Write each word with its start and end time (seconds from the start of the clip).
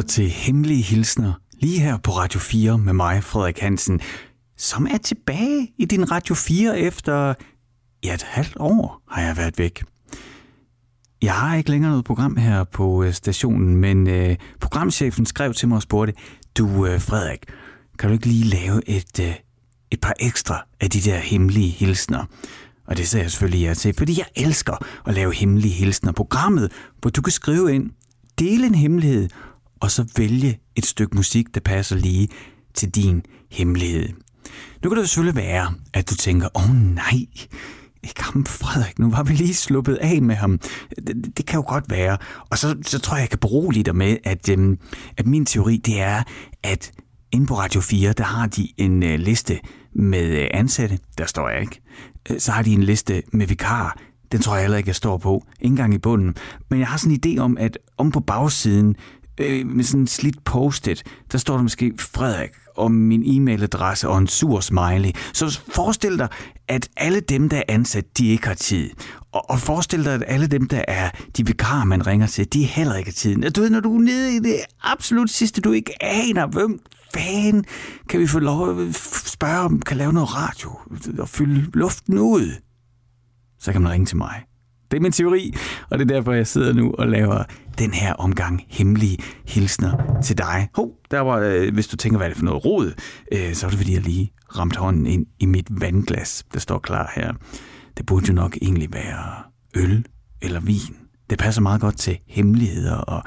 lytter 0.00 0.12
til 0.12 0.28
Hemmelige 0.28 0.82
Hilsner, 0.82 1.32
lige 1.52 1.80
her 1.80 1.96
på 1.96 2.10
Radio 2.10 2.40
4 2.40 2.78
med 2.78 2.92
mig, 2.92 3.24
Frederik 3.24 3.58
Hansen, 3.58 4.00
som 4.56 4.86
er 4.86 4.96
tilbage 4.96 5.72
i 5.78 5.84
din 5.84 6.10
Radio 6.10 6.34
4 6.34 6.78
efter 6.78 7.34
ja, 8.04 8.14
et 8.14 8.22
halvt 8.22 8.56
år 8.60 9.02
har 9.10 9.22
jeg 9.22 9.36
været 9.36 9.58
væk. 9.58 9.84
Jeg 11.22 11.34
har 11.34 11.56
ikke 11.56 11.70
længere 11.70 11.90
noget 11.90 12.04
program 12.04 12.36
her 12.36 12.64
på 12.64 13.02
øh, 13.02 13.12
stationen, 13.12 13.76
men 13.76 14.06
øh, 14.06 14.36
programchefen 14.60 15.26
skrev 15.26 15.54
til 15.54 15.68
mig 15.68 15.76
og 15.76 15.82
spurgte, 15.82 16.14
du 16.58 16.86
øh, 16.86 17.00
Frederik, 17.00 17.40
kan 17.98 18.08
du 18.08 18.12
ikke 18.12 18.26
lige 18.26 18.44
lave 18.44 18.88
et, 18.88 19.20
øh, 19.20 19.34
et 19.90 20.00
par 20.00 20.14
ekstra 20.20 20.66
af 20.80 20.90
de 20.90 21.00
der 21.00 21.18
hemmelige 21.18 21.68
hilsner? 21.68 22.24
Og 22.86 22.96
det 22.96 23.08
sagde 23.08 23.22
jeg 23.22 23.30
selvfølgelig 23.30 23.62
ja 23.66 23.74
til, 23.74 23.94
fordi 23.98 24.18
jeg 24.18 24.26
elsker 24.36 24.84
at 25.06 25.14
lave 25.14 25.34
hemmelige 25.34 25.74
hilsner. 25.74 26.12
Programmet, 26.12 26.72
hvor 27.00 27.10
du 27.10 27.22
kan 27.22 27.32
skrive 27.32 27.74
ind, 27.74 27.90
dele 28.38 28.66
en 28.66 28.74
hemmelighed, 28.74 29.28
og 29.80 29.90
så 29.90 30.12
vælge 30.16 30.58
et 30.76 30.86
stykke 30.86 31.16
musik, 31.16 31.54
der 31.54 31.60
passer 31.60 31.96
lige 31.96 32.28
til 32.74 32.90
din 32.90 33.22
hemmelighed. 33.50 34.08
Nu 34.82 34.90
kan 34.90 34.98
det 34.98 35.08
selvfølgelig 35.08 35.36
være, 35.36 35.74
at 35.94 36.10
du 36.10 36.14
tænker, 36.14 36.48
åh 36.54 36.70
oh, 36.70 36.76
nej, 36.76 37.26
ikke 38.02 38.22
ham 38.22 38.46
Frederik, 38.46 38.98
nu 38.98 39.10
var 39.10 39.22
vi 39.22 39.32
lige 39.32 39.54
sluppet 39.54 39.94
af 39.94 40.22
med 40.22 40.34
ham. 40.34 40.58
Det, 41.06 41.36
det 41.36 41.46
kan 41.46 41.58
jo 41.58 41.64
godt 41.68 41.84
være. 41.90 42.18
Og 42.50 42.58
så, 42.58 42.76
så 42.82 42.98
tror 42.98 43.16
jeg, 43.16 43.20
jeg 43.20 43.30
kan 43.30 43.38
berolige 43.38 43.82
dig 43.82 43.96
med, 43.96 44.16
at, 44.24 44.48
øhm, 44.48 44.78
at 45.16 45.26
min 45.26 45.46
teori, 45.46 45.76
det 45.76 46.00
er, 46.00 46.22
at 46.62 46.92
inde 47.32 47.46
på 47.46 47.58
Radio 47.58 47.80
4, 47.80 48.12
der 48.12 48.24
har 48.24 48.46
de 48.46 48.68
en 48.76 49.02
øh, 49.02 49.18
liste 49.18 49.60
med 49.92 50.42
øh, 50.42 50.48
ansatte. 50.54 50.98
Der 51.18 51.26
står 51.26 51.48
jeg 51.48 51.60
ikke. 51.60 51.80
Øh, 52.30 52.40
så 52.40 52.52
har 52.52 52.62
de 52.62 52.72
en 52.72 52.82
liste 52.82 53.22
med 53.32 53.46
vikar. 53.46 53.98
Den 54.32 54.40
tror 54.40 54.54
jeg 54.54 54.62
heller 54.62 54.78
ikke, 54.78 54.88
jeg 54.88 54.96
står 54.96 55.18
på. 55.18 55.44
Ingen 55.60 55.76
gang 55.76 55.94
i 55.94 55.98
bunden. 55.98 56.34
Men 56.70 56.78
jeg 56.78 56.88
har 56.88 56.98
sådan 56.98 57.20
en 57.24 57.38
idé 57.38 57.40
om, 57.40 57.56
at 57.60 57.78
om 57.96 58.10
på 58.10 58.20
bagsiden, 58.20 58.96
øh, 59.40 59.66
med 59.66 59.84
sådan 59.84 60.00
en 60.00 60.06
slidt 60.06 60.44
post-it, 60.44 61.02
der 61.32 61.38
står 61.38 61.54
der 61.56 61.62
måske 61.62 61.92
Frederik 61.98 62.50
og 62.76 62.92
min 62.92 63.22
e-mailadresse 63.22 64.08
og 64.08 64.18
en 64.18 64.26
sur 64.26 64.60
smiley. 64.60 65.10
Så 65.32 65.60
forestil 65.74 66.18
dig, 66.18 66.28
at 66.68 66.88
alle 66.96 67.20
dem, 67.20 67.48
der 67.48 67.56
er 67.56 67.62
ansat, 67.68 68.18
de 68.18 68.28
ikke 68.28 68.46
har 68.46 68.54
tid. 68.54 68.90
Og, 69.32 69.50
og 69.50 69.58
forestil 69.58 70.04
dig, 70.04 70.14
at 70.14 70.24
alle 70.26 70.46
dem, 70.46 70.66
der 70.66 70.84
er 70.88 71.10
de 71.36 71.46
vikarer, 71.46 71.84
man 71.84 72.06
ringer 72.06 72.26
til, 72.26 72.52
de 72.52 72.64
heller 72.64 72.94
ikke 72.94 73.10
har 73.10 73.14
tid. 73.14 73.50
Du 73.50 73.60
ved, 73.60 73.70
når 73.70 73.80
du 73.80 73.96
er 73.96 74.00
nede 74.00 74.36
i 74.36 74.38
det 74.38 74.56
absolut 74.82 75.30
sidste, 75.30 75.60
du 75.60 75.72
ikke 75.72 76.02
aner, 76.02 76.46
hvem 76.46 76.80
fanden 77.14 77.64
kan 78.08 78.20
vi 78.20 78.26
få 78.26 78.38
lov 78.38 78.80
at 78.80 78.94
spørge, 79.24 79.58
om 79.58 79.80
kan 79.80 79.96
lave 79.96 80.12
noget 80.12 80.36
radio 80.36 80.78
og 81.18 81.28
fylde 81.28 81.70
luften 81.74 82.18
ud? 82.18 82.50
Så 83.58 83.72
kan 83.72 83.82
man 83.82 83.92
ringe 83.92 84.06
til 84.06 84.16
mig. 84.16 84.42
Det 84.90 84.96
er 84.96 85.00
min 85.00 85.12
teori, 85.12 85.54
og 85.90 85.98
det 85.98 86.10
er 86.10 86.14
derfor, 86.14 86.32
jeg 86.32 86.46
sidder 86.46 86.72
nu 86.72 86.94
og 86.98 87.08
laver 87.08 87.44
den 87.78 87.92
her 87.92 88.12
omgang 88.12 88.62
hemmelige 88.68 89.18
hilsner 89.46 90.20
til 90.22 90.38
dig. 90.38 90.68
Hov, 90.74 90.92
der 91.10 91.20
var, 91.20 91.38
øh, 91.38 91.74
hvis 91.74 91.88
du 91.88 91.96
tænker, 91.96 92.18
hvad 92.18 92.26
er 92.26 92.30
det 92.30 92.38
for 92.38 92.44
noget 92.44 92.64
rod, 92.64 92.92
øh, 93.32 93.54
så 93.54 93.66
er 93.66 93.70
det 93.70 93.78
fordi, 93.78 93.94
jeg 93.94 94.02
lige 94.02 94.32
ramte 94.56 94.78
hånden 94.78 95.06
ind 95.06 95.26
i 95.38 95.46
mit 95.46 95.66
vandglas, 95.70 96.44
der 96.52 96.58
står 96.58 96.78
klar 96.78 97.12
her. 97.16 97.32
Det 97.96 98.06
burde 98.06 98.26
jo 98.28 98.32
nok 98.32 98.56
egentlig 98.62 98.88
være 98.92 99.42
øl 99.76 100.06
eller 100.42 100.60
vin. 100.60 100.96
Det 101.30 101.38
passer 101.38 101.62
meget 101.62 101.80
godt 101.80 101.98
til 101.98 102.18
hemmeligheder 102.26 102.96
og 102.96 103.22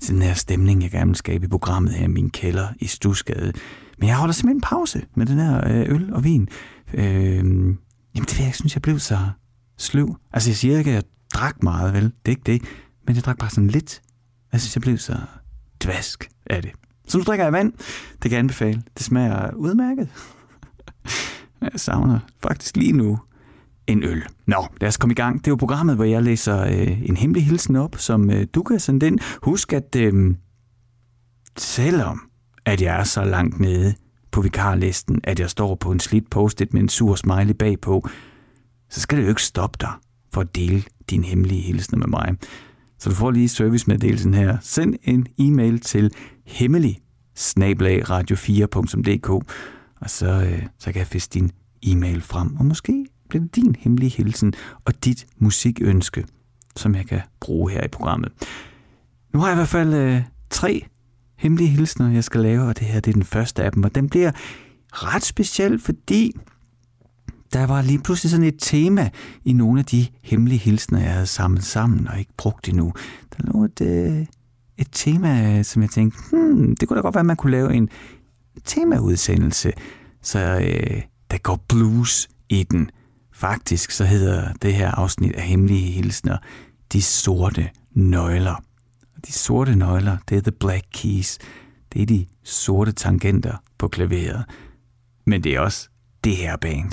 til 0.00 0.14
den 0.14 0.22
her 0.22 0.34
stemning, 0.34 0.82
jeg 0.82 0.90
gerne 0.90 1.06
vil 1.06 1.16
skabe 1.16 1.44
i 1.44 1.48
programmet 1.48 1.92
her 1.92 2.04
i 2.04 2.08
min 2.08 2.30
kælder 2.30 2.68
i 2.80 2.86
Stusgade. 2.86 3.52
Men 3.98 4.08
jeg 4.08 4.16
holder 4.16 4.32
simpelthen 4.32 4.60
pause 4.60 5.02
med 5.16 5.26
den 5.26 5.38
her 5.38 5.68
øh, 5.68 5.94
øl 5.94 6.12
og 6.12 6.24
vin. 6.24 6.48
Øh, 6.94 7.04
jamen 7.04 7.76
det 8.14 8.38
ved 8.38 8.38
jeg, 8.38 8.46
jeg 8.46 8.54
synes, 8.54 8.74
jeg 8.74 8.82
blev 8.82 8.98
så 8.98 9.18
sløv. 9.80 10.16
Altså 10.32 10.50
jeg 10.50 10.56
siger 10.56 10.78
ikke, 10.78 10.90
at 10.90 10.94
jeg 10.94 11.02
drak 11.34 11.62
meget, 11.62 11.94
vel? 11.94 12.02
Det 12.04 12.12
er 12.26 12.30
ikke 12.30 12.42
det. 12.46 12.62
Men 13.06 13.16
jeg 13.16 13.24
drak 13.24 13.38
bare 13.38 13.50
sådan 13.50 13.70
lidt. 13.70 14.02
Jeg 14.52 14.60
synes, 14.60 14.76
jeg 14.76 14.82
blev 14.82 14.98
så 14.98 15.16
dvask 15.84 16.30
af 16.46 16.62
det. 16.62 16.70
Så 17.08 17.18
nu 17.18 17.24
drikker 17.24 17.44
jeg 17.44 17.52
vand. 17.52 17.72
Det 18.12 18.22
kan 18.22 18.32
jeg 18.32 18.38
anbefale. 18.38 18.82
Det 18.98 19.06
smager 19.06 19.54
udmærket. 19.54 20.08
Jeg 21.62 21.70
savner 21.76 22.18
faktisk 22.42 22.76
lige 22.76 22.92
nu 22.92 23.18
en 23.86 24.02
øl. 24.02 24.24
Nå, 24.46 24.66
lad 24.80 24.88
os 24.88 24.96
komme 24.96 25.12
i 25.12 25.14
gang. 25.14 25.38
Det 25.38 25.46
er 25.46 25.50
jo 25.50 25.56
programmet, 25.56 25.96
hvor 25.96 26.04
jeg 26.04 26.22
læser 26.22 26.64
øh, 26.64 27.02
en 27.08 27.16
hemmelig 27.16 27.44
hilsen 27.44 27.76
op, 27.76 27.96
som 27.98 28.30
øh, 28.30 28.46
du 28.54 28.62
kan 28.62 28.80
sende 28.80 29.06
ind. 29.06 29.18
Husk, 29.42 29.72
at 29.72 29.96
øh, 29.96 30.34
selvom 31.58 32.20
at 32.64 32.82
jeg 32.82 33.00
er 33.00 33.04
så 33.04 33.24
langt 33.24 33.60
nede 33.60 33.94
på 34.30 34.40
vikarlisten, 34.40 35.20
at 35.24 35.40
jeg 35.40 35.50
står 35.50 35.74
på 35.74 35.92
en 35.92 36.00
slidt 36.00 36.30
post 36.30 36.62
med 36.70 36.80
en 36.80 36.88
sur 36.88 37.14
smiley 37.14 37.54
bagpå, 37.54 38.08
så 38.90 39.00
skal 39.00 39.18
det 39.18 39.24
jo 39.24 39.28
ikke 39.28 39.42
stoppe 39.42 39.76
dig 39.80 39.92
for 40.32 40.40
at 40.40 40.54
dele 40.54 40.82
din 41.10 41.24
hemmelige 41.24 41.60
hilsen 41.60 41.98
med 41.98 42.06
mig. 42.06 42.36
Så 42.98 43.10
du 43.10 43.14
får 43.14 43.30
lige 43.30 43.48
servicemeddelelsen 43.48 44.34
her. 44.34 44.56
Send 44.60 44.94
en 45.02 45.26
e-mail 45.38 45.80
til 45.80 46.14
hemmelig 46.46 47.00
radio4.dk 47.38 49.30
og 50.00 50.10
så, 50.10 50.26
øh, 50.26 50.62
så 50.78 50.92
kan 50.92 50.98
jeg 50.98 51.06
fiske 51.06 51.34
din 51.34 51.50
e-mail 51.82 52.20
frem. 52.20 52.56
Og 52.56 52.64
måske 52.64 53.06
bliver 53.28 53.42
det 53.42 53.56
din 53.56 53.76
hemmelige 53.78 54.10
hilsen 54.10 54.52
og 54.84 55.04
dit 55.04 55.26
musikønske, 55.38 56.26
som 56.76 56.94
jeg 56.94 57.06
kan 57.06 57.20
bruge 57.40 57.72
her 57.72 57.84
i 57.84 57.88
programmet. 57.88 58.32
Nu 59.32 59.40
har 59.40 59.46
jeg 59.46 59.54
i 59.54 59.56
hvert 59.56 59.68
fald 59.68 59.94
øh, 59.94 60.22
tre 60.50 60.86
hemmelige 61.38 61.68
hilsner, 61.68 62.10
jeg 62.10 62.24
skal 62.24 62.40
lave, 62.40 62.62
og 62.62 62.78
det 62.78 62.86
her 62.86 63.00
det 63.00 63.10
er 63.10 63.14
den 63.14 63.24
første 63.24 63.62
af 63.62 63.72
dem, 63.72 63.84
og 63.84 63.94
den 63.94 64.08
bliver 64.08 64.32
ret 64.92 65.22
speciel, 65.22 65.80
fordi 65.80 66.32
der 67.52 67.66
var 67.66 67.82
lige 67.82 68.02
pludselig 68.02 68.30
sådan 68.30 68.46
et 68.46 68.56
tema 68.58 69.10
i 69.44 69.52
nogle 69.52 69.80
af 69.80 69.86
de 69.86 70.06
hemmelige 70.22 70.58
hilsner, 70.58 71.00
jeg 71.00 71.12
havde 71.12 71.26
samlet 71.26 71.64
sammen 71.64 72.08
og 72.08 72.18
ikke 72.18 72.32
brugt 72.36 72.68
endnu. 72.68 72.92
Der 73.36 73.52
lå 73.52 73.64
et, 73.64 73.80
øh, 73.80 74.26
et 74.78 74.88
tema, 74.92 75.62
som 75.62 75.82
jeg 75.82 75.90
tænkte, 75.90 76.18
hmm, 76.32 76.76
det 76.76 76.88
kunne 76.88 76.96
da 76.96 77.02
godt 77.02 77.14
være, 77.14 77.20
at 77.20 77.26
man 77.26 77.36
kunne 77.36 77.50
lave 77.50 77.74
en 77.74 77.88
temaudsendelse, 78.64 79.72
så 80.22 80.38
øh, 80.38 81.02
der 81.30 81.38
går 81.38 81.64
blues 81.68 82.28
i 82.48 82.62
den. 82.62 82.90
Faktisk 83.32 83.90
så 83.90 84.04
hedder 84.04 84.52
det 84.62 84.74
her 84.74 84.90
afsnit 84.90 85.32
af 85.32 85.42
Hemmelige 85.42 85.92
Hilsner 85.92 86.36
De 86.92 87.02
Sorte 87.02 87.70
Nøgler. 87.94 88.62
De 89.26 89.32
sorte 89.32 89.76
nøgler, 89.76 90.16
det 90.28 90.36
er 90.36 90.40
The 90.40 90.52
Black 90.52 90.86
Keys. 90.92 91.38
Det 91.92 92.02
er 92.02 92.06
de 92.06 92.26
sorte 92.44 92.92
tangenter 92.92 93.56
på 93.78 93.88
klaveret. 93.88 94.44
Men 95.26 95.44
det 95.44 95.54
er 95.54 95.60
også 95.60 95.88
det 96.24 96.36
her 96.36 96.56
band. 96.56 96.92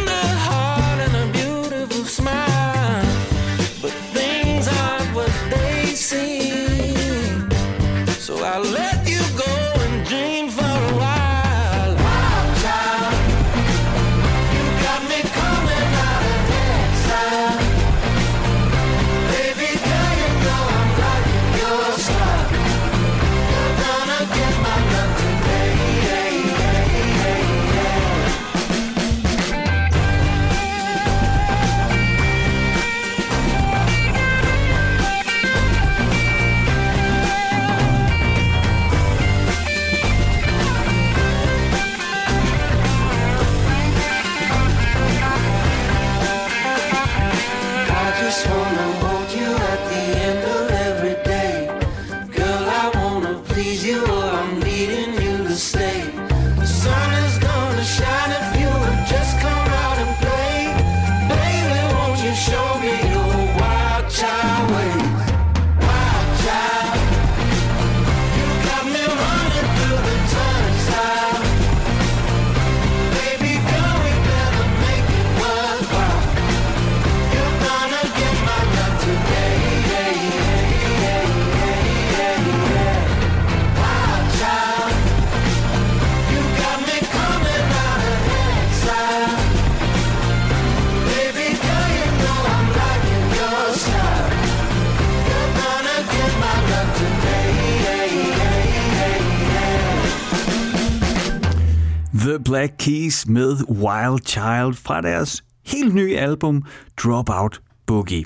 Keys 103.11 103.27
med 103.27 103.69
Wild 103.69 104.25
Child 104.25 104.73
fra 104.73 105.01
deres 105.01 105.43
helt 105.65 105.95
nye 105.95 106.17
album 106.17 106.63
Dropout 107.03 107.61
Boogie. 107.85 108.23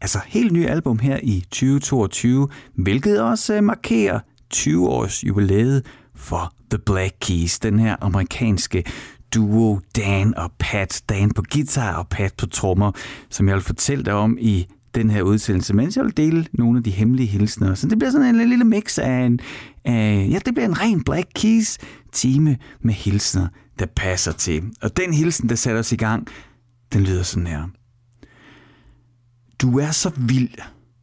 Altså 0.00 0.18
helt 0.26 0.52
nye 0.52 0.66
album 0.66 0.98
her 0.98 1.18
i 1.22 1.40
2022, 1.40 2.48
hvilket 2.74 3.22
også 3.22 3.54
øh, 3.54 3.64
markerer 3.64 4.20
20 4.50 4.88
års 4.88 5.24
jubilæet 5.24 5.86
for 6.14 6.52
The 6.70 6.78
Black 6.78 7.14
Keys, 7.20 7.58
den 7.58 7.78
her 7.78 7.96
amerikanske 8.00 8.84
duo 9.34 9.80
Dan 9.96 10.34
og 10.36 10.50
Pat. 10.58 11.02
Dan 11.08 11.30
på 11.30 11.42
guitar 11.52 11.94
og 11.94 12.08
Pat 12.08 12.34
på 12.38 12.46
trommer, 12.46 12.92
som 13.30 13.48
jeg 13.48 13.54
vil 13.54 13.64
fortælle 13.64 14.04
dig 14.04 14.14
om 14.14 14.38
i 14.40 14.66
den 14.94 15.10
her 15.10 15.22
udsendelse, 15.22 15.74
mens 15.74 15.96
jeg 15.96 16.04
vil 16.04 16.16
dele 16.16 16.46
nogle 16.52 16.78
af 16.78 16.84
de 16.84 16.90
hemmelige 16.90 17.26
hilsner. 17.26 17.74
Så 17.74 17.88
det 17.88 17.98
bliver 17.98 18.10
sådan 18.10 18.34
en 18.34 18.48
lille 18.48 18.64
mix 18.64 18.98
af 18.98 19.10
en, 19.10 19.40
af, 19.84 20.28
ja, 20.30 20.38
det 20.44 20.54
bliver 20.54 20.68
en 20.68 20.80
ren 20.80 21.04
Black 21.04 21.28
Keys 21.34 21.78
time 22.12 22.56
med 22.80 22.94
hilsner, 22.94 23.48
der 23.78 23.86
passer 23.86 24.32
til. 24.32 24.72
Og 24.82 24.96
den 24.96 25.14
hilsen, 25.14 25.48
der 25.48 25.54
sætter 25.54 25.80
os 25.80 25.92
i 25.92 25.96
gang, 25.96 26.28
den 26.92 27.02
lyder 27.02 27.22
sådan 27.22 27.46
her. 27.46 27.68
Du 29.62 29.78
er 29.78 29.90
så 29.90 30.10
vild. 30.16 30.58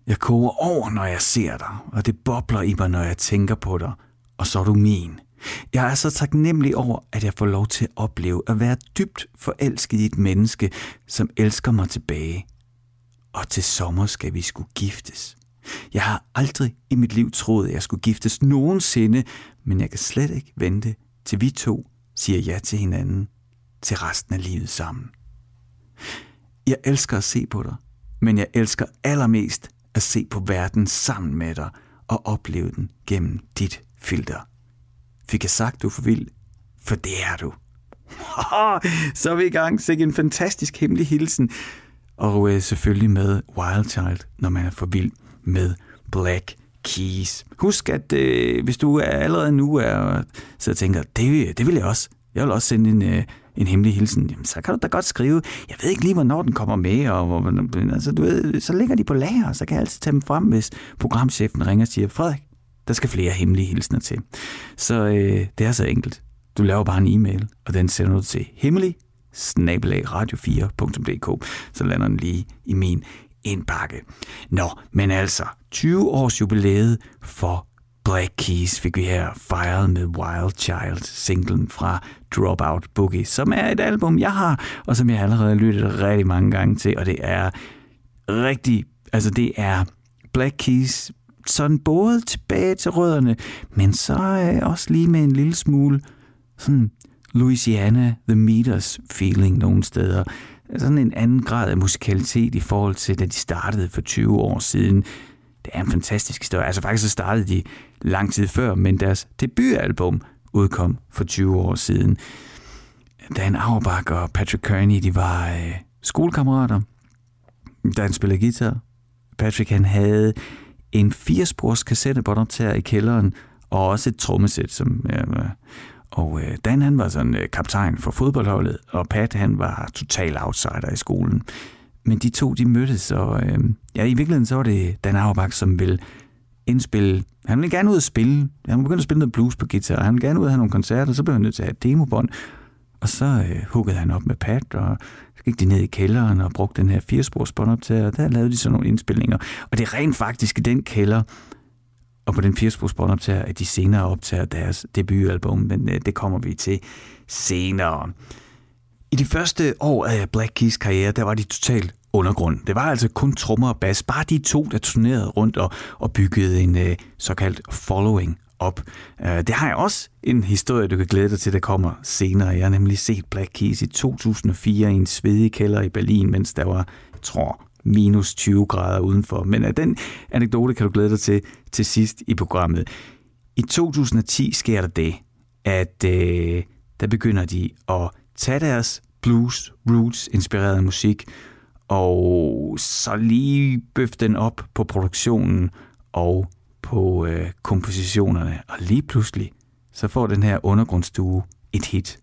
Jeg 0.08 0.20
koger 0.20 0.64
over, 0.64 0.90
når 0.90 1.06
jeg 1.06 1.22
ser 1.22 1.58
dig, 1.58 1.78
og 1.88 2.06
det 2.06 2.16
bobler 2.26 2.62
i 2.62 2.74
mig, 2.74 2.90
når 2.90 3.02
jeg 3.02 3.18
tænker 3.18 3.56
på 3.56 3.78
dig. 3.78 3.92
Og 4.38 4.48
så 4.48 4.60
er 4.60 4.64
du 4.64 4.74
min. 4.74 5.20
Jeg 5.74 5.92
er 5.92 5.96
så 5.96 6.10
taknemmelig 6.10 6.76
over, 6.76 7.00
at 7.12 7.24
jeg 7.24 7.34
får 7.38 7.46
lov 7.46 7.68
til 7.68 7.86
at 7.86 7.92
opleve 7.96 8.42
at 8.48 8.60
være 8.60 8.78
dybt 8.98 9.28
forelsket 9.38 10.00
i 10.00 10.06
et 10.06 10.18
menneske, 10.18 10.72
som 11.08 11.30
elsker 11.38 11.72
mig 11.72 11.90
tilbage. 11.90 12.46
Og 13.34 13.50
til 13.50 13.64
sommer 13.64 14.06
skal 14.06 14.34
vi 14.34 14.42
skulle 14.42 14.70
giftes. 14.76 15.38
Jeg 15.94 16.02
har 16.02 16.26
aldrig 16.36 16.76
i 16.90 16.96
mit 16.96 17.14
liv 17.14 17.32
troet, 17.32 17.68
at 17.68 17.74
jeg 17.74 17.84
skulle 17.84 18.02
giftes 18.02 18.42
nogensinde, 18.42 19.24
men 19.66 19.80
jeg 19.80 19.90
kan 19.90 20.00
slet 20.00 20.30
ikke 20.30 20.54
vente, 20.58 20.96
til 21.26 21.42
vi 21.42 21.50
to 21.50 21.88
siger 22.16 22.40
ja 22.40 22.60
til 22.60 22.80
hinanden 22.80 23.28
til 23.82 23.98
resten 23.98 24.36
af 24.36 24.44
livet 24.44 24.70
sammen. 24.70 25.10
Jeg 26.68 26.78
elsker 26.84 27.18
at 27.18 27.24
se 27.24 27.46
på 27.46 27.64
dig, 27.64 27.76
men 28.22 28.38
jeg 28.38 28.48
elsker 28.54 28.86
allermest 29.04 29.70
at 29.94 30.02
se 30.04 30.28
på 30.30 30.40
verden 30.40 30.88
sammen 30.88 31.36
med 31.36 31.56
dig 31.56 31.70
og 32.08 32.26
opleve 32.26 32.72
den 32.72 32.90
gennem 33.08 33.40
dit 33.60 33.82
filter. 33.98 34.40
Fik 35.30 35.44
jeg 35.44 35.50
sagt, 35.50 35.82
du 35.82 35.88
er 35.88 35.92
for 35.92 36.02
vild? 36.02 36.28
For 36.82 36.96
det 36.96 37.24
er 37.24 37.36
du. 37.38 37.54
Så 39.20 39.32
er 39.32 39.36
vi 39.36 39.46
i 39.46 39.50
gang. 39.50 39.82
Sikke 39.82 40.04
en 40.04 40.14
fantastisk 40.14 40.78
hemmelig 40.78 41.08
hilsen. 41.08 41.50
Og 42.18 42.50
øh, 42.50 42.62
selvfølgelig 42.62 43.10
med 43.10 43.42
Wild 43.58 43.90
Child, 43.90 44.20
når 44.40 44.50
man 44.50 44.66
er 44.66 44.70
for 44.70 44.86
vild 44.86 45.12
med 45.44 45.76
Black 46.12 46.56
Keys. 46.86 47.46
Husk, 47.58 47.90
at 47.90 48.14
øh, 48.14 48.64
hvis 48.64 48.78
du 48.78 49.00
allerede 49.00 49.52
nu 49.52 49.76
er 49.76 50.22
så 50.60 50.72
og 50.72 50.78
tænker, 50.78 51.04
det, 51.16 51.58
det 51.58 51.68
vil 51.68 51.76
jeg 51.76 51.86
også. 51.86 52.10
Jeg 52.36 52.44
vil 52.44 52.52
også 52.52 52.68
sende 52.68 52.90
en, 52.90 53.02
øh, 53.02 53.24
en 53.56 53.68
hemmelig 53.68 53.96
hilsen. 53.96 54.30
Jamen, 54.30 54.46
så 54.46 54.62
kan 54.62 54.74
du 54.74 54.80
da 54.82 54.88
godt 54.88 55.06
skrive, 55.06 55.42
jeg 55.70 55.78
ved 55.82 55.90
ikke 55.90 56.02
lige, 56.02 56.14
hvornår 56.14 56.42
den 56.42 56.54
kommer 56.54 56.76
med, 56.76 57.10
og 57.10 57.26
hvor, 57.26 57.94
altså, 57.94 58.12
du 58.12 58.22
ved, 58.22 58.62
så 58.62 58.74
ligger 58.74 58.96
de 58.96 59.04
på 59.04 59.14
lager, 59.14 59.54
så 59.54 59.66
kan 59.66 59.76
jeg 59.76 59.82
altid 59.82 60.00
tage 60.00 60.12
dem 60.12 60.22
frem, 60.22 60.44
hvis 60.44 60.72
programchefen 61.00 61.68
ringer 61.68 61.86
og 61.86 61.88
siger, 61.88 62.08
Frederik, 62.08 62.42
der 62.88 62.94
skal 62.94 63.10
flere 63.10 63.32
hemmelige 63.32 63.68
hilsner 63.68 64.00
til. 64.00 64.18
Så 64.78 65.06
øh, 65.06 65.48
det 65.58 65.66
er 65.66 65.72
så 65.72 65.86
enkelt. 65.86 66.22
Du 66.58 66.64
laver 66.64 66.84
bare 66.84 66.98
en 66.98 67.08
e-mail, 67.08 67.48
og 67.66 67.74
den 67.74 67.90
sender 67.90 68.16
du 68.16 68.24
til 68.24 68.48
hemmelig 68.56 68.96
radio4.dk, 69.36 71.48
så 71.74 71.84
lander 71.84 72.08
den 72.08 72.18
lige 72.18 72.46
i 72.66 72.74
min 72.74 73.04
indbakke. 73.44 74.02
Nå, 74.50 74.70
men 74.92 75.12
altså, 75.12 75.44
20 75.76 76.10
års 76.10 76.42
jubilæet 76.42 76.98
for 77.22 77.68
Black 78.04 78.34
Keys 78.38 78.80
fik 78.80 78.98
vi 78.98 79.04
her 79.04 79.30
fejret 79.36 79.90
med 79.90 80.06
Wild 80.06 80.52
Child, 80.58 81.04
singlen 81.04 81.70
fra 81.70 82.04
Dropout 82.36 82.86
Boogie, 82.94 83.26
som 83.26 83.54
er 83.56 83.70
et 83.72 83.80
album, 83.80 84.20
jeg 84.20 84.32
har, 84.32 84.64
og 84.88 84.96
som 84.96 85.10
jeg 85.10 85.20
allerede 85.20 85.50
har 85.50 85.56
lyttet 85.56 86.00
rigtig 86.00 86.28
mange 86.28 86.52
gange 86.52 86.76
til, 86.76 86.98
og 86.98 87.06
det 87.06 87.16
er 87.20 87.50
rigtig, 88.30 88.86
altså 89.14 89.30
det 89.30 89.52
er 89.56 89.86
Black 90.34 90.56
Keys 90.58 91.12
sådan 91.48 91.80
både 91.80 92.22
tilbage 92.22 92.76
til 92.76 92.92
rødderne, 92.92 93.36
men 93.74 93.94
så 93.94 94.14
øh, 94.14 94.70
også 94.70 94.88
lige 94.90 95.08
med 95.08 95.24
en 95.24 95.32
lille 95.32 95.56
smule 95.56 96.02
sådan 96.58 96.92
Louisiana 97.34 98.16
The 98.28 98.36
Meters 98.36 99.00
feeling 99.12 99.58
nogle 99.58 99.84
steder. 99.84 100.24
Sådan 100.78 100.98
en 100.98 101.14
anden 101.14 101.42
grad 101.42 101.70
af 101.70 101.78
musikalitet 101.78 102.56
i 102.56 102.60
forhold 102.60 102.96
til, 102.96 103.20
da 103.20 103.26
de 103.26 103.34
startede 103.34 103.90
for 103.90 104.02
20 104.02 104.40
år 104.40 104.60
siden. 104.60 105.04
Det 105.66 105.72
er 105.74 105.82
en 105.82 105.92
fantastisk 105.92 106.42
historie. 106.42 106.66
Altså 106.66 106.82
faktisk 106.82 107.04
så 107.04 107.10
startede 107.10 107.48
de 107.48 107.64
lang 108.02 108.34
tid 108.34 108.48
før, 108.48 108.76
men 108.76 109.00
deres 109.00 109.28
debutalbum 109.40 110.22
udkom 110.54 110.98
for 111.10 111.24
20 111.24 111.56
år 111.56 111.76
siden. 111.76 112.18
Dan 113.38 113.56
Auerbach 113.56 114.12
og 114.12 114.32
Patrick 114.32 114.64
Kearney, 114.64 115.00
de 115.00 115.16
var 115.16 115.50
øh, 115.50 115.76
skolekammerater. 116.02 116.82
Dan 117.98 118.14
spillede 118.14 118.40
guitar. 118.40 118.78
Patrick 119.38 119.70
han 119.70 119.86
havde 119.86 120.34
en 120.92 121.12
firespors 121.12 121.84
kassettebåndoptager 121.84 122.74
i 122.74 122.82
kælderen, 122.82 123.34
og 123.70 123.88
også 123.88 124.10
et 124.10 124.18
trommesæt, 124.18 124.72
som... 124.72 125.06
Øh, 125.10 125.46
og 126.12 126.42
øh, 126.42 126.58
Dan 126.66 126.82
han 126.82 126.98
var 126.98 127.08
sådan 127.08 127.36
øh, 127.36 127.50
kaptajn 127.54 127.98
for 127.98 128.12
fodboldholdet, 128.12 128.78
og 128.90 129.08
Pat 129.10 129.34
han 129.34 129.60
var 129.60 129.90
total 129.94 130.38
outsider 130.42 130.94
i 130.94 130.96
skolen. 130.96 131.42
Men 132.06 132.18
de 132.18 132.30
to, 132.30 132.54
de 132.54 132.66
mødtes, 132.66 133.12
og 133.12 133.44
øh, 133.44 133.60
ja, 133.96 134.04
i 134.04 134.14
virkeligheden 134.14 134.46
så 134.46 134.56
var 134.56 134.64
det 134.64 135.04
Dan 135.04 135.16
Auerbach, 135.16 135.58
som 135.58 135.80
ville 135.80 136.00
indspille. 136.68 137.24
Han 137.46 137.62
ville 137.62 137.78
gerne 137.78 137.92
ud 137.92 137.98
at 137.98 138.04
spille. 138.04 138.50
Han 138.68 138.84
begyndte 138.84 139.00
at 139.02 139.04
spille 139.04 139.20
noget 139.20 139.32
blues 139.32 139.56
på 139.56 139.66
guitar, 139.68 140.04
han 140.04 140.14
ville 140.14 140.28
gerne 140.28 140.40
ud 140.40 140.46
at 140.46 140.52
have 140.52 140.58
nogle 140.58 140.72
koncerter, 140.72 141.14
så 141.14 141.24
blev 141.24 141.34
han 141.34 141.42
nødt 141.42 141.56
til 141.56 141.62
at 141.62 141.68
have 141.68 141.72
et 141.72 141.84
demobånd. 141.84 142.30
Og 143.02 143.10
så 143.10 143.26
øh, 143.26 143.64
huggede 143.70 143.98
han 143.98 144.12
op 144.12 144.26
med 144.26 144.36
Pat, 144.36 144.74
og 144.74 144.98
så 145.38 145.44
gik 145.44 145.60
de 145.60 145.66
ned 145.66 145.80
i 145.80 145.86
kælderen 145.86 146.42
og 146.42 146.52
brugte 146.52 146.82
den 146.82 146.90
her 146.90 147.00
firespors 147.00 147.52
båndoptager, 147.52 148.06
og 148.06 148.18
der 148.18 148.28
lavede 148.28 148.52
de 148.52 148.58
sådan 148.58 148.72
nogle 148.72 148.88
indspilninger. 148.88 149.38
Og 149.72 149.78
det 149.78 149.84
er 149.84 149.94
rent 149.94 150.16
faktisk 150.16 150.60
i 150.60 150.62
den 150.62 150.84
kælder, 150.84 151.22
og 152.26 152.34
på 152.34 152.42
den 152.42 152.56
firespors 152.56 152.94
båndoptager, 152.94 153.42
at 153.42 153.60
de 153.60 153.66
senere 153.66 154.06
optager 154.06 154.46
deres 154.46 154.86
debutalbum, 154.96 155.60
men 155.60 155.90
øh, 155.90 156.00
det 156.06 156.14
kommer 156.14 156.40
vi 156.40 156.54
til 156.54 156.80
senere. 157.28 158.12
I 159.16 159.18
de 159.18 159.26
første 159.26 159.74
år 159.80 160.06
af 160.06 160.30
Black 160.30 160.52
Keys 160.56 160.78
karriere, 160.78 161.12
der 161.12 161.24
var 161.24 161.34
de 161.34 161.44
totalt 161.44 161.96
undergrund. 162.14 162.60
Det 162.68 162.76
var 162.76 162.82
altså 162.82 163.10
kun 163.10 163.34
trommer 163.34 163.70
og 163.70 163.80
bas, 163.80 164.04
bare 164.04 164.24
de 164.30 164.38
to, 164.38 164.64
der 164.64 164.78
turnerede 164.78 165.30
rundt 165.30 165.58
og, 165.58 165.72
og 166.00 166.14
byggede 166.14 166.62
en 166.62 166.78
øh, 166.78 166.96
såkaldt 167.18 167.62
following 167.72 168.40
op. 168.60 168.82
Øh, 169.26 169.38
det 169.38 169.50
har 169.50 169.68
jeg 169.68 169.76
også 169.76 170.10
en 170.24 170.44
historie, 170.44 170.88
du 170.88 170.98
kan 170.98 171.06
glæde 171.06 171.30
dig 171.30 171.40
til, 171.40 171.54
der 171.54 171.60
kommer 171.60 172.00
senere. 172.04 172.48
Jeg 172.48 172.66
har 172.66 172.70
nemlig 172.70 173.00
set 173.00 173.26
Black 173.26 173.50
Keys 173.54 173.82
i 173.82 173.88
2004 173.88 174.92
i 174.92 174.96
en 174.96 175.06
svedig 175.06 175.52
kælder 175.52 175.82
i 175.82 175.90
Berlin, 175.90 176.32
mens 176.32 176.54
der 176.54 176.66
var, 176.66 176.88
jeg 177.14 177.22
tror, 177.22 177.62
minus 177.84 178.36
20 178.36 178.66
grader 178.66 179.00
udenfor. 179.00 179.44
Men 179.44 179.66
af 179.66 179.76
den 179.76 179.98
anekdote 180.32 180.74
kan 180.74 180.86
du 180.86 180.92
glæde 180.94 181.10
dig 181.10 181.20
til 181.20 181.42
til 181.72 181.86
sidst 181.86 182.22
i 182.28 182.36
programmet. 182.36 182.90
I 183.56 183.62
2010 183.62 184.54
sker 184.54 184.82
der 184.82 184.88
det, 184.88 185.16
at 185.66 186.04
øh, 186.06 186.64
der 187.00 187.08
begynder 187.08 187.46
de 187.46 187.70
at 187.90 188.10
tage 188.36 188.60
deres 188.60 189.02
blues, 189.26 189.74
roots, 189.90 190.30
inspireret 190.32 190.84
musik, 190.84 191.26
og 191.88 192.76
så 192.80 193.16
lige 193.16 193.82
bøf 193.94 194.10
den 194.12 194.36
op 194.36 194.62
på 194.74 194.84
produktionen 194.84 195.70
og 196.14 196.50
på 196.82 197.26
øh, 197.26 197.52
kompositionerne, 197.62 198.62
og 198.68 198.76
lige 198.80 199.02
pludselig, 199.02 199.52
så 199.92 200.08
får 200.08 200.28
den 200.28 200.44
her 200.44 200.66
undergrundsstue 200.66 201.44
et 201.74 201.86
hit. 201.86 202.20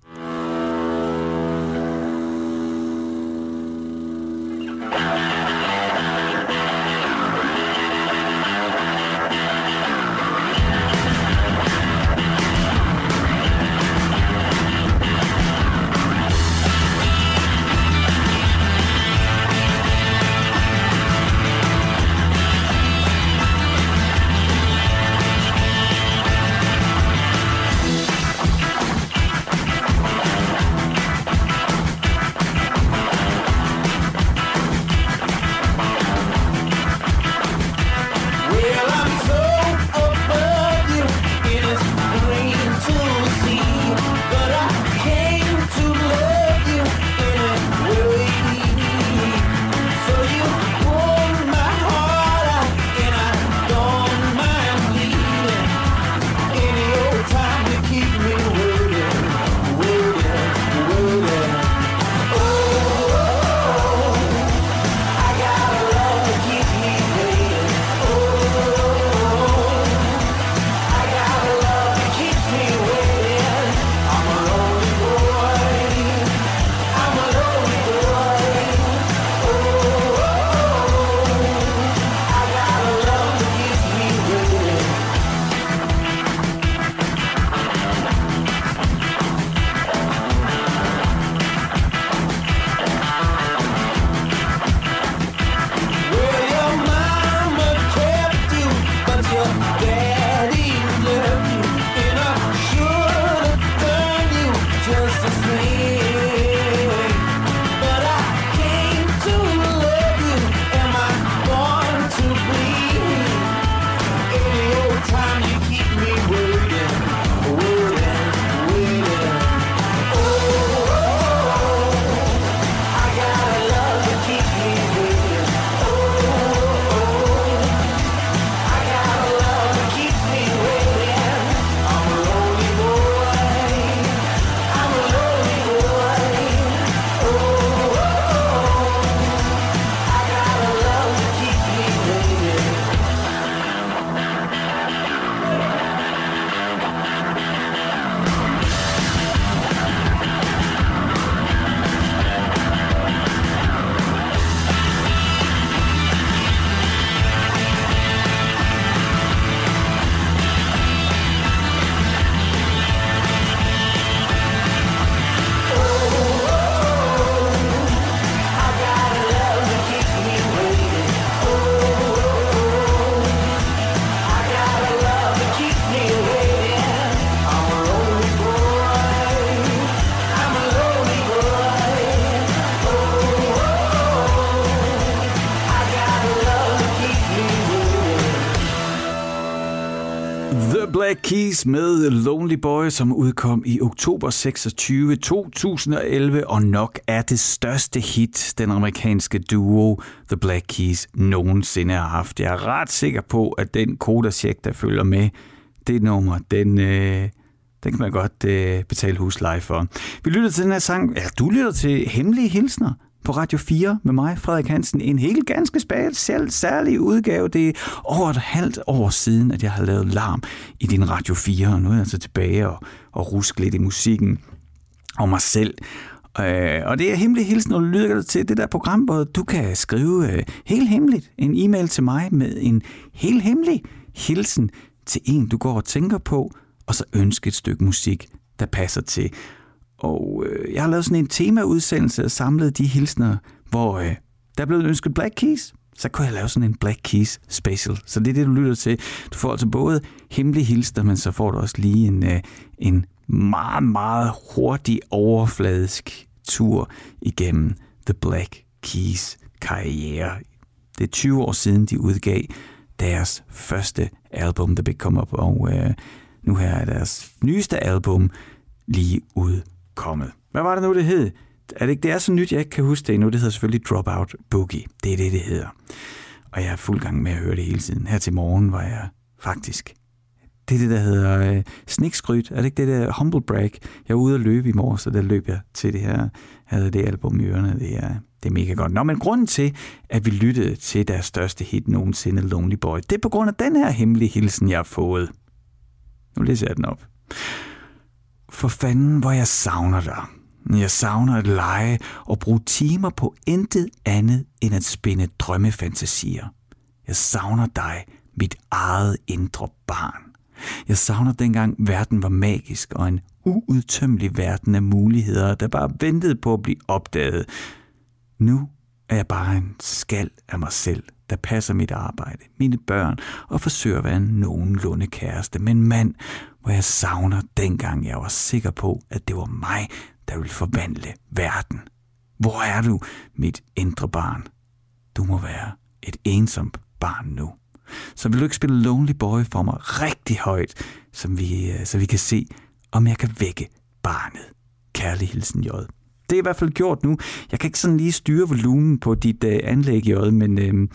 Black 191.52 191.58
Keys 191.58 191.66
med 191.66 192.10
Lonely 192.10 192.54
Boy, 192.54 192.88
som 192.88 193.12
udkom 193.12 193.62
i 193.66 193.80
oktober 193.80 194.30
26, 194.30 195.16
2011, 195.16 196.48
og 196.48 196.62
nok 196.62 196.98
er 197.06 197.22
det 197.22 197.38
største 197.38 198.00
hit, 198.00 198.54
den 198.58 198.70
amerikanske 198.70 199.38
duo 199.38 200.00
The 200.28 200.36
Black 200.36 200.64
Keys 200.68 201.08
nogensinde 201.14 201.94
har 201.94 202.08
haft. 202.08 202.40
Jeg 202.40 202.52
er 202.52 202.66
ret 202.66 202.90
sikker 202.90 203.20
på, 203.20 203.48
at 203.48 203.74
den 203.74 203.96
kodercheck, 203.96 204.64
der 204.64 204.72
følger 204.72 205.02
med 205.02 205.30
det 205.86 206.02
nummer, 206.02 206.38
den, 206.50 206.78
øh, 206.78 207.28
den 207.84 207.92
kan 207.92 207.98
man 207.98 208.10
godt 208.10 208.44
øh, 208.44 208.84
betale 208.84 209.18
husleje 209.18 209.60
for. 209.60 209.86
Vi 210.24 210.30
lytter 210.30 210.50
til 210.50 210.64
den 210.64 210.72
her 210.72 210.78
sang, 210.78 211.16
ja, 211.16 211.24
du 211.38 211.50
lytter 211.50 211.72
til 211.72 212.08
Hemmelige 212.08 212.48
Hilsner 212.48 212.92
på 213.24 213.32
Radio 213.32 213.58
4 213.58 213.98
med 214.02 214.12
mig, 214.12 214.38
Frederik 214.38 214.68
Hansen. 214.68 215.00
En 215.00 215.18
helt 215.18 215.46
ganske 215.46 215.80
speciel, 215.80 216.50
særlig 216.50 217.00
udgave. 217.00 217.48
Det 217.48 217.68
er 217.68 218.00
over 218.04 218.30
et 218.30 218.36
halvt 218.36 218.78
år 218.86 219.10
siden, 219.10 219.52
at 219.52 219.62
jeg 219.62 219.72
har 219.72 219.84
lavet 219.84 220.14
larm 220.14 220.42
i 220.80 220.86
din 220.86 221.10
Radio 221.10 221.34
4, 221.34 221.68
og 221.68 221.82
nu 221.82 221.88
er 221.88 221.92
jeg 221.92 222.00
altså 222.00 222.18
tilbage 222.18 222.68
og, 222.68 222.82
og 223.12 223.32
rusk 223.32 223.60
lidt 223.60 223.74
i 223.74 223.78
musikken 223.78 224.38
og 225.18 225.28
mig 225.28 225.40
selv. 225.40 225.74
Øh, 226.40 226.80
og 226.84 226.98
det 226.98 227.12
er 227.12 227.14
hemmelig 227.14 227.46
hilsen, 227.46 227.70
når 227.70 227.78
du 227.78 227.84
lytter 227.84 228.22
til 228.22 228.48
det 228.48 228.56
der 228.56 228.66
program, 228.66 229.00
hvor 229.00 229.24
du 229.24 229.44
kan 229.44 229.76
skrive 229.76 230.32
øh, 230.32 230.42
helt 230.66 230.88
hemmeligt 230.88 231.30
en 231.38 231.54
e-mail 231.56 231.88
til 231.88 232.02
mig 232.02 232.28
med 232.32 232.56
en 232.60 232.82
helt 233.12 233.42
hemmelig 233.42 233.82
hilsen 234.14 234.70
til 235.06 235.20
en, 235.24 235.48
du 235.48 235.56
går 235.56 235.72
og 235.72 235.84
tænker 235.84 236.18
på, 236.18 236.50
og 236.86 236.94
så 236.94 237.04
ønske 237.12 237.48
et 237.48 237.54
stykke 237.54 237.84
musik, 237.84 238.28
der 238.58 238.66
passer 238.66 239.00
til. 239.00 239.30
Og 240.02 240.44
øh, 240.46 240.74
jeg 240.74 240.82
har 240.82 240.90
lavet 240.90 241.04
sådan 241.04 241.18
en 241.18 241.26
temaudsendelse 241.26 242.24
og 242.24 242.30
samlet 242.30 242.78
de 242.78 242.86
hilsner, 242.86 243.36
hvor 243.70 243.98
øh, 243.98 244.14
der 244.56 244.62
er 244.62 244.66
blevet 244.66 244.84
ønsket 244.84 245.14
Black 245.14 245.34
Keys. 245.36 245.72
Så 245.98 246.08
kunne 246.08 246.24
jeg 246.24 246.34
lave 246.34 246.48
sådan 246.48 246.68
en 246.68 246.74
Black 246.74 247.00
Keys 247.02 247.40
special. 247.48 247.98
Så 248.06 248.20
det 248.20 248.28
er 248.28 248.34
det, 248.34 248.46
du 248.46 248.52
lytter 248.52 248.74
til. 248.74 248.98
Du 249.32 249.38
får 249.38 249.50
altså 249.50 249.66
både 249.66 250.00
hemmelige 250.30 250.64
hilsner, 250.64 251.02
men 251.02 251.16
så 251.16 251.30
får 251.30 251.50
du 251.50 251.58
også 251.58 251.74
lige 251.78 252.06
en, 252.06 252.26
øh, 252.26 252.40
en 252.78 253.06
meget, 253.26 253.82
meget 253.82 254.32
hurtig 254.54 255.00
overfladisk 255.10 256.28
tur 256.48 256.90
igennem 257.22 257.74
The 258.06 258.14
Black 258.14 258.64
Keys 258.82 259.38
karriere. 259.60 260.30
Det 260.98 261.04
er 261.04 261.08
20 261.08 261.42
år 261.42 261.52
siden, 261.52 261.86
de 261.86 262.00
udgav 262.00 262.42
deres 263.00 263.44
første 263.48 264.10
album, 264.30 264.76
The 264.76 264.82
Big 264.82 264.96
Come 264.96 265.20
Up, 265.22 265.28
og 265.32 265.68
øh, 265.72 265.90
nu 266.42 266.54
her 266.54 266.68
er 266.68 266.84
deres 266.84 267.32
nyeste 267.44 267.84
album 267.84 268.30
lige 268.86 269.20
kommet. 270.02 270.30
Hvad 270.50 270.62
var 270.62 270.74
det 270.74 270.82
nu, 270.84 270.94
det 270.94 271.04
hed? 271.04 271.30
Er 271.76 271.86
det, 271.86 271.90
ikke, 271.90 272.00
det 272.00 272.10
er 272.10 272.18
så 272.18 272.32
nyt, 272.32 272.52
jeg 272.52 272.58
ikke 272.58 272.70
kan 272.70 272.84
huske 272.84 273.06
det 273.06 273.14
endnu. 273.14 273.28
Det 273.28 273.40
hedder 273.40 273.50
selvfølgelig 273.50 273.86
Dropout 273.86 274.34
Boogie. 274.50 274.84
Det 275.04 275.12
er 275.12 275.16
det, 275.16 275.32
det 275.32 275.40
hedder. 275.40 275.66
Og 276.52 276.62
jeg 276.62 276.72
er 276.72 276.76
fuld 276.76 277.00
gang 277.00 277.22
med 277.22 277.32
at 277.32 277.38
høre 277.38 277.56
det 277.56 277.64
hele 277.64 277.78
tiden. 277.78 278.06
Her 278.06 278.18
til 278.18 278.32
morgen 278.32 278.72
var 278.72 278.82
jeg 278.82 279.08
faktisk 279.40 279.94
det 280.68 280.74
er 280.74 280.78
det, 280.78 280.90
der 280.90 280.98
hedder 280.98 281.52
øh, 281.52 281.62
snikskryt. 281.86 282.50
Er 282.50 282.56
det 282.56 282.64
ikke 282.64 282.76
det 282.76 282.88
der 282.88 283.12
humble 283.12 283.40
brag? 283.40 283.70
Jeg 284.08 284.16
var 284.16 284.22
ude 284.22 284.34
at 284.34 284.40
løbe 284.40 284.68
i 284.68 284.72
morges, 284.72 285.00
så 285.00 285.10
der 285.10 285.22
løb 285.22 285.48
jeg 285.48 285.60
til 285.74 285.92
det 285.92 286.00
her. 286.00 286.28
havde 286.64 286.90
det 286.90 287.06
album 287.06 287.40
i 287.40 287.44
ørerne. 287.44 287.78
Det 287.78 287.96
er, 287.96 288.14
det 288.42 288.48
er 288.48 288.52
mega 288.52 288.72
godt. 288.72 288.92
Nå, 288.92 289.02
men 289.02 289.18
grunden 289.18 289.46
til, 289.46 289.76
at 290.10 290.26
vi 290.26 290.30
lyttede 290.30 290.74
til 290.74 291.08
deres 291.08 291.24
største 291.24 291.64
hit 291.64 291.88
nogensinde, 291.88 292.42
Lonely 292.42 292.74
Boy, 292.74 292.98
det 292.98 293.12
er 293.12 293.20
på 293.22 293.28
grund 293.28 293.48
af 293.48 293.54
den 293.54 293.76
her 293.76 293.90
hemmelige 293.90 294.28
hilsen, 294.28 294.70
jeg 294.70 294.78
har 294.78 294.82
fået. 294.82 295.30
Nu 296.36 296.42
læser 296.42 296.66
jeg 296.68 296.76
den 296.76 296.84
op. 296.84 297.06
For 298.52 298.68
fanden, 298.68 299.18
hvor 299.18 299.30
jeg 299.30 299.46
savner 299.46 300.00
dig. 300.00 300.24
Jeg 300.70 300.90
savner 300.90 301.36
at 301.36 301.46
lege 301.46 301.98
og 302.26 302.38
bruge 302.38 302.60
timer 302.66 303.10
på 303.10 303.34
intet 303.46 303.88
andet 304.04 304.44
end 304.60 304.74
at 304.74 304.84
spænde 304.84 305.28
drømmefantasier. 305.38 306.46
Jeg 307.06 307.16
savner 307.16 307.66
dig, 307.76 308.04
mit 308.36 308.56
eget 308.70 309.16
indre 309.26 309.68
barn. 309.86 310.22
Jeg 310.88 310.98
savner 310.98 311.32
dengang 311.32 311.74
verden 311.78 312.22
var 312.22 312.28
magisk 312.28 312.92
og 312.92 313.08
en 313.08 313.20
uudtømmelig 313.44 314.36
verden 314.36 314.74
af 314.74 314.82
muligheder, 314.82 315.54
der 315.54 315.68
bare 315.68 315.90
ventede 316.00 316.34
på 316.34 316.54
at 316.54 316.62
blive 316.62 316.76
opdaget. 316.88 317.48
Nu 318.38 318.68
er 319.08 319.16
jeg 319.16 319.26
bare 319.26 319.56
en 319.56 319.76
skal 319.80 320.30
af 320.48 320.58
mig 320.58 320.72
selv, 320.72 321.02
der 321.30 321.36
passer 321.36 321.74
mit 321.74 321.90
arbejde, 321.90 322.44
mine 322.58 322.78
børn 322.86 323.18
og 323.48 323.60
forsøger 323.60 323.98
at 323.98 324.04
være 324.04 324.16
en 324.16 324.22
nogenlunde 324.22 325.06
kæreste 325.06 325.58
men 325.58 325.82
mand, 325.82 326.14
hvor 326.62 326.72
jeg 326.72 326.84
savner 326.84 327.42
dengang 327.56 328.06
jeg 328.06 328.16
var 328.16 328.28
sikker 328.28 328.70
på, 328.70 329.00
at 329.10 329.28
det 329.28 329.36
var 329.36 329.44
mig, 329.44 329.88
der 330.28 330.36
ville 330.36 330.52
forvandle 330.52 331.14
verden. 331.30 331.80
Hvor 332.38 332.62
er 332.62 332.82
du, 332.82 333.00
mit 333.34 333.62
indre 333.76 334.08
barn? 334.08 334.46
Du 335.16 335.24
må 335.24 335.38
være 335.38 335.72
et 336.02 336.16
ensomt 336.24 336.80
barn 337.00 337.26
nu. 337.26 337.52
Så 338.14 338.28
vil 338.28 338.38
du 338.38 338.44
ikke 338.44 338.56
spille 338.56 338.82
Lonely 338.82 339.12
Boy 339.12 339.42
for 339.52 339.62
mig 339.62 339.74
rigtig 339.78 340.36
højt, 340.38 340.74
som 341.12 341.38
vi, 341.38 341.70
øh, 341.72 341.86
så 341.86 341.98
vi 341.98 342.06
kan 342.06 342.18
se, 342.18 342.46
om 342.92 343.06
jeg 343.06 343.18
kan 343.18 343.30
vække 343.40 343.68
barnet. 344.02 344.44
Kærlig 344.92 345.28
hilsen, 345.28 345.64
J. 345.64 345.68
Det 346.30 346.36
er 346.36 346.42
i 346.42 346.42
hvert 346.42 346.56
fald 346.56 346.70
gjort 346.70 347.02
nu. 347.02 347.16
Jeg 347.50 347.60
kan 347.60 347.68
ikke 347.68 347.78
sådan 347.78 347.96
lige 347.96 348.12
styre 348.12 348.48
volumen 348.48 348.98
på 348.98 349.14
dit 349.14 349.44
øh, 349.44 349.60
anlæg, 349.64 350.06
J, 350.06 350.12
men 350.30 350.58
øh, 350.58 350.88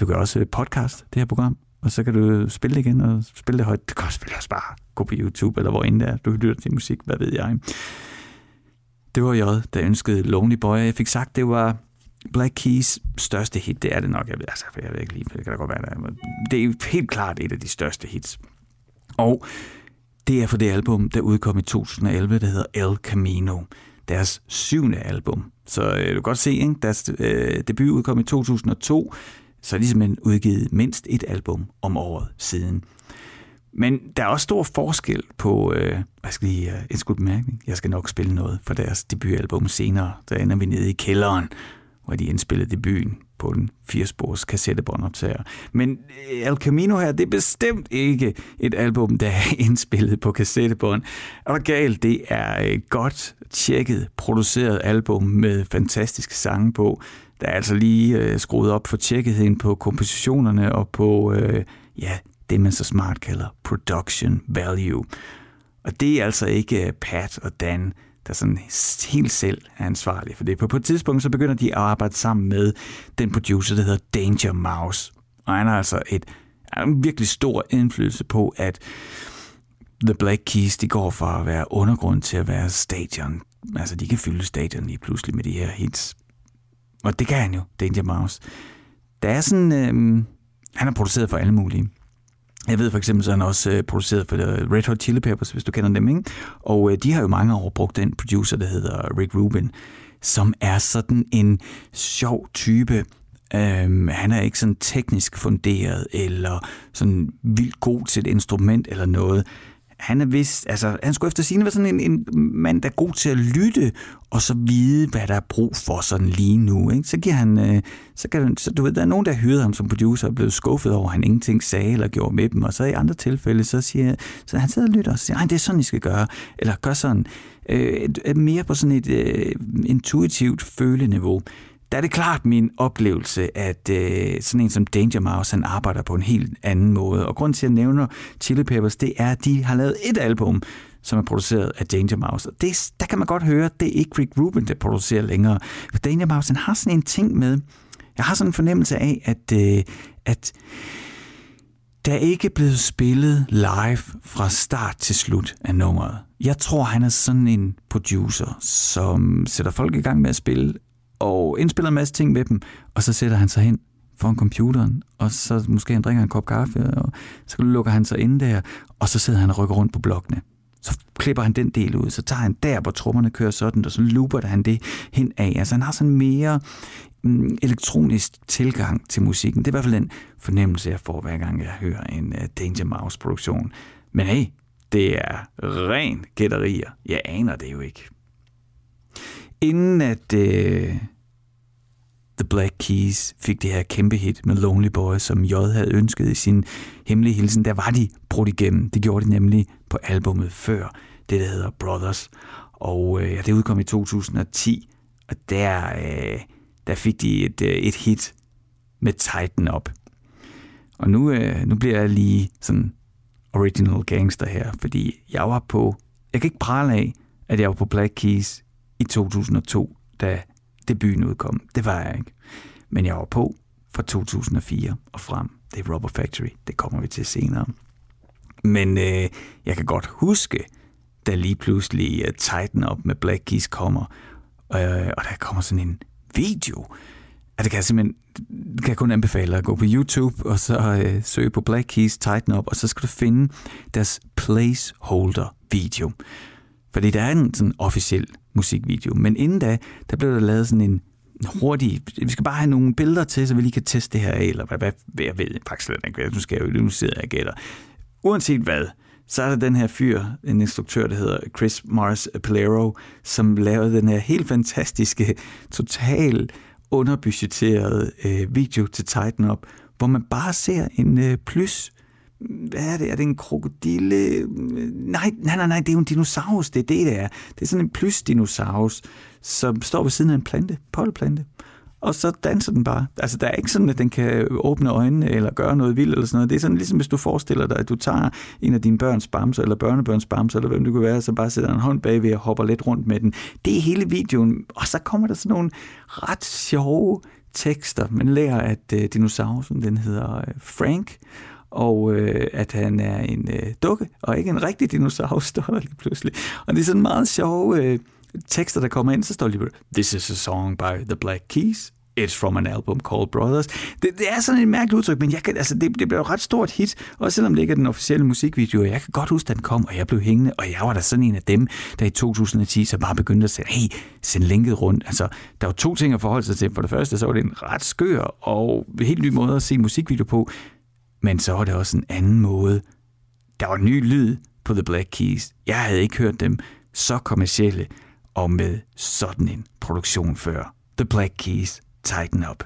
du 0.00 0.06
kan 0.06 0.16
også 0.16 0.38
øh, 0.38 0.46
podcast 0.46 1.04
det 1.14 1.20
her 1.20 1.26
program, 1.26 1.56
og 1.82 1.90
så 1.90 2.04
kan 2.04 2.14
du 2.14 2.48
spille 2.48 2.74
det 2.74 2.86
igen 2.86 3.00
og 3.00 3.24
spille 3.34 3.58
det 3.58 3.66
højt. 3.66 3.88
Det 3.88 3.96
kan 3.96 4.10
selvfølgelig 4.10 4.36
også 4.36 4.48
bare 4.48 4.76
gå 4.94 5.04
på 5.04 5.14
YouTube, 5.18 5.60
eller 5.60 5.70
hvor 5.70 5.82
end 5.82 6.00
der 6.00 6.16
du 6.16 6.30
lytter 6.30 6.62
til 6.62 6.72
musik, 6.74 6.98
hvad 7.04 7.16
ved 7.18 7.32
jeg. 7.32 7.58
Det 9.14 9.24
var 9.24 9.34
J, 9.34 9.40
der 9.74 9.82
ønskede 9.82 10.22
Lonely 10.22 10.54
Boy. 10.54 10.76
Jeg 10.76 10.94
fik 10.94 11.06
sagt, 11.06 11.36
det 11.36 11.48
var 11.48 11.76
Black 12.32 12.52
Keys 12.56 12.98
største 13.16 13.58
hit, 13.58 13.82
det 13.82 13.96
er 13.96 14.00
det 14.00 14.10
nok. 14.10 14.28
Jeg 14.28 14.38
ved, 14.38 14.44
altså, 14.48 14.64
jeg 14.82 14.92
ved 14.92 15.00
ikke 15.00 15.12
lige, 15.12 15.24
det 15.24 15.44
kan 15.44 15.52
da 15.52 15.56
godt 15.56 15.70
være, 15.70 15.82
der. 15.82 16.10
det 16.50 16.64
er 16.64 16.90
helt 16.90 17.10
klart 17.10 17.40
et 17.40 17.52
af 17.52 17.60
de 17.60 17.68
største 17.68 18.08
hits. 18.08 18.38
Og 19.16 19.44
det 20.26 20.42
er 20.42 20.46
fra 20.46 20.56
det 20.56 20.70
album, 20.70 21.10
der 21.10 21.20
udkom 21.20 21.58
i 21.58 21.62
2011, 21.62 22.38
der 22.38 22.46
hedder 22.46 22.90
El 22.90 22.96
Camino. 22.96 23.58
Deres 24.08 24.42
syvende 24.46 24.98
album. 24.98 25.52
Så 25.66 25.82
øh, 25.82 26.08
du 26.08 26.12
kan 26.12 26.22
godt 26.22 26.38
se, 26.38 26.52
ikke? 26.52 26.74
deres 26.82 27.10
øh, 27.18 27.62
debut 27.68 27.88
udkom 27.88 28.18
i 28.18 28.22
2002, 28.22 29.14
så 29.62 29.76
er 29.76 29.78
ligesom 29.78 30.00
de 30.00 30.06
simpelthen 30.06 30.32
udgivet 30.32 30.72
mindst 30.72 31.06
et 31.10 31.24
album 31.28 31.70
om 31.82 31.96
året 31.96 32.28
siden. 32.38 32.84
Men 33.72 34.00
der 34.16 34.22
er 34.22 34.26
også 34.26 34.44
stor 34.44 34.62
forskel 34.62 35.22
på, 35.38 35.72
øh, 35.72 35.98
jeg 36.24 36.32
skal 36.32 36.48
lige 36.48 36.72
øh, 36.72 36.82
en 36.90 36.96
skud 36.96 37.14
bemærkning, 37.14 37.62
jeg 37.66 37.76
skal 37.76 37.90
nok 37.90 38.08
spille 38.08 38.34
noget 38.34 38.58
for 38.62 38.74
deres 38.74 39.04
debutalbum 39.04 39.68
senere, 39.68 40.12
der 40.28 40.36
ender 40.36 40.56
vi 40.56 40.66
nede 40.66 40.90
i 40.90 40.92
kælderen 40.92 41.48
hvor 42.10 42.16
de 42.16 42.24
indspillede 42.24 42.70
debuten 42.70 43.18
på 43.38 43.52
den 43.52 43.70
firespors 43.88 44.44
kassettebåndoptager. 44.44 45.42
Men 45.72 45.98
øh, 46.32 46.46
El 46.46 46.56
Camino 46.56 46.98
her, 46.98 47.12
det 47.12 47.26
er 47.26 47.30
bestemt 47.30 47.88
ikke 47.90 48.34
et 48.58 48.74
album, 48.74 49.18
der 49.18 49.26
er 49.26 49.54
indspillet 49.66 50.20
på 50.20 50.32
kassettebånd. 50.32 51.02
Og 51.44 51.60
galt, 51.60 52.02
det 52.02 52.24
er 52.28 52.60
et 52.60 52.88
godt, 52.90 53.34
tjekket, 53.50 54.08
produceret 54.16 54.80
album 54.84 55.22
med 55.22 55.64
fantastiske 55.64 56.36
sange 56.36 56.72
på. 56.72 57.02
Der 57.40 57.46
er 57.46 57.52
altså 57.52 57.74
lige 57.74 58.18
øh, 58.18 58.38
skruet 58.38 58.72
op 58.72 58.86
for 58.86 58.96
tjekketheden 58.96 59.58
på 59.58 59.74
kompositionerne 59.74 60.72
og 60.74 60.88
på, 60.88 61.32
øh, 61.32 61.64
ja, 61.98 62.18
det 62.50 62.60
man 62.60 62.72
så 62.72 62.84
smart 62.84 63.20
kalder 63.20 63.46
production 63.62 64.40
value. 64.48 65.04
Og 65.84 66.00
det 66.00 66.20
er 66.20 66.24
altså 66.24 66.46
ikke 66.46 66.86
øh, 66.86 66.92
Pat 66.92 67.38
og 67.38 67.60
Dan, 67.60 67.92
der 68.26 68.32
sådan 68.32 68.58
helt 69.08 69.32
selv 69.32 69.62
er 69.78 69.86
ansvarlig 69.86 70.36
for 70.36 70.44
det. 70.44 70.58
På, 70.58 70.66
på 70.66 70.76
et 70.76 70.84
tidspunkt 70.84 71.22
så 71.22 71.30
begynder 71.30 71.54
de 71.54 71.74
at 71.74 71.80
arbejde 71.80 72.14
sammen 72.14 72.48
med 72.48 72.72
den 73.18 73.32
producer, 73.32 73.76
der 73.76 73.82
hedder 73.82 73.98
Danger 74.14 74.52
Mouse. 74.52 75.12
Og 75.46 75.54
han 75.54 75.66
har 75.66 75.76
altså 75.76 76.02
et, 76.10 76.26
en 76.76 77.04
virkelig 77.04 77.28
stor 77.28 77.64
indflydelse 77.70 78.24
på, 78.24 78.54
at 78.56 78.78
The 80.04 80.14
Black 80.14 80.42
Keys, 80.46 80.76
de 80.76 80.88
går 80.88 81.10
fra 81.10 81.40
at 81.40 81.46
være 81.46 81.72
undergrund 81.72 82.22
til 82.22 82.36
at 82.36 82.48
være 82.48 82.70
stadion. 82.70 83.42
Altså, 83.76 83.96
de 83.96 84.08
kan 84.08 84.18
fylde 84.18 84.44
stadion 84.44 84.86
lige 84.86 84.98
pludselig 84.98 85.36
med 85.36 85.44
de 85.44 85.52
her 85.52 85.68
hits. 85.70 86.16
Og 87.04 87.18
det 87.18 87.26
kan 87.26 87.38
han 87.38 87.54
jo, 87.54 87.60
Danger 87.80 88.02
Mouse. 88.02 88.40
Der 89.22 89.28
er 89.28 89.40
sådan... 89.40 89.72
Øh, 89.72 90.24
han 90.74 90.86
har 90.86 90.92
produceret 90.92 91.30
for 91.30 91.36
alle 91.36 91.52
mulige. 91.52 91.88
Jeg 92.68 92.78
ved 92.78 92.90
for 92.90 92.98
eksempel, 92.98 93.24
så 93.24 93.30
han 93.30 93.42
også 93.42 93.70
øh, 93.70 93.82
produceret 93.82 94.26
for 94.28 94.36
øh, 94.36 94.70
Red 94.70 94.86
Hot 94.86 95.02
Chili 95.02 95.20
Peppers, 95.20 95.50
hvis 95.50 95.64
du 95.64 95.72
kender 95.72 95.90
dem, 95.90 96.08
ikke? 96.08 96.30
Og 96.60 96.92
øh, 96.92 96.98
de 97.02 97.12
har 97.12 97.20
jo 97.20 97.26
mange 97.26 97.54
år 97.54 97.70
brugt 97.70 97.96
den 97.96 98.12
producer, 98.16 98.56
der 98.56 98.66
hedder 98.66 99.18
Rick 99.18 99.34
Rubin, 99.34 99.70
som 100.22 100.54
er 100.60 100.78
sådan 100.78 101.24
en 101.32 101.60
sjov 101.92 102.48
type. 102.54 103.04
Um, 103.54 104.08
han 104.08 104.32
er 104.32 104.40
ikke 104.40 104.58
sådan 104.58 104.74
teknisk 104.74 105.36
funderet, 105.36 106.06
eller 106.12 106.66
sådan 106.92 107.28
vildt 107.42 107.80
god 107.80 108.06
til 108.06 108.20
et 108.20 108.26
instrument 108.26 108.88
eller 108.90 109.06
noget 109.06 109.46
han 110.00 110.20
er 110.20 110.26
vist, 110.26 110.66
altså, 110.68 110.96
han 111.02 111.14
skulle 111.14 111.28
efter 111.28 111.42
sigende 111.42 111.64
være 111.64 111.72
sådan 111.72 112.00
en, 112.00 112.12
en 112.12 112.26
mand, 112.34 112.82
der 112.82 112.88
er 112.88 112.92
god 112.92 113.12
til 113.12 113.28
at 113.28 113.36
lytte, 113.36 113.92
og 114.30 114.42
så 114.42 114.54
vide, 114.66 115.08
hvad 115.08 115.26
der 115.26 115.34
er 115.34 115.40
brug 115.48 115.76
for 115.76 116.00
sådan 116.00 116.28
lige 116.28 116.58
nu. 116.58 116.90
Ikke? 116.90 117.08
Så 117.08 117.16
giver 117.16 117.34
han, 117.34 117.58
øh, 117.58 117.82
så 118.14 118.28
kan, 118.28 118.56
så 118.56 118.70
du 118.70 118.82
ved, 118.82 118.92
der 118.92 119.00
er 119.00 119.06
nogen, 119.06 119.26
der 119.26 119.34
hyrede 119.34 119.62
ham 119.62 119.72
som 119.72 119.88
producer 119.88 120.28
og 120.28 120.34
blev 120.34 120.50
skuffet 120.50 120.92
over, 120.92 121.06
at 121.08 121.12
han 121.12 121.24
ingenting 121.24 121.62
sagde 121.62 121.92
eller 121.92 122.08
gjorde 122.08 122.34
med 122.34 122.48
dem, 122.48 122.62
og 122.62 122.74
så 122.74 122.84
i 122.84 122.92
andre 122.92 123.14
tilfælde, 123.14 123.64
så 123.64 123.80
siger 123.80 124.14
så 124.46 124.58
han 124.58 124.68
sidder 124.68 124.88
og 124.88 124.94
lytter 124.94 125.12
og 125.12 125.18
siger, 125.18 125.38
det 125.38 125.52
er 125.52 125.58
sådan, 125.58 125.80
I 125.80 125.82
skal 125.82 126.00
gøre, 126.00 126.26
eller 126.58 126.74
gør 126.82 126.92
sådan, 126.92 127.26
øh, 127.68 128.36
mere 128.36 128.64
på 128.64 128.74
sådan 128.74 128.96
et 128.96 129.08
øh, 129.10 129.52
intuitivt 129.84 130.62
føleniveau 130.62 131.40
der 131.92 131.98
er 131.98 132.02
det 132.02 132.10
klart 132.10 132.46
min 132.46 132.70
oplevelse, 132.76 133.58
at 133.58 133.90
øh, 133.90 134.40
sådan 134.40 134.60
en 134.60 134.70
som 134.70 134.86
Danger 134.86 135.20
Mouse, 135.20 135.56
han 135.56 135.64
arbejder 135.64 136.02
på 136.02 136.14
en 136.14 136.22
helt 136.22 136.58
anden 136.62 136.92
måde. 136.92 137.26
Og 137.26 137.36
grund 137.36 137.54
til, 137.54 137.66
at 137.66 137.70
jeg 137.70 137.74
nævner 137.74 138.06
Chili 138.40 138.64
Peppers, 138.64 138.96
det 138.96 139.12
er, 139.16 139.32
at 139.32 139.44
de 139.44 139.64
har 139.64 139.74
lavet 139.74 139.96
et 140.04 140.18
album, 140.18 140.62
som 141.02 141.18
er 141.18 141.22
produceret 141.22 141.72
af 141.78 141.86
Danger 141.86 142.16
Mouse. 142.16 142.48
Og 142.48 142.54
det, 142.60 142.92
der 143.00 143.06
kan 143.06 143.18
man 143.18 143.26
godt 143.26 143.42
høre, 143.42 143.64
at 143.64 143.80
det 143.80 143.88
er 143.88 143.92
ikke 143.92 144.10
Rick 144.18 144.32
Rubin, 144.38 144.64
der 144.64 144.74
producerer 144.74 145.22
længere. 145.22 145.58
For 145.92 145.98
Danger 145.98 146.26
Mouse, 146.26 146.48
han 146.48 146.56
har 146.56 146.74
sådan 146.74 146.98
en 146.98 147.02
ting 147.02 147.38
med, 147.38 147.60
jeg 148.18 148.24
har 148.24 148.34
sådan 148.34 148.48
en 148.48 148.52
fornemmelse 148.54 148.96
af, 148.96 149.22
at, 149.24 149.52
øh, 149.52 149.82
at 150.26 150.52
der 152.04 152.12
er 152.12 152.18
ikke 152.18 152.50
blevet 152.50 152.78
spillet 152.78 153.46
live 153.48 153.98
fra 154.24 154.48
start 154.48 154.96
til 154.98 155.14
slut 155.14 155.54
af 155.64 155.74
nummeret. 155.74 156.18
Jeg 156.40 156.58
tror, 156.58 156.82
han 156.82 157.02
er 157.02 157.08
sådan 157.08 157.48
en 157.48 157.74
producer, 157.90 158.58
som 158.60 159.46
sætter 159.46 159.72
folk 159.72 159.96
i 159.96 160.00
gang 160.00 160.20
med 160.20 160.30
at 160.30 160.36
spille, 160.36 160.74
og 161.20 161.60
indspiller 161.60 161.88
en 161.88 161.94
masse 161.94 162.14
ting 162.14 162.32
med 162.32 162.44
dem, 162.44 162.60
og 162.94 163.02
så 163.02 163.12
sætter 163.12 163.36
han 163.36 163.48
sig 163.48 163.62
hen 163.62 163.78
foran 164.16 164.36
computeren, 164.36 165.02
og 165.18 165.30
så 165.30 165.64
måske 165.68 165.92
han 165.92 166.02
drikker 166.02 166.22
en 166.22 166.28
kop 166.28 166.46
kaffe, 166.46 166.90
og 166.90 167.12
så 167.46 167.62
lukker 167.62 167.92
han 167.92 168.04
sig 168.04 168.18
ind 168.18 168.40
der, 168.40 168.60
og 168.98 169.08
så 169.08 169.18
sidder 169.18 169.38
han 169.38 169.50
og 169.50 169.58
rykker 169.58 169.74
rundt 169.74 169.92
på 169.92 169.98
blokkene. 169.98 170.40
Så 170.82 170.98
klipper 171.14 171.42
han 171.42 171.52
den 171.52 171.70
del 171.70 171.96
ud, 171.96 172.10
så 172.10 172.22
tager 172.22 172.40
han 172.40 172.56
der, 172.62 172.80
hvor 172.80 172.90
trommerne 172.90 173.30
kører 173.30 173.50
sådan, 173.50 173.84
og 173.84 173.90
så 173.92 174.02
looper 174.02 174.46
han 174.46 174.62
det 174.62 174.82
hen 175.12 175.32
af. 175.36 175.52
Altså 175.56 175.74
han 175.74 175.82
har 175.82 175.92
sådan 175.92 176.16
mere 176.16 176.60
mm, 177.22 177.58
elektronisk 177.62 178.32
tilgang 178.46 179.08
til 179.08 179.22
musikken. 179.22 179.64
Det 179.64 179.68
er 179.68 179.70
i 179.70 179.74
hvert 179.74 179.84
fald 179.84 179.94
den 179.94 180.10
fornemmelse, 180.38 180.90
jeg 180.90 181.00
får, 181.00 181.20
hver 181.20 181.38
gang 181.38 181.60
jeg 181.60 181.70
hører 181.80 182.02
en 182.02 182.26
uh, 182.26 182.44
Danger 182.58 182.84
Mouse-produktion. 182.84 183.72
Men 184.12 184.26
hey, 184.26 184.46
det 184.92 185.18
er 185.18 185.46
ren 185.62 186.24
gætterier. 186.34 186.90
Jeg 187.06 187.20
aner 187.24 187.56
det 187.56 187.72
jo 187.72 187.80
ikke. 187.80 188.08
Inden 189.60 190.00
at 190.00 190.32
øh, 190.34 190.96
The 192.38 192.48
Black 192.50 192.74
Keys 192.78 193.34
fik 193.38 193.62
det 193.62 193.72
her 193.72 193.82
kæmpe 193.82 194.16
hit 194.16 194.46
med 194.46 194.56
Lonely 194.56 194.88
Boy, 194.88 195.18
som 195.18 195.44
J 195.44 195.54
havde 195.54 195.94
ønsket 195.94 196.30
i 196.30 196.34
sin 196.34 196.64
hemmelige 197.06 197.34
hilsen, 197.34 197.64
der 197.64 197.72
var 197.72 197.90
de 197.90 198.08
brudt 198.28 198.48
igennem. 198.48 198.90
Det 198.90 199.02
gjorde 199.02 199.26
de 199.26 199.30
nemlig 199.30 199.66
på 199.90 199.98
albummet 200.02 200.52
før, 200.52 200.94
det 201.30 201.40
der 201.40 201.48
hedder 201.48 201.70
Brothers. 201.70 202.30
Og 202.72 203.22
øh, 203.22 203.46
det 203.46 203.52
udkom 203.52 203.80
i 203.80 203.84
2010, 203.84 204.88
og 205.28 205.36
der, 205.48 205.86
øh, 205.86 206.40
der 206.86 206.94
fik 206.94 207.20
de 207.20 207.44
et, 207.44 207.62
øh, 207.62 207.68
et 207.68 207.94
hit 207.94 208.34
med 209.00 209.12
Tighten 209.12 209.74
Up. 209.74 209.88
Og 210.98 211.10
nu, 211.10 211.30
øh, 211.30 211.66
nu 211.66 211.74
bliver 211.74 212.00
jeg 212.00 212.08
lige 212.08 212.50
sådan 212.60 212.92
original 213.52 214.02
gangster 214.02 214.48
her, 214.48 214.72
fordi 214.80 215.14
jeg 215.32 215.42
var 215.42 215.64
på, 215.68 215.94
jeg 216.32 216.40
kan 216.40 216.48
ikke 216.48 216.58
prale 216.58 216.92
af, 216.92 217.12
at 217.48 217.60
jeg 217.60 217.68
var 217.68 217.74
på 217.74 217.84
Black 217.84 218.12
Keys 218.16 218.64
i 219.00 219.04
2002, 219.04 219.96
da 220.20 220.42
debuten 220.88 221.24
udkom. 221.24 221.60
Det 221.74 221.84
var 221.84 222.00
jeg 222.00 222.14
ikke. 222.18 222.32
Men 222.90 223.06
jeg 223.06 223.16
var 223.16 223.24
på 223.24 223.54
fra 223.94 224.02
2004 224.02 224.96
og 225.12 225.20
frem. 225.20 225.48
Det 225.74 225.86
er 225.86 225.92
Rubber 225.94 226.08
Factory. 226.08 226.48
Det 226.66 226.76
kommer 226.76 227.00
vi 227.00 227.08
til 227.08 227.26
senere. 227.26 227.66
Men 228.64 228.98
øh, 228.98 229.28
jeg 229.66 229.76
kan 229.76 229.84
godt 229.84 230.06
huske, 230.06 230.64
da 231.26 231.34
lige 231.34 231.56
pludselig 231.56 232.22
øh, 232.22 232.28
uh, 232.28 232.34
Titan 232.34 232.84
op 232.84 233.04
med 233.04 233.14
Black 233.14 233.42
Keys 233.46 233.66
kommer, 233.66 234.04
øh, 234.74 235.10
og 235.16 235.24
der 235.24 235.36
kommer 235.38 235.62
sådan 235.62 235.88
en 235.88 236.02
video. 236.34 236.86
Altså, 237.58 237.64
det 237.64 237.70
kan 237.70 237.76
jeg 237.76 237.84
simpelthen 237.84 238.16
kan 238.78 238.88
jeg 238.88 238.96
kun 238.96 239.10
anbefale 239.10 239.56
at 239.56 239.64
gå 239.64 239.74
på 239.74 239.84
YouTube, 239.88 240.46
og 240.46 240.58
så 240.58 241.02
øh, 241.04 241.24
søge 241.24 241.50
på 241.50 241.60
Black 241.60 241.86
Keys 241.88 242.18
Tighten 242.18 242.52
Up, 242.52 242.66
og 242.66 242.76
så 242.76 242.88
skal 242.88 243.02
du 243.02 243.06
finde 243.06 243.52
deres 243.94 244.20
placeholder 244.36 245.54
video. 245.72 246.10
Fordi 246.92 247.10
der 247.10 247.22
er 247.22 247.32
en 247.32 247.54
sådan 247.54 247.74
officiel 247.78 248.26
musikvideo. 248.54 249.14
Men 249.14 249.36
inden 249.36 249.58
da, 249.58 249.78
der 250.10 250.16
blev 250.16 250.32
der 250.32 250.40
lavet 250.40 250.68
sådan 250.68 250.80
en 250.80 251.00
hurtig, 251.46 252.02
vi 252.22 252.28
skal 252.28 252.44
bare 252.44 252.54
have 252.54 252.70
nogle 252.70 252.94
billeder 252.94 253.24
til, 253.24 253.48
så 253.48 253.54
vi 253.54 253.60
lige 253.62 253.72
kan 253.72 253.84
teste 253.84 254.18
det 254.18 254.26
her 254.26 254.32
af, 254.32 254.44
eller 254.44 254.66
hvad, 254.66 254.78
hvad, 254.78 254.92
hvad 255.06 255.24
jeg 255.24 255.38
ved 255.38 255.46
faktisk 255.68 255.86
slet 255.86 256.00
ikke, 256.06 256.34
nu 256.34 256.40
skal 256.40 256.58
jeg 256.60 256.74
jo, 256.74 256.82
nu 256.82 256.88
sidder 256.88 257.14
jeg 257.16 257.24
og 257.24 257.28
gætter. 257.28 257.52
Uanset 258.22 258.60
hvad, 258.60 258.84
så 259.26 259.42
er 259.42 259.48
der 259.48 259.56
den 259.56 259.76
her 259.76 259.86
fyr, 259.86 260.24
en 260.44 260.60
instruktør, 260.60 261.06
der 261.06 261.16
hedder 261.16 261.38
Chris 261.56 261.82
Mars 261.84 262.28
Palero, 262.42 262.96
som 263.24 263.56
lavede 263.56 263.96
den 263.96 264.08
her 264.08 264.18
helt 264.18 264.48
fantastiske, 264.48 265.34
total 265.70 266.50
underbudgeterede 266.90 268.12
øh, 268.24 268.54
video 268.54 268.86
til 268.86 269.04
Tighten 269.04 269.50
Up, 269.50 269.66
hvor 269.98 270.06
man 270.06 270.22
bare 270.22 270.52
ser 270.52 270.88
en 270.94 271.18
øh, 271.18 271.36
plus 271.46 271.92
hvad 272.40 272.94
er 272.94 272.96
det? 272.96 273.10
Er 273.10 273.16
det 273.16 273.22
en 273.22 273.36
krokodille? 273.36 274.46
Nej, 274.92 275.30
nej, 275.38 275.56
nej, 275.56 275.66
nej, 275.66 275.78
det 275.78 275.88
er 275.88 275.92
jo 275.92 275.98
en 275.98 276.04
dinosaurus. 276.04 276.70
Det 276.70 276.80
er 276.80 276.84
det, 276.84 277.06
det 277.06 277.18
er. 277.18 277.28
Det 277.54 277.62
er 277.62 277.66
sådan 277.66 277.84
en 277.84 277.90
plysdinosaurus, 277.90 279.02
som 279.42 279.82
står 279.82 280.02
ved 280.02 280.10
siden 280.10 280.30
af 280.30 280.34
en 280.34 280.42
plante, 280.42 280.78
polplante. 280.92 281.44
Og 282.00 282.14
så 282.14 282.30
danser 282.44 282.72
den 282.72 282.84
bare. 282.84 283.06
Altså, 283.16 283.36
der 283.36 283.46
er 283.46 283.52
ikke 283.52 283.70
sådan, 283.70 283.90
at 283.90 283.98
den 283.98 284.10
kan 284.10 284.48
åbne 284.50 284.90
øjnene 284.90 285.30
eller 285.30 285.50
gøre 285.54 285.76
noget 285.76 285.96
vildt 285.96 286.12
eller 286.12 286.26
sådan 286.26 286.36
noget. 286.36 286.50
Det 286.50 286.56
er 286.56 286.60
sådan 286.60 286.76
ligesom, 286.76 286.98
hvis 286.98 287.08
du 287.08 287.16
forestiller 287.16 287.66
dig, 287.66 287.78
at 287.78 287.88
du 287.88 287.96
tager 287.96 288.30
en 288.60 288.74
af 288.74 288.82
dine 288.82 288.98
børns 288.98 289.28
bamser, 289.28 289.62
eller 289.62 289.76
børnebørns 289.76 290.26
bamser, 290.26 290.58
eller 290.58 290.68
hvem 290.68 290.84
det 290.84 290.92
kunne 290.92 291.02
være, 291.02 291.22
så 291.22 291.32
bare 291.32 291.50
sætter 291.50 291.74
en 291.74 291.80
hånd 291.80 292.00
bagved 292.00 292.34
og 292.34 292.38
hopper 292.38 292.64
lidt 292.64 292.86
rundt 292.86 293.06
med 293.06 293.20
den. 293.20 293.32
Det 293.64 293.76
er 293.76 293.80
hele 293.80 294.10
videoen. 294.10 294.64
Og 294.74 294.86
så 294.86 294.98
kommer 294.98 295.26
der 295.26 295.34
sådan 295.34 295.52
nogle 295.52 295.70
ret 296.08 296.44
sjove 296.44 297.20
tekster. 297.54 298.06
Man 298.10 298.28
lærer, 298.28 298.60
at 298.60 298.92
øh, 298.94 299.04
dinosaurusen, 299.12 299.82
den 299.82 299.96
hedder 299.96 300.36
øh, 300.36 300.54
Frank, 300.58 301.16
og 301.70 302.14
øh, 302.14 302.46
at 302.52 302.72
han 302.72 303.00
er 303.00 303.18
en 303.18 303.48
øh, 303.52 303.74
dukke, 303.82 304.08
og 304.22 304.38
ikke 304.38 304.50
en 304.50 304.62
rigtig 304.62 304.92
dinosaur, 304.92 305.38
står 305.40 305.62
der 305.62 305.80
lige 305.80 305.94
pludselig. 305.98 306.32
Og 306.66 306.74
det 306.74 306.80
er 306.80 306.84
sådan 306.84 307.02
meget 307.02 307.28
sjove 307.28 307.84
øh, 307.84 307.98
tekster, 308.48 308.80
der 308.80 308.88
kommer 308.88 309.12
ind, 309.12 309.24
så 309.24 309.34
står 309.34 309.48
lige 309.48 309.60
This 309.94 310.14
is 310.14 310.30
a 310.30 310.34
song 310.34 310.78
by 310.78 311.04
The 311.08 311.16
Black 311.16 311.42
Keys. 311.48 311.92
It's 312.20 312.36
from 312.36 312.56
an 312.56 312.66
album 312.66 313.00
called 313.00 313.26
Brothers. 313.32 313.66
Det, 313.66 314.10
det 314.18 314.26
er 314.30 314.40
sådan 314.40 314.60
et 314.60 314.68
mærkeligt 314.68 314.98
udtryk, 314.98 315.20
men 315.20 315.32
jeg 315.32 315.42
kan, 315.42 315.56
altså, 315.56 315.74
det, 315.74 315.98
det 315.98 316.08
blev 316.08 316.20
et 316.20 316.30
ret 316.30 316.40
stort 316.40 316.70
hit, 316.70 316.94
også 317.18 317.34
selvom 317.34 317.54
det 317.54 317.62
ikke 317.62 317.70
er 317.70 317.74
den 317.74 317.86
officielle 317.86 318.26
musikvideo. 318.26 318.82
Jeg 318.82 319.02
kan 319.02 319.10
godt 319.12 319.28
huske, 319.28 319.50
at 319.50 319.56
den 319.56 319.62
kom, 319.62 319.86
og 319.86 319.96
jeg 319.96 320.06
blev 320.06 320.20
hængende, 320.20 320.52
og 320.58 320.70
jeg 320.70 320.80
var 320.80 320.92
da 320.92 321.00
sådan 321.00 321.22
en 321.22 321.34
af 321.34 321.42
dem, 321.42 321.66
der 321.98 322.06
i 322.06 322.10
2010 322.10 322.84
så 322.84 322.98
bare 322.98 323.14
begyndte 323.14 323.44
at 323.44 323.50
sige, 323.50 323.66
hey, 323.68 323.88
send 324.22 324.44
linket 324.44 324.82
rundt. 324.82 325.04
Altså, 325.06 325.28
der 325.60 325.66
var 325.66 325.72
to 325.72 325.94
ting 325.94 326.14
at 326.14 326.20
forholde 326.20 326.46
sig 326.46 326.56
til. 326.56 326.74
For 326.74 326.82
det 326.82 326.90
første, 326.90 327.18
så 327.18 327.26
var 327.26 327.32
det 327.32 327.44
en 327.44 327.62
ret 327.62 327.84
skør 327.84 328.20
og 328.40 328.86
helt 329.00 329.22
ny 329.22 329.28
måde 329.28 329.56
at 329.56 329.62
se 329.62 329.78
musikvideo 329.78 330.24
på. 330.24 330.50
Men 331.22 331.38
så 331.38 331.52
var 331.52 331.64
det 331.64 331.74
også 331.74 331.96
en 331.96 332.04
anden 332.08 332.40
måde. 332.40 332.82
Der 333.60 333.66
var 333.66 333.76
ny 333.76 334.04
lyd 334.04 334.36
på 334.64 334.74
The 334.74 334.82
Black 334.82 335.08
Keys. 335.12 335.52
Jeg 335.66 335.84
havde 335.84 336.00
ikke 336.00 336.18
hørt 336.18 336.40
dem 336.40 336.58
så 336.92 337.18
kommercielle 337.18 337.86
og 338.34 338.50
med 338.50 338.78
sådan 338.96 339.48
en 339.48 339.66
produktion 339.80 340.36
før. 340.36 340.74
The 340.96 341.06
Black 341.06 341.34
Keys, 341.38 341.80
Tighten 342.02 342.44
Up. 342.50 342.64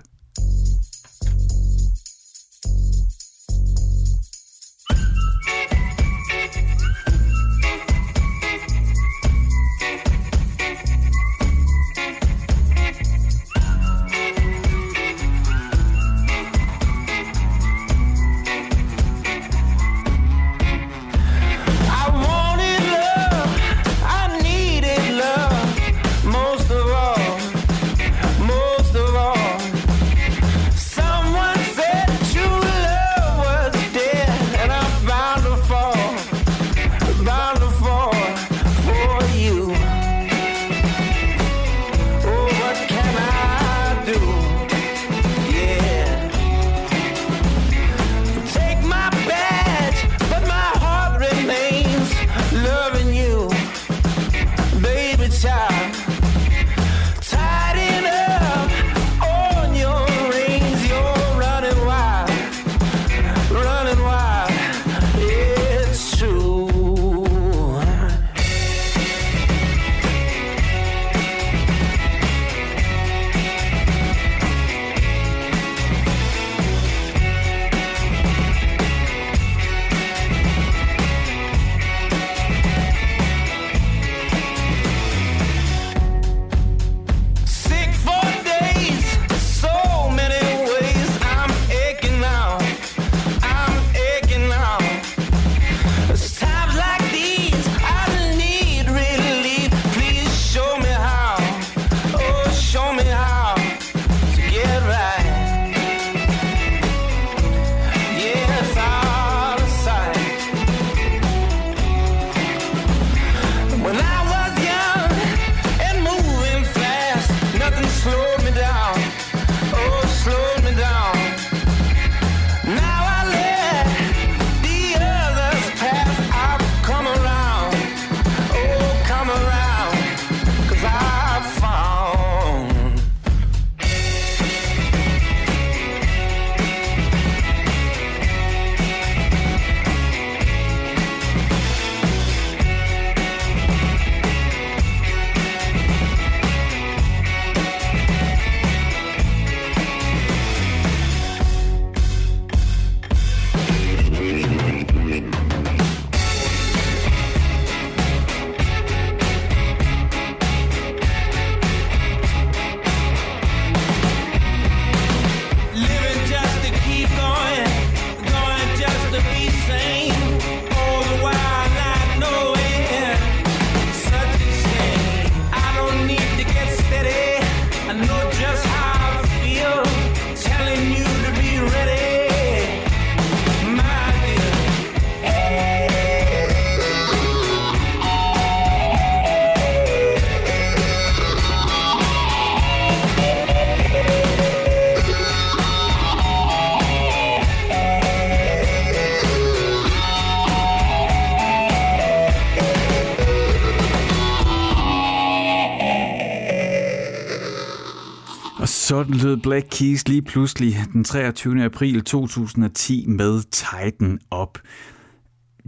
Sådan 208.94 209.14
lød 209.14 209.36
Black 209.36 209.66
Keys 209.70 210.08
lige 210.08 210.22
pludselig 210.22 210.76
den 210.92 211.04
23. 211.04 211.64
april 211.64 212.04
2010 212.04 213.06
med 213.06 213.42
Titan 213.42 214.18
op. 214.30 214.58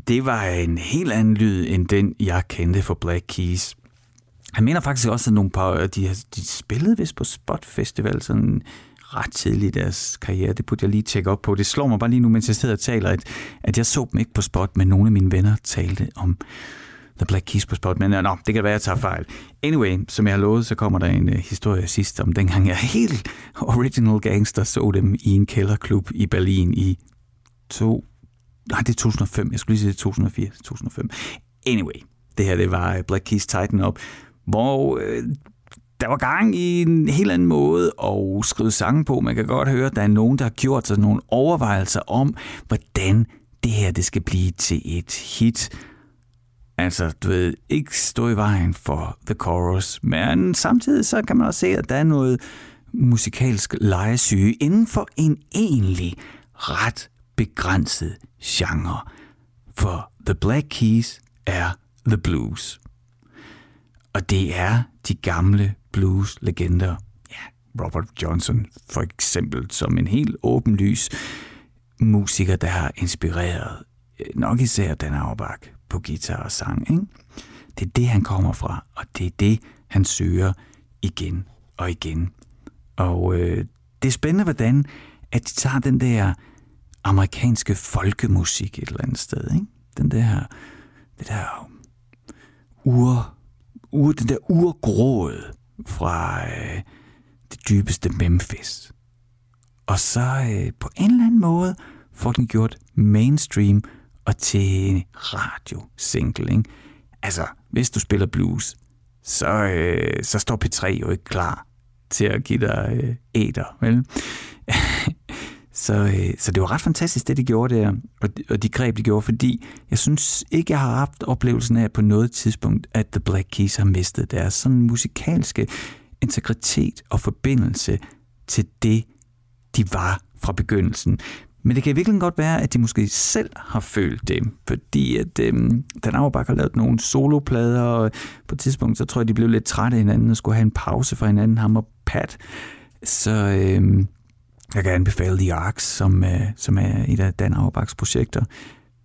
Det 0.09 0.25
var 0.25 0.45
en 0.45 0.79
helt 0.79 1.13
anden 1.13 1.35
lyd 1.35 1.67
end 1.69 1.89
den, 1.89 2.15
jeg 2.21 2.43
kendte 2.49 2.83
for 2.83 2.95
Black 2.95 3.25
Keys. 3.29 3.75
Jeg 4.57 4.65
mener 4.65 4.81
faktisk 4.81 5.09
også, 5.09 5.31
at 5.31 5.35
nogle 5.35 5.51
par, 5.51 5.71
øh, 5.71 5.89
de, 5.89 6.09
de 6.37 6.47
spillede 6.47 6.97
vist 6.97 7.17
på 7.17 7.25
Spot 7.25 7.65
Festival 7.65 8.23
sådan 8.23 8.63
ret 8.99 9.33
tidligt 9.33 9.77
i 9.77 9.81
deres 9.81 10.17
karriere. 10.17 10.53
Det 10.53 10.67
burde 10.67 10.85
jeg 10.85 10.91
lige 10.91 11.03
tjekke 11.03 11.31
op 11.31 11.43
på. 11.43 11.55
Det 11.55 11.67
slår 11.67 11.87
mig 11.87 11.99
bare 11.99 12.11
lige 12.11 12.21
nu, 12.21 12.29
mens 12.29 12.49
jeg 12.49 12.57
sidder 12.57 12.75
og 12.75 12.81
taler, 12.81 13.11
at, 13.11 13.25
at 13.63 13.79
jeg 13.79 13.87
så 13.87 14.07
dem 14.13 14.21
ikke 14.21 14.33
på 14.35 14.43
Spot, 14.43 14.77
men 14.77 14.89
nogle 14.89 15.07
af 15.07 15.13
mine 15.13 15.33
venner 15.33 15.57
talte 15.65 16.09
om 16.17 16.37
The 17.19 17.27
Black 17.27 17.45
Keys 17.47 17.67
på 17.67 17.75
Spot. 17.75 17.99
Men 17.99 18.13
øh, 18.13 18.23
nå, 18.23 18.37
det 18.47 18.55
kan 18.55 18.65
være, 18.65 18.73
at 18.73 18.75
jeg 18.75 18.83
tager 18.83 18.97
fejl. 18.97 19.25
Anyway, 19.63 19.99
som 20.09 20.27
jeg 20.27 20.35
har 20.35 20.41
lovet, 20.41 20.67
så 20.67 20.75
kommer 20.75 20.99
der 20.99 21.07
en 21.07 21.29
uh, 21.29 21.35
historie 21.35 21.87
sidst 21.87 22.21
om 22.21 22.33
dengang 22.33 22.69
jeg 22.69 22.77
helt 22.77 23.29
original 23.61 24.21
gangster 24.21 24.65
så 24.65 24.91
dem 24.95 25.15
i 25.15 25.31
en 25.31 25.47
kælderklub 25.47 26.11
i 26.15 26.27
Berlin 26.27 26.75
i 26.75 26.99
to... 27.71 28.05
Nej, 28.71 28.81
det 28.81 28.89
er 28.89 28.95
2005. 28.95 29.49
Jeg 29.53 29.61
skulle 29.61 29.75
lige 29.75 29.83
sige 29.83 29.93
2004. 29.93 30.49
2005. 30.65 31.11
Anyway, 31.67 32.03
det 32.39 32.47
her 32.47 32.57
det 32.57 32.71
var 32.71 32.97
øh, 32.97 33.03
Black 33.03 33.25
Keys 33.25 33.47
Titan 33.47 33.85
Up, 33.85 33.99
hvor 34.47 34.99
øh, 35.03 35.23
der 36.01 36.07
var 36.07 36.17
gang 36.17 36.55
i 36.55 36.83
en 36.83 37.09
helt 37.09 37.31
anden 37.31 37.49
måde 37.49 37.93
at 38.03 38.45
skrive 38.45 38.71
sange 38.71 39.05
på. 39.05 39.21
Man 39.21 39.35
kan 39.35 39.47
godt 39.47 39.69
høre, 39.69 39.87
at 39.87 39.97
der 39.97 40.03
er 40.03 40.07
nogen, 40.07 40.39
der 40.39 40.45
har 40.45 40.51
gjort 40.51 40.87
sig 40.87 40.99
nogle 40.99 41.21
overvejelser 41.29 42.01
om, 42.01 42.35
hvordan 42.69 43.27
det 43.65 43.73
her 43.73 43.91
det 43.91 44.05
skal 44.05 44.23
blive 44.23 44.51
til 44.51 44.99
et 44.99 45.13
hit. 45.39 45.71
Altså, 46.79 47.15
du 47.23 47.29
ved, 47.29 47.55
ikke 47.69 47.99
stå 47.99 48.29
i 48.29 48.37
vejen 48.37 48.75
for 48.75 49.19
The 49.27 49.35
Chorus, 49.43 50.01
men 50.03 50.55
samtidig 50.55 51.07
så 51.07 51.23
kan 51.23 51.37
man 51.37 51.47
også 51.47 51.61
se, 51.61 51.67
at 51.67 51.89
der 51.89 51.95
er 51.95 52.05
noget 52.05 52.41
musikalsk 52.93 53.75
lejesyge 53.81 54.53
inden 54.53 54.87
for 54.87 55.09
en 55.17 55.39
egentlig 55.55 56.15
ret 56.55 57.11
begrænset 57.37 58.17
genre. 58.45 59.01
For 59.77 60.13
The 60.27 60.35
Black 60.35 60.67
Keys 60.71 61.21
er 61.47 61.71
The 62.07 62.19
Blues. 62.19 62.81
Og 64.13 64.31
det 64.31 64.59
er 64.59 64.83
de 65.09 65.15
gamle 65.15 65.75
blues-legender. 65.93 66.97
Ja, 67.31 67.85
Robert 67.85 68.09
Johnson 68.23 68.67
for 68.91 69.01
eksempel, 69.01 69.71
som 69.71 69.99
en 69.99 70.07
helt 70.07 70.37
åbenlys 70.43 71.09
musiker, 72.01 72.57
der 72.57 72.69
har 72.69 72.93
inspireret 72.97 73.85
øh, 74.21 74.27
nok 74.35 74.61
især 74.61 74.95
Dan 74.95 75.15
Auerbach 75.15 75.76
på 75.89 76.01
guitar 76.07 76.43
og 76.43 76.53
sang. 76.53 76.91
Ikke? 76.91 77.03
Det 77.79 77.87
er 77.87 77.91
det, 77.97 78.09
han 78.09 78.23
kommer 78.23 78.53
fra, 78.53 78.85
og 78.95 79.05
det 79.19 79.27
er 79.27 79.31
det, 79.39 79.61
han 79.89 80.05
søger 80.05 80.53
igen 81.03 81.49
og 81.77 81.91
igen. 81.91 82.33
Og 82.97 83.35
øh, 83.35 83.67
det 84.03 84.09
er 84.09 84.13
spændende, 84.13 84.45
hvordan 84.45 84.85
at 85.33 85.49
de 85.49 85.55
tager 85.55 85.79
den 85.79 86.01
der 86.01 86.35
amerikanske 87.05 87.75
folkemusik 87.75 88.79
et 88.79 88.89
eller 88.89 89.03
andet 89.03 89.19
sted. 89.19 89.55
Ikke? 89.55 89.67
Den 89.97 90.11
der, 90.11 90.41
det 91.19 91.29
der 91.29 91.71
ur, 92.85 93.35
ur, 93.93 94.13
den 94.13 94.29
der 94.29 94.51
urgråd 94.51 95.55
fra 95.87 96.47
øh, 96.47 96.83
det 97.51 97.69
dybeste 97.69 98.09
Memphis. 98.09 98.93
Og 99.87 99.99
så 99.99 100.21
øh, 100.21 100.73
på 100.81 100.91
en 100.97 101.11
eller 101.11 101.27
anden 101.27 101.41
måde 101.41 101.77
får 102.13 102.33
den 102.33 102.47
gjort 102.47 102.79
mainstream 102.95 103.83
og 104.27 104.37
til 104.37 104.91
en 104.91 105.05
radiosingle. 105.15 106.51
Ikke? 106.51 106.65
Altså, 107.23 107.47
hvis 107.71 107.91
du 107.91 108.01
spiller 108.01 108.27
blues, 108.27 108.77
så, 109.23 109.49
øh, 109.49 110.25
så 110.25 110.39
står 110.39 110.59
P3 110.65 110.87
jo 110.87 111.11
ikke 111.11 111.25
klar 111.25 111.67
til 112.11 112.25
at 112.25 112.45
give 112.45 112.59
dig 112.59 113.01
øh, 113.03 113.15
æder, 113.35 113.77
vel? 113.81 114.07
så, 115.85 115.95
øh, 115.95 116.35
så 116.39 116.53
det 116.53 116.61
var 116.61 116.71
ret 116.71 116.81
fantastisk, 116.81 117.29
det 117.29 117.37
de 117.37 117.45
gjorde 117.45 117.75
der, 117.75 117.93
og, 118.21 118.29
og 118.51 118.63
de 118.63 118.69
greb, 118.69 118.97
de 118.97 119.03
gjorde, 119.03 119.23
fordi 119.23 119.65
jeg 119.91 119.99
synes 119.99 120.45
ikke, 120.51 120.73
jeg 120.73 120.81
har 120.81 120.95
haft 120.95 121.23
oplevelsen 121.23 121.77
af 121.77 121.93
på 121.93 122.03
noget 122.03 122.33
tidspunkt, 122.33 122.87
at 122.95 123.07
The 123.07 123.21
Black 123.21 123.49
Keys 123.51 123.77
har 123.77 123.85
mistet 123.85 124.31
deres 124.31 124.55
sådan 124.55 124.83
musikalske 124.83 125.67
integritet 126.23 127.03
og 127.11 127.21
forbindelse 127.21 127.99
til 128.47 128.67
det, 128.83 129.05
de 129.77 129.93
var 129.93 130.21
fra 130.43 130.53
begyndelsen. 130.53 131.19
Men 131.67 131.77
det 131.77 131.85
kan 131.85 131.97
virkelig 131.97 132.21
godt 132.21 132.39
være, 132.39 132.63
at 132.63 132.73
de 132.73 132.79
måske 132.79 133.09
selv 133.09 133.51
har 133.57 133.81
følt 133.81 134.29
det, 134.29 134.43
fordi 134.69 135.17
at 135.17 135.39
øh, 135.39 135.53
Dan 136.05 136.15
Auerbach 136.15 136.47
har 136.49 136.55
lavet 136.55 136.77
nogle 136.77 137.01
soloplader, 137.01 137.83
og 137.83 138.11
på 138.49 138.55
et 138.55 138.59
tidspunkt, 138.59 138.99
så 138.99 139.05
tror 139.05 139.21
jeg, 139.21 139.29
de 139.29 139.35
blev 139.35 139.49
lidt 139.49 139.65
trætte 139.65 139.95
af 139.95 140.01
hinanden 140.01 140.31
og 140.31 140.37
skulle 140.37 140.55
have 140.55 140.63
en 140.63 140.71
pause 140.71 141.17
fra 141.17 141.27
hinanden, 141.27 141.59
ham 141.59 141.77
og 141.77 141.89
Pat. 142.05 142.37
Så 143.03 143.31
øh, 143.31 144.05
jeg 144.75 144.85
kan 144.85 144.93
anbefale 144.93 145.39
The 145.39 145.55
Arcs, 145.55 145.85
som, 145.85 146.25
øh, 146.25 146.41
som 146.57 146.79
er 146.79 147.05
et 147.09 147.21
af 147.21 147.35
Dan 147.35 147.55
Auerbachs 147.55 147.95
projekter, 147.95 148.45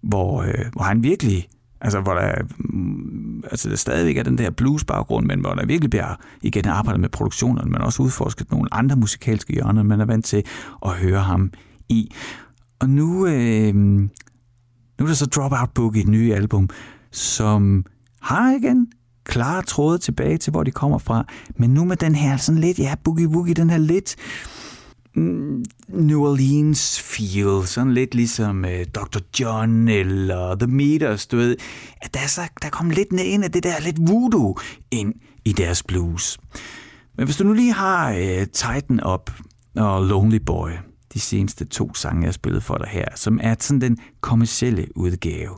hvor, 0.04 0.42
øh, 0.42 0.66
hvor 0.74 0.84
han 0.84 1.04
virkelig 1.04 1.48
Altså, 1.84 2.02
hvor 2.02 2.14
der, 2.14 2.34
mm, 2.60 3.44
altså, 3.52 3.70
der 3.70 3.76
stadigvæk 3.76 4.18
er 4.18 4.24
den 4.24 4.38
der 4.38 4.50
blues-baggrund, 4.50 5.26
men 5.26 5.40
hvor 5.40 5.54
der 5.54 5.66
virkelig 5.66 5.90
bliver 5.90 6.16
igen 6.42 6.68
arbejdet 6.68 7.02
med 7.02 7.10
produktionerne, 7.10 7.72
men 7.72 7.82
også 7.82 8.04
udforsket 8.04 8.52
nogle 8.52 8.74
andre 8.74 8.96
musikalske 8.96 9.54
hjørner, 9.54 9.84
man 9.84 10.02
er 10.02 10.06
vant 10.06 10.26
til 10.26 10.44
at 10.86 10.92
høre 10.92 11.20
ham 11.20 11.52
i. 11.90 12.12
Og 12.82 12.90
nu, 12.90 13.28
øh, 13.28 13.76
nu 13.76 14.10
er 15.00 15.06
der 15.06 15.14
så 15.14 15.26
Dropout 15.26 15.70
Book 15.76 15.96
i 15.96 16.00
et 16.00 16.08
nye 16.08 16.34
album, 16.34 16.70
som 17.12 17.86
har 18.22 18.52
igen 18.52 18.88
klare 19.24 19.62
tråde 19.62 19.98
tilbage 19.98 20.38
til, 20.38 20.52
hvor 20.52 20.64
de 20.64 20.72
kommer 20.72 20.98
fra, 20.98 21.26
men 21.56 21.70
nu 21.70 21.86
med 21.86 21.98
den 21.98 22.16
her 22.16 22.38
sådan 22.38 22.62
lidt, 22.62 22.80
ja, 22.80 22.96
boogie-woogie, 23.10 23.54
den 23.54 23.70
her 23.70 23.78
lidt 23.78 24.16
mm, 25.16 25.66
New 25.88 26.22
Orleans 26.22 27.02
feel, 27.02 27.68
sådan 27.68 27.94
lidt 27.94 28.16
ligesom 28.16 28.64
uh, 28.64 28.72
øh, 28.72 28.86
Dr. 28.86 29.20
John 29.40 29.88
eller 29.88 30.56
The 30.56 30.68
Meters, 30.68 31.28
du 31.28 31.38
ved, 31.38 31.56
at 32.02 32.14
der, 32.14 32.28
så, 32.28 32.42
der 32.62 32.70
kom 32.70 32.90
lidt 32.90 33.12
ned 33.12 33.24
ind 33.24 33.44
af 33.44 33.52
det 33.52 33.64
der 33.64 33.80
lidt 33.82 33.98
voodoo 34.00 34.58
ind 34.92 35.14
i 35.46 35.54
deres 35.54 35.84
blues. 35.84 36.38
Men 37.18 37.26
hvis 37.26 37.38
du 37.38 37.44
nu 37.44 37.54
lige 37.54 37.74
har 37.74 38.12
øh, 38.12 38.42
uh, 38.42 38.44
Titan 38.44 39.06
Up 39.14 39.32
og 39.76 40.06
Lonely 40.06 40.40
Boy, 40.46 40.70
de 41.14 41.20
seneste 41.20 41.66
to 41.66 41.94
sange, 41.94 42.22
jeg 42.22 42.28
har 42.28 42.32
spillet 42.32 42.64
for 42.64 42.78
dig 42.78 42.88
her, 42.88 43.06
som 43.16 43.40
er 43.44 43.56
sådan 43.60 43.82
den 43.82 43.98
kommercielle 44.22 44.98
udgave 44.98 45.58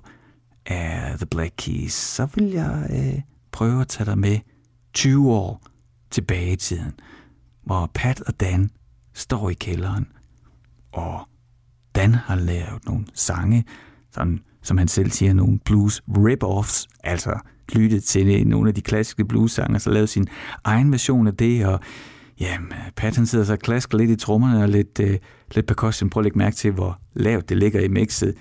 af 0.65 1.17
The 1.17 1.25
Black 1.25 1.53
Keys, 1.57 1.93
så 1.93 2.27
vil 2.35 2.45
jeg 2.45 2.87
øh, 2.89 3.21
prøve 3.51 3.81
at 3.81 3.87
tage 3.87 4.05
dig 4.05 4.17
med 4.17 4.39
20 4.93 5.31
år 5.31 5.61
tilbage 6.11 6.51
i 6.51 6.55
tiden, 6.55 6.91
hvor 7.63 7.91
Pat 7.93 8.21
og 8.21 8.39
Dan 8.39 8.69
står 9.13 9.49
i 9.49 9.53
kælderen, 9.53 10.07
og 10.91 11.27
Dan 11.95 12.15
har 12.15 12.35
lavet 12.35 12.85
nogle 12.85 13.05
sange, 13.13 13.65
sådan, 14.11 14.39
som 14.61 14.77
han 14.77 14.87
selv 14.87 15.11
siger, 15.11 15.33
nogle 15.33 15.59
blues 15.59 16.01
rip-offs, 16.07 16.87
altså 17.03 17.39
lyttet 17.73 18.03
til 18.03 18.47
nogle 18.47 18.69
af 18.69 18.75
de 18.75 18.81
klassiske 18.81 19.25
blues-sange, 19.25 19.79
så 19.79 19.89
lavet 19.89 20.09
sin 20.09 20.27
egen 20.63 20.91
version 20.91 21.27
af 21.27 21.35
det, 21.35 21.65
og 21.65 21.79
Jamen, 22.43 22.71
øh, 22.71 22.91
Pat 22.95 23.15
han 23.15 23.25
sidder 23.25 23.45
så 23.45 23.53
og 23.53 23.59
klasker 23.59 23.97
lidt 23.97 24.11
i 24.11 24.15
trommerne 24.15 24.63
og 24.63 24.69
lidt, 24.69 24.99
øh, 24.99 25.19
lidt 25.55 25.67
percussion. 25.67 26.09
Prøv 26.09 26.21
at 26.21 26.23
lægge 26.23 26.37
mærke 26.37 26.55
til, 26.55 26.71
hvor 26.71 26.99
lavt 27.13 27.49
det 27.49 27.57
ligger 27.57 27.81
i 27.81 27.87
mixet. 27.87 28.35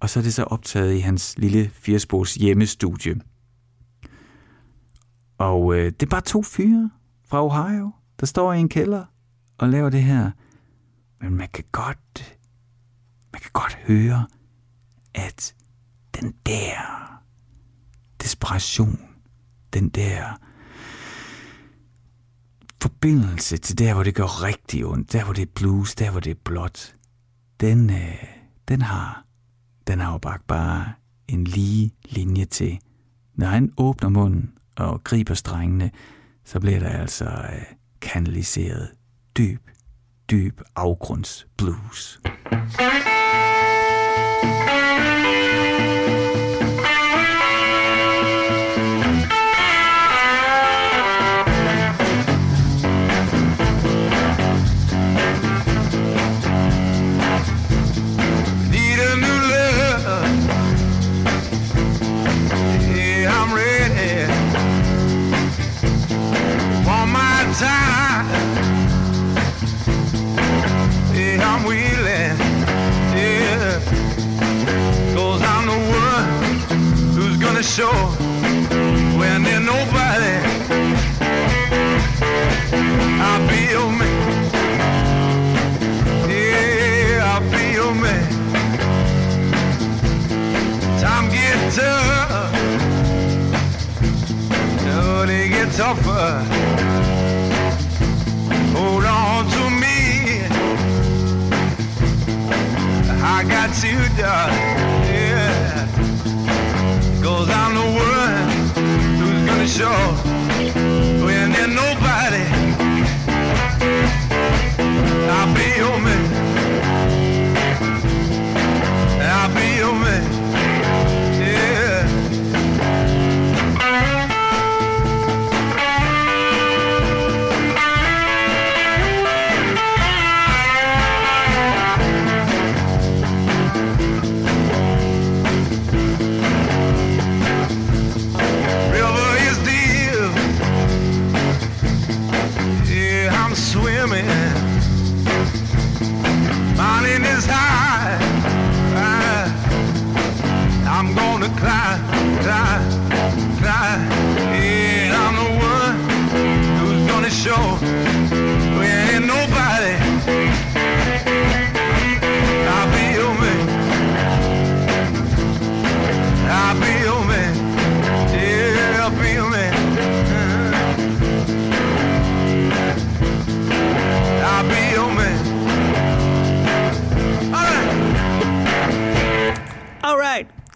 Og 0.00 0.10
så 0.10 0.20
er 0.20 0.22
det 0.22 0.34
så 0.34 0.42
optaget 0.42 0.94
i 0.94 0.98
hans 0.98 1.38
lille 1.38 1.68
firespors 1.68 2.34
hjemmestudie. 2.34 3.20
Og 5.38 5.74
øh, 5.74 5.86
det 5.86 6.02
er 6.02 6.10
bare 6.10 6.20
to 6.20 6.42
fyre 6.42 6.90
fra 7.26 7.44
Ohio, 7.44 7.90
der 8.20 8.26
står 8.26 8.52
i 8.52 8.60
en 8.60 8.68
kælder 8.68 9.04
og 9.58 9.68
laver 9.68 9.90
det 9.90 10.02
her. 10.02 10.30
Men 11.20 11.34
man 11.34 11.48
kan 11.54 11.64
godt, 11.72 12.36
man 13.32 13.40
kan 13.40 13.50
godt 13.52 13.74
høre, 13.74 14.26
at 15.14 15.54
den 16.20 16.34
der 16.46 16.74
desperation, 18.22 19.00
den 19.72 19.88
der 19.88 20.38
forbindelse 22.84 23.56
til 23.56 23.78
der, 23.78 23.94
hvor 23.94 24.02
det 24.02 24.14
gør 24.14 24.42
rigtig 24.42 24.86
ondt, 24.86 25.12
der, 25.12 25.24
hvor 25.24 25.32
det 25.32 25.42
er 25.42 25.52
blues, 25.54 25.94
der, 25.94 26.10
hvor 26.10 26.20
det 26.20 26.30
er 26.30 26.40
blåt, 26.44 26.94
den, 27.60 27.90
øh, 27.90 28.24
den 28.68 28.82
har 28.82 29.24
den 29.86 30.00
har 30.00 30.12
jo 30.12 30.18
bare, 30.18 30.38
bare 30.48 30.92
en 31.28 31.44
lige 31.44 31.92
linje 32.04 32.44
til. 32.44 32.78
Når 33.34 33.46
han 33.46 33.72
åbner 33.76 34.08
munden 34.08 34.52
og 34.76 35.04
griber 35.04 35.34
strengene, 35.34 35.90
så 36.44 36.60
bliver 36.60 36.78
der 36.78 36.88
altså 36.88 37.24
øh, 37.24 37.62
kanaliseret 38.00 38.90
dyb, 39.38 39.70
dyb 40.30 40.60
afgrunds 40.76 41.46
blues. 41.56 42.20
hands. 95.76 96.48
Hold 98.76 99.04
on 99.04 99.44
to 99.50 99.70
me. 99.70 100.46
I 103.22 103.44
got 103.48 103.70
you, 103.82 103.98
darling. 104.16 104.78
Yeah. 105.10 105.86
Cause 107.22 107.48
I'm 107.50 107.74
the 107.74 107.80
one 107.80 108.48
who's 109.18 109.46
gonna 109.46 109.66
show. 109.66 110.33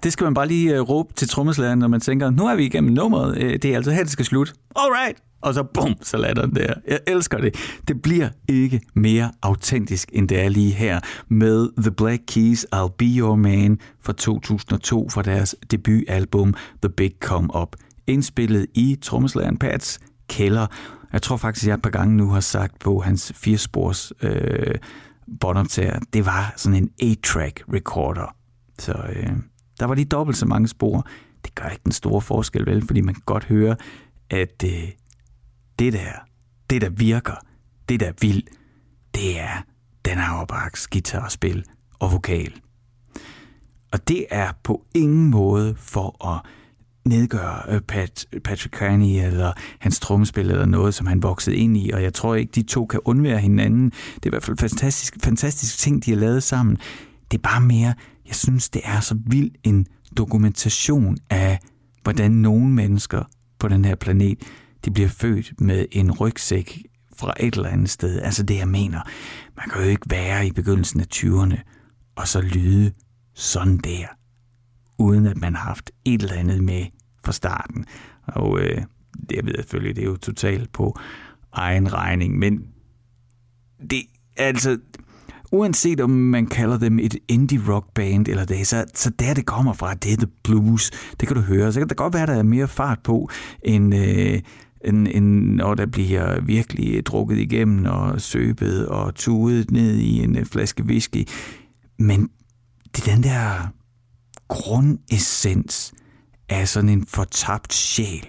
Det 0.09 0.13
skal 0.13 0.25
man 0.25 0.35
bare 0.35 0.49
lige 0.49 0.81
uh, 0.81 0.89
råbe 0.89 1.13
til 1.15 1.29
trommeslageren, 1.29 1.79
når 1.79 1.89
man 1.89 2.01
tænker, 2.01 2.31
nu 2.31 2.47
er 2.47 2.57
vi 2.57 2.65
igennem 2.65 2.93
nummeret. 2.93 3.31
Uh, 3.37 3.51
det 3.51 3.65
er 3.65 3.77
altså 3.77 3.91
her, 3.91 4.03
det 4.03 4.13
skal 4.13 4.25
slutte. 4.25 4.53
Alright. 4.77 5.19
Og 5.41 5.55
så 5.55 5.63
bum, 5.63 5.95
så 6.03 6.17
lader 6.17 6.47
den 6.47 6.55
der. 6.55 6.75
Jeg 6.87 7.01
elsker 7.07 7.39
det. 7.39 7.55
Det 7.89 8.03
bliver 8.03 8.29
ikke 8.49 8.81
mere 8.95 9.33
autentisk, 9.43 10.11
end 10.13 10.29
det 10.29 10.41
er 10.41 10.49
lige 10.49 10.73
her 10.73 11.01
med 11.29 11.69
The 11.83 11.91
Black 11.91 12.23
Keys 12.27 12.67
I'll 12.75 12.95
Be 12.99 13.05
Your 13.05 13.37
Man 13.37 13.79
fra 14.01 14.13
2002 14.13 15.09
fra 15.09 15.23
deres 15.23 15.57
debutalbum 15.71 16.55
The 16.83 16.91
Big 16.91 17.13
Come 17.21 17.49
Up. 17.63 17.77
Indspillet 18.07 18.67
i 18.75 18.99
trommeslageren 19.03 19.57
Pats 19.57 19.99
kælder. 20.29 20.67
Jeg 21.13 21.23
tror 21.23 21.37
faktisk, 21.37 21.67
jeg 21.67 21.75
et 21.75 21.83
par 21.83 21.91
gange 21.91 22.17
nu 22.17 22.31
har 22.31 22.41
sagt 22.41 22.79
på 22.79 23.01
hans 23.01 23.33
firespors 23.37 24.13
øh, 24.23 24.75
båndoptager, 25.41 25.99
det 26.13 26.27
var 26.27 26.53
sådan 26.57 26.91
en 27.01 27.17
8-track 27.17 27.63
recorder. 27.75 28.35
Så 28.79 28.93
øh, 28.93 29.33
der 29.81 29.87
var 29.87 29.95
lige 29.95 30.05
dobbelt 30.05 30.37
så 30.37 30.47
mange 30.47 30.69
spor. 30.69 31.07
Det 31.45 31.55
gør 31.55 31.69
ikke 31.69 31.85
den 31.85 31.93
store 31.93 32.21
forskel, 32.21 32.67
vel? 32.67 32.87
Fordi 32.87 33.01
man 33.01 33.15
kan 33.15 33.23
godt 33.27 33.45
høre, 33.45 33.77
at 34.31 34.65
øh, 34.65 34.89
det 35.79 35.93
der, 35.93 36.13
det 36.71 36.83
der 36.83 36.89
virker, 36.89 37.35
det 37.89 38.01
der 38.01 38.13
vil, 38.21 38.49
det 39.15 39.41
er 39.41 39.65
den 40.05 40.19
Auerbachs 40.19 40.89
guitarspil 40.89 41.65
og 41.99 42.13
vokal. 42.13 42.61
Og 43.93 44.09
det 44.09 44.27
er 44.31 44.53
på 44.63 44.85
ingen 44.95 45.31
måde 45.31 45.75
for 45.79 46.27
at 46.35 46.41
nedgøre 47.05 47.63
øh, 47.69 47.81
Pat, 47.81 48.27
Patrick 48.45 48.77
Carney 48.77 49.27
eller 49.27 49.53
hans 49.79 50.01
trommespil 50.01 50.51
eller 50.51 50.67
noget, 50.67 50.95
som 50.95 51.07
han 51.07 51.23
voksede 51.23 51.57
ind 51.57 51.77
i, 51.77 51.91
og 51.91 52.03
jeg 52.03 52.15
tror 52.15 52.35
ikke, 52.35 52.53
de 52.55 52.63
to 52.63 52.87
kan 52.87 53.01
undvære 53.05 53.39
hinanden. 53.39 53.91
Det 53.91 54.23
er 54.23 54.27
i 54.27 54.31
hvert 54.31 54.45
fald 54.45 54.57
fantastisk, 54.57 55.17
fantastisk 55.25 55.79
ting, 55.79 56.05
de 56.05 56.11
har 56.11 56.19
lavet 56.19 56.43
sammen. 56.43 56.77
Det 57.31 57.39
er 57.39 57.43
bare 57.43 57.61
mere, 57.61 57.95
jeg 58.29 58.37
synes, 58.37 58.71
det 58.71 58.83
er 58.85 59.01
så 59.01 59.19
vild 59.27 59.51
en 59.63 59.87
dokumentation 60.17 61.17
af, 61.31 61.59
hvordan 62.03 62.31
nogle 62.31 62.69
mennesker 62.69 63.23
på 63.59 63.69
den 63.69 63.85
her 63.85 63.95
planet, 63.95 64.39
de 64.85 64.91
bliver 64.91 65.09
født 65.09 65.61
med 65.61 65.87
en 65.93 66.13
rygsæk 66.13 66.83
fra 67.17 67.35
et 67.41 67.55
eller 67.55 67.69
andet 67.69 67.91
sted. 67.91 68.21
Altså 68.21 68.43
det, 68.43 68.57
jeg 68.57 68.69
mener. 68.69 69.01
Man 69.57 69.69
kan 69.71 69.83
jo 69.83 69.89
ikke 69.89 70.11
være 70.11 70.47
i 70.47 70.53
begyndelsen 70.53 71.01
af 71.01 71.07
20'erne 71.15 71.57
og 72.17 72.29
så 72.29 72.41
lyde 72.41 72.93
sådan 73.35 73.79
der, 73.79 74.07
uden 74.99 75.27
at 75.27 75.37
man 75.37 75.55
har 75.55 75.65
haft 75.65 75.91
et 76.05 76.23
eller 76.23 76.35
andet 76.35 76.65
med 76.65 76.87
fra 77.25 77.33
starten. 77.33 77.85
Og 78.27 78.61
øh, 78.61 78.83
det 79.29 79.37
jeg 79.37 79.45
ved 79.45 79.53
jeg 79.57 79.65
selvfølgelig, 79.65 79.97
det 79.97 80.03
er 80.03 80.07
jo 80.07 80.17
totalt 80.17 80.73
på 80.73 80.99
egen 81.53 81.93
regning, 81.93 82.39
men 82.39 82.69
det 83.91 84.03
altså, 84.37 84.79
uanset 85.53 86.01
om 86.01 86.11
man 86.11 86.47
kalder 86.47 86.79
dem 86.79 86.99
et 86.99 87.17
indie 87.29 87.61
rock 87.69 87.95
band 87.95 88.29
eller 88.29 88.45
det, 88.45 88.67
så, 88.67 88.85
så 88.95 89.11
der 89.11 89.35
det 89.35 89.47
kommer 89.47 89.73
fra, 89.73 89.95
det 89.95 90.13
er 90.13 90.17
the 90.17 90.29
blues. 90.45 90.91
Det 91.21 91.29
kan 91.29 91.37
du 91.37 91.43
høre. 91.43 91.73
Så 91.73 91.81
kan 91.81 91.89
det 91.89 91.97
godt 91.97 92.15
være, 92.15 92.27
der 92.27 92.33
er 92.35 92.43
mere 92.43 92.69
fart 92.69 92.99
på, 93.05 93.31
end, 93.63 93.95
øh, 93.95 94.41
end, 94.85 95.09
end 95.11 95.55
når 95.55 95.75
der 95.75 95.87
bliver 95.87 96.41
virkelig 96.41 97.07
drukket 97.07 97.39
igennem 97.39 97.85
og 97.85 98.21
søbet 98.21 98.87
og 98.87 99.15
tudet 99.15 99.71
ned 99.71 99.95
i 99.95 100.23
en 100.23 100.39
øh, 100.39 100.45
flaske 100.45 100.85
whisky. 100.85 101.29
Men 101.99 102.29
det 102.97 103.09
er 103.09 103.15
den 103.15 103.23
der 103.23 103.73
grundessens 104.49 105.95
af 106.49 106.69
sådan 106.69 106.91
en 106.91 107.07
fortabt 107.07 107.73
sjæl. 107.73 108.27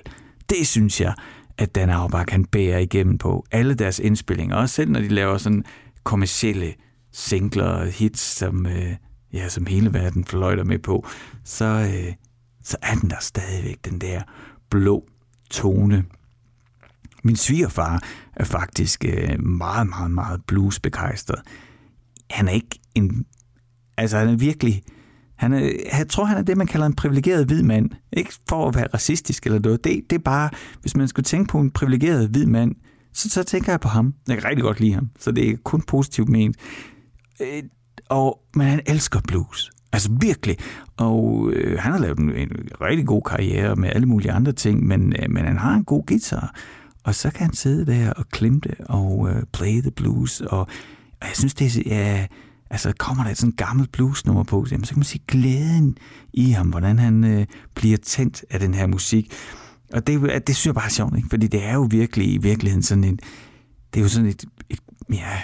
Det 0.49 0.67
synes 0.67 1.01
jeg, 1.01 1.13
at 1.57 1.75
Dan 1.75 1.89
Auerbach 1.89 2.25
kan 2.25 2.45
bære 2.45 2.83
igennem 2.83 3.17
på 3.17 3.45
alle 3.51 3.73
deres 3.73 3.99
indspillinger. 3.99 4.55
Også 4.55 4.75
selv 4.75 4.91
når 4.91 4.99
de 4.99 5.07
laver 5.07 5.37
sådan 5.37 5.63
kommercielle 6.03 6.73
singler 7.11 7.65
og 7.65 7.87
hits, 7.87 8.21
som, 8.21 8.65
øh, 8.65 8.95
ja, 9.33 9.49
som 9.49 9.65
hele 9.65 9.93
verden 9.93 10.25
fløjter 10.25 10.63
med 10.63 10.79
på, 10.79 11.07
så, 11.43 11.65
øh, 11.65 12.13
så 12.63 12.77
er 12.81 12.95
den 12.95 13.09
der 13.09 13.19
stadigvæk 13.19 13.85
den 13.85 14.01
der 14.01 14.21
blå 14.69 15.05
tone. 15.49 16.03
Min 17.23 17.35
svigerfar 17.35 18.03
er 18.35 18.43
faktisk 18.43 19.05
øh, 19.05 19.43
meget, 19.43 19.87
meget, 19.87 20.11
meget 20.11 20.41
bluesbegejstret. 20.47 21.41
Han 22.29 22.47
er 22.47 22.51
ikke 22.51 22.79
en... 22.95 23.25
Altså, 23.97 24.17
han 24.17 24.29
er 24.29 24.35
virkelig... 24.35 24.83
Han 25.35 25.53
er, 25.53 25.59
jeg 25.97 26.09
tror, 26.09 26.25
han 26.25 26.37
er 26.37 26.41
det, 26.41 26.57
man 26.57 26.67
kalder 26.67 26.87
en 26.87 26.95
privilegeret 26.95 27.45
hvid 27.45 27.63
mand. 27.63 27.89
Ikke 28.13 28.33
for 28.49 28.67
at 28.67 28.75
være 28.75 28.87
racistisk 28.93 29.45
eller 29.45 29.59
noget. 29.59 29.83
Det, 29.83 30.01
det 30.09 30.15
er 30.15 30.23
bare, 30.23 30.49
hvis 30.81 30.95
man 30.95 31.07
skulle 31.07 31.23
tænke 31.23 31.51
på 31.51 31.59
en 31.59 31.71
privilegeret 31.71 32.29
hvid 32.29 32.45
mand, 32.45 32.75
så, 33.13 33.29
så 33.29 33.43
tænker 33.43 33.71
jeg 33.71 33.79
på 33.79 33.87
ham. 33.87 34.13
Jeg 34.27 34.37
kan 34.37 34.49
rigtig 34.49 34.63
godt 34.63 34.79
lide 34.79 34.93
ham, 34.93 35.09
så 35.19 35.31
det 35.31 35.49
er 35.49 35.55
kun 35.63 35.81
positivt 35.81 36.29
ment. 36.29 36.55
Øh, 37.41 37.63
og, 38.09 38.41
men 38.55 38.67
han 38.67 38.81
elsker 38.85 39.19
blues. 39.27 39.71
Altså 39.93 40.09
virkelig. 40.21 40.57
Og 40.97 41.49
øh, 41.53 41.79
han 41.79 41.91
har 41.91 41.99
lavet 41.99 42.19
en, 42.19 42.35
en 42.35 42.51
rigtig 42.81 43.07
god 43.07 43.21
karriere 43.21 43.75
med 43.75 43.89
alle 43.95 44.07
mulige 44.07 44.31
andre 44.31 44.51
ting, 44.51 44.87
men, 44.87 45.13
øh, 45.21 45.31
men 45.31 45.45
han 45.45 45.57
har 45.57 45.73
en 45.73 45.83
god 45.83 46.05
guitar. 46.05 46.55
Og 47.03 47.15
så 47.15 47.29
kan 47.29 47.45
han 47.45 47.53
sidde 47.53 47.85
der 47.85 48.13
og 48.13 48.25
klimte 48.27 48.75
og 48.85 49.29
øh, 49.29 49.43
play 49.53 49.81
the 49.81 49.91
blues. 49.91 50.41
Og, 50.41 50.59
og 51.21 51.27
jeg 51.27 51.35
synes, 51.35 51.53
det 51.53 51.77
er... 51.77 51.81
Ja, 51.85 52.27
altså 52.69 52.93
kommer 52.97 53.23
der 53.23 53.31
et 53.31 53.37
sådan 53.37 53.51
gammelt 53.51 53.91
bluesnummer 53.91 54.43
på, 54.43 54.65
jamen, 54.71 54.85
så 54.85 54.93
kan 54.93 54.99
man 54.99 55.03
se 55.03 55.19
glæden 55.27 55.97
i 56.33 56.49
ham, 56.49 56.69
hvordan 56.69 56.99
han 56.99 57.23
øh, 57.23 57.45
bliver 57.75 57.97
tændt 57.97 58.45
af 58.49 58.59
den 58.59 58.73
her 58.73 58.87
musik. 58.87 59.33
Og 59.93 60.07
det, 60.07 60.23
øh, 60.23 60.41
det 60.47 60.55
synes 60.55 60.65
jeg 60.65 60.73
bare 60.73 60.85
er 60.85 60.89
sjovt, 60.89 61.17
ikke? 61.17 61.29
fordi 61.29 61.47
det 61.47 61.65
er 61.65 61.73
jo 61.73 61.87
virkelig 61.91 62.33
i 62.33 62.37
virkeligheden 62.37 62.83
sådan 62.83 63.03
en, 63.03 63.19
det 63.93 63.99
er 63.99 64.03
jo 64.03 64.09
sådan 64.09 64.29
et, 64.29 64.45
et 64.69 64.79
ja, 65.13 65.41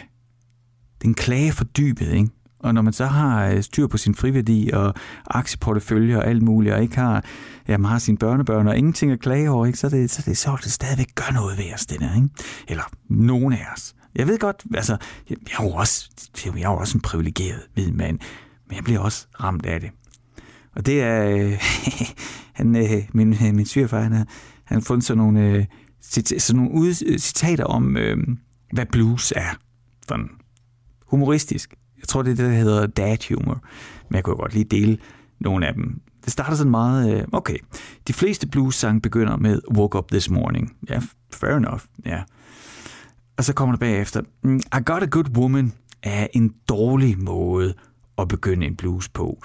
det 0.97 1.03
er 1.03 1.07
en 1.07 1.13
klage 1.13 1.51
for 1.51 1.63
dybet, 1.63 2.13
ikke? 2.13 2.29
Og 2.59 2.73
når 2.73 2.81
man 2.81 2.93
så 2.93 3.05
har 3.05 3.47
øh, 3.47 3.63
styr 3.63 3.87
på 3.87 3.97
sin 3.97 4.15
friværdi 4.15 4.69
og 4.73 4.93
aktieportefølje 5.25 6.17
og 6.17 6.27
alt 6.27 6.41
muligt, 6.41 6.73
og 6.73 6.81
ikke 6.81 6.95
har, 6.95 7.23
ja, 7.67 7.77
man 7.77 7.91
har 7.91 7.99
sine 7.99 8.17
børnebørn 8.17 8.67
og 8.67 8.77
ingenting 8.77 9.11
at 9.11 9.19
klage 9.19 9.49
over, 9.49 9.65
ikke? 9.65 9.79
Så, 9.79 9.89
det, 9.89 10.11
så, 10.11 10.23
det, 10.25 10.37
så 10.37 10.57
det 10.63 10.71
stadigvæk 10.71 11.15
gør 11.15 11.33
noget 11.33 11.57
ved 11.57 11.73
os, 11.73 11.85
det 11.85 11.99
der, 11.99 12.15
ikke? 12.15 12.29
Eller 12.67 12.83
nogen 13.09 13.53
af 13.53 13.65
os. 13.75 13.95
Jeg 14.15 14.27
ved 14.27 14.39
godt, 14.39 14.63
altså, 14.75 14.97
jeg, 15.29 15.37
jeg 15.49 15.55
er 15.59 15.63
jo 15.63 15.71
også, 15.71 16.09
jeg 16.45 16.63
er 16.63 16.71
jo 16.71 16.77
også 16.77 16.97
en 16.97 17.01
privilegeret 17.01 17.61
hvid 17.73 17.91
mand, 17.91 18.19
men 18.67 18.75
jeg 18.75 18.83
bliver 18.83 18.99
også 18.99 19.27
ramt 19.43 19.65
af 19.65 19.81
det. 19.81 19.89
Og 20.75 20.85
det 20.85 21.01
er, 21.01 21.29
øh, 21.29 21.61
han, 22.59 22.75
øh, 22.75 23.03
min, 23.13 23.33
øh, 23.33 23.53
min 23.53 23.65
svigerfar, 23.65 24.01
han 24.01 24.11
har, 24.11 24.27
han 24.63 24.77
har 24.77 24.81
fundet 24.81 25.05
sådan 25.05 25.17
nogle, 25.17 25.41
øh, 25.41 25.65
cita- 26.05 26.39
sådan 26.39 26.61
nogle 26.61 26.79
ud, 26.79 27.03
øh, 27.05 27.19
citater 27.19 27.63
om, 27.63 27.97
øh, 27.97 28.17
hvad 28.73 28.85
blues 28.85 29.33
er. 29.35 29.57
Sådan 30.07 30.29
humoristisk. 31.15 31.75
Jeg 31.97 32.07
tror, 32.07 32.21
det 32.21 32.31
er 32.31 32.35
det, 32.35 32.45
der 32.45 32.57
hedder 32.57 32.87
dad 32.87 33.17
humor. 33.29 33.61
Men 34.09 34.15
jeg 34.15 34.23
kunne 34.23 34.35
godt 34.35 34.53
lige 34.53 34.65
dele 34.65 34.97
nogle 35.39 35.67
af 35.67 35.73
dem. 35.73 36.01
Det 36.25 36.33
starter 36.33 36.55
sådan 36.55 36.71
meget, 36.71 37.17
øh, 37.17 37.23
okay, 37.31 37.57
de 38.07 38.13
fleste 38.13 38.47
blues-sange 38.47 39.01
begynder 39.01 39.37
med 39.37 39.61
Woke 39.71 39.97
Up 39.97 40.07
This 40.07 40.29
Morning. 40.29 40.75
Ja, 40.89 41.01
fair 41.33 41.51
enough, 41.51 41.81
ja. 42.05 42.23
Og 43.37 43.43
så 43.43 43.53
kommer 43.53 43.75
der 43.75 43.79
bagefter, 43.79 44.21
mm, 44.43 44.57
I 44.57 44.79
Got 44.85 45.03
a 45.03 45.05
Good 45.05 45.37
Woman 45.37 45.73
er 46.03 46.27
en 46.33 46.53
dårlig 46.69 47.23
måde 47.23 47.73
at 48.17 48.27
begynde 48.27 48.65
en 48.65 48.75
blues 48.75 49.09
på. 49.09 49.43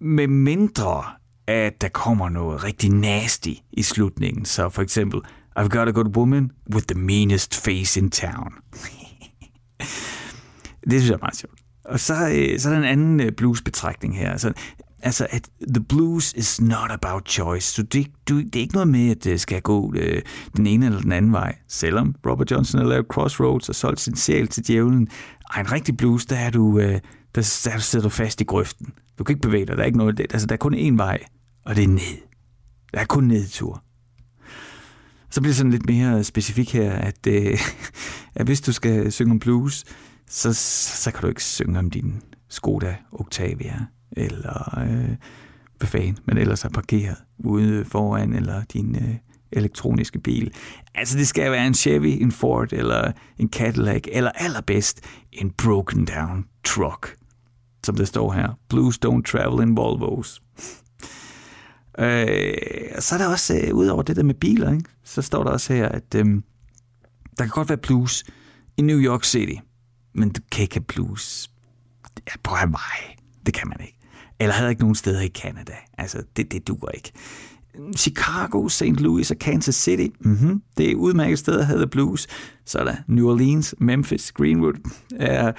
Med 0.00 0.26
mindre, 0.26 1.04
at 1.46 1.80
der 1.80 1.88
kommer 1.88 2.28
noget 2.28 2.64
rigtig 2.64 2.90
nasty 2.90 3.52
i 3.72 3.82
slutningen. 3.82 4.44
Så 4.44 4.68
for 4.68 4.82
eksempel, 4.82 5.20
I've 5.58 5.68
got 5.68 5.88
a 5.88 5.90
good 5.90 6.16
woman 6.16 6.50
with 6.74 6.86
the 6.86 7.00
meanest 7.00 7.64
face 7.64 8.00
in 8.00 8.10
town 8.10 8.52
det 10.90 11.00
synes 11.00 11.08
jeg 11.08 11.14
er 11.14 11.18
meget 11.18 11.36
sjovt. 11.36 11.60
Og 11.84 12.00
så, 12.00 12.14
øh, 12.14 12.58
så 12.58 12.68
er 12.68 12.72
der 12.72 12.80
en 12.80 12.88
anden 12.88 13.20
øh, 13.20 13.32
blues-betragtning 13.32 14.18
her. 14.18 14.30
Altså, 14.30 14.52
altså, 15.02 15.26
at 15.30 15.48
the 15.74 15.84
blues 15.84 16.32
is 16.32 16.60
not 16.60 16.90
about 16.90 17.28
choice. 17.28 17.72
Så 17.72 17.82
det, 17.82 18.06
du, 18.28 18.40
det 18.40 18.56
er 18.56 18.60
ikke 18.60 18.74
noget 18.74 18.88
med, 18.88 19.10
at 19.10 19.24
det 19.24 19.40
skal 19.40 19.62
gå 19.62 19.92
øh, 19.96 20.22
den 20.56 20.66
ene 20.66 20.86
eller 20.86 21.00
den 21.00 21.12
anden 21.12 21.32
vej. 21.32 21.56
Selvom 21.68 22.14
Robert 22.26 22.50
Johnson 22.50 22.80
har 22.80 22.88
lavet 22.88 23.06
Crossroads 23.06 23.68
og 23.68 23.74
solgt 23.74 24.00
sin 24.00 24.16
sjæl 24.16 24.48
til 24.48 24.66
djævlen. 24.66 25.08
Ej, 25.54 25.60
en 25.60 25.72
rigtig 25.72 25.96
blues, 25.96 26.26
der 26.26 26.36
er 26.36 26.50
du, 26.50 26.78
øh, 26.78 27.00
der, 27.34 27.60
der 27.64 27.78
sidder 27.78 28.02
du 28.02 28.08
fast 28.08 28.40
i 28.40 28.44
grøften. 28.44 28.92
Du 29.18 29.24
kan 29.24 29.32
ikke 29.32 29.48
bevæge 29.48 29.66
dig. 29.66 29.76
Der 29.76 29.82
er 29.82 29.86
ikke 29.86 29.98
noget. 29.98 30.20
Altså, 30.20 30.46
der 30.46 30.52
er 30.52 30.56
kun 30.56 30.74
én 30.74 30.96
vej, 30.96 31.18
og 31.64 31.76
det 31.76 31.84
er 31.84 31.88
ned. 31.88 32.18
Der 32.94 33.00
er 33.00 33.04
kun 33.04 33.24
nedtur. 33.24 33.82
Så 35.30 35.40
bliver 35.40 35.50
det 35.50 35.56
sådan 35.56 35.72
lidt 35.72 35.86
mere 35.86 36.24
specifik 36.24 36.72
her, 36.72 36.92
at, 36.92 37.26
øh, 37.26 37.58
at 38.34 38.46
hvis 38.46 38.60
du 38.60 38.72
skal 38.72 39.12
synge 39.12 39.30
om 39.30 39.38
blues, 39.38 39.84
så, 40.34 40.52
så 41.02 41.10
kan 41.10 41.20
du 41.20 41.26
ikke 41.26 41.44
synge 41.44 41.78
om 41.78 41.90
din 41.90 42.22
Skoda 42.48 42.96
Octavia, 43.12 43.86
eller 44.12 44.78
øh, 44.78 45.16
hvad 45.78 45.88
fanden, 45.88 46.18
men 46.24 46.38
ellers 46.38 46.64
er 46.64 46.68
parkeret 46.68 47.16
ude 47.38 47.84
foran, 47.84 48.32
eller 48.32 48.64
din 48.64 48.96
øh, 48.96 49.14
elektroniske 49.52 50.18
bil. 50.18 50.54
Altså 50.94 51.18
det 51.18 51.28
skal 51.28 51.50
være 51.50 51.66
en 51.66 51.74
Chevy, 51.74 52.22
en 52.22 52.32
Ford, 52.32 52.72
eller 52.72 53.12
en 53.38 53.48
Cadillac, 53.48 54.02
eller 54.12 54.30
allerbedst 54.30 55.00
en 55.32 55.50
broken 55.50 56.04
down 56.04 56.44
truck, 56.64 57.16
som 57.84 57.96
det 57.96 58.08
står 58.08 58.32
her. 58.32 58.58
Blues 58.68 58.98
don't 59.06 59.22
travel 59.22 59.68
in 59.68 59.76
Volvos. 59.76 60.42
Øh, 61.98 62.54
så 62.98 63.14
er 63.14 63.18
der 63.18 63.28
også, 63.28 63.60
øh, 63.64 63.74
ud 63.74 63.86
over 63.86 64.02
det 64.02 64.16
der 64.16 64.22
med 64.22 64.34
biler, 64.34 64.72
ikke? 64.72 64.84
så 65.04 65.22
står 65.22 65.44
der 65.44 65.50
også 65.50 65.72
her, 65.72 65.88
at 65.88 66.14
øh, 66.16 66.26
der 67.38 67.44
kan 67.44 67.48
godt 67.48 67.68
være 67.68 67.78
blues 67.78 68.24
i 68.76 68.82
New 68.82 68.98
York 68.98 69.24
City, 69.24 69.60
men 70.14 70.30
du 70.30 70.40
kan 70.50 70.62
ikke 70.62 70.74
have 70.74 70.84
blues 70.84 71.50
ja, 72.26 72.32
på 72.42 72.54
Hawaii. 72.54 73.16
Det 73.46 73.54
kan 73.54 73.68
man 73.68 73.80
ikke. 73.80 73.98
Eller 74.40 74.54
havde 74.54 74.70
ikke 74.70 74.82
nogen 74.82 74.94
steder 74.94 75.20
i 75.20 75.28
Canada. 75.28 75.72
Altså, 75.98 76.22
det, 76.36 76.52
det 76.52 76.68
duer 76.68 76.90
ikke. 76.90 77.12
Chicago, 77.96 78.68
St. 78.68 78.84
Louis 78.84 79.30
og 79.30 79.38
Kansas 79.38 79.74
City. 79.74 80.06
Mm-hmm. 80.20 80.62
Det 80.76 80.90
er 80.90 80.94
udmærket 80.94 81.38
steder 81.38 81.58
at 81.58 81.66
have 81.66 81.86
blues. 81.86 82.26
Så 82.64 82.78
er 82.78 82.84
der 82.84 82.96
New 83.06 83.30
Orleans, 83.30 83.74
Memphis, 83.78 84.32
Greenwood. 84.32 84.90
Er 85.16 85.52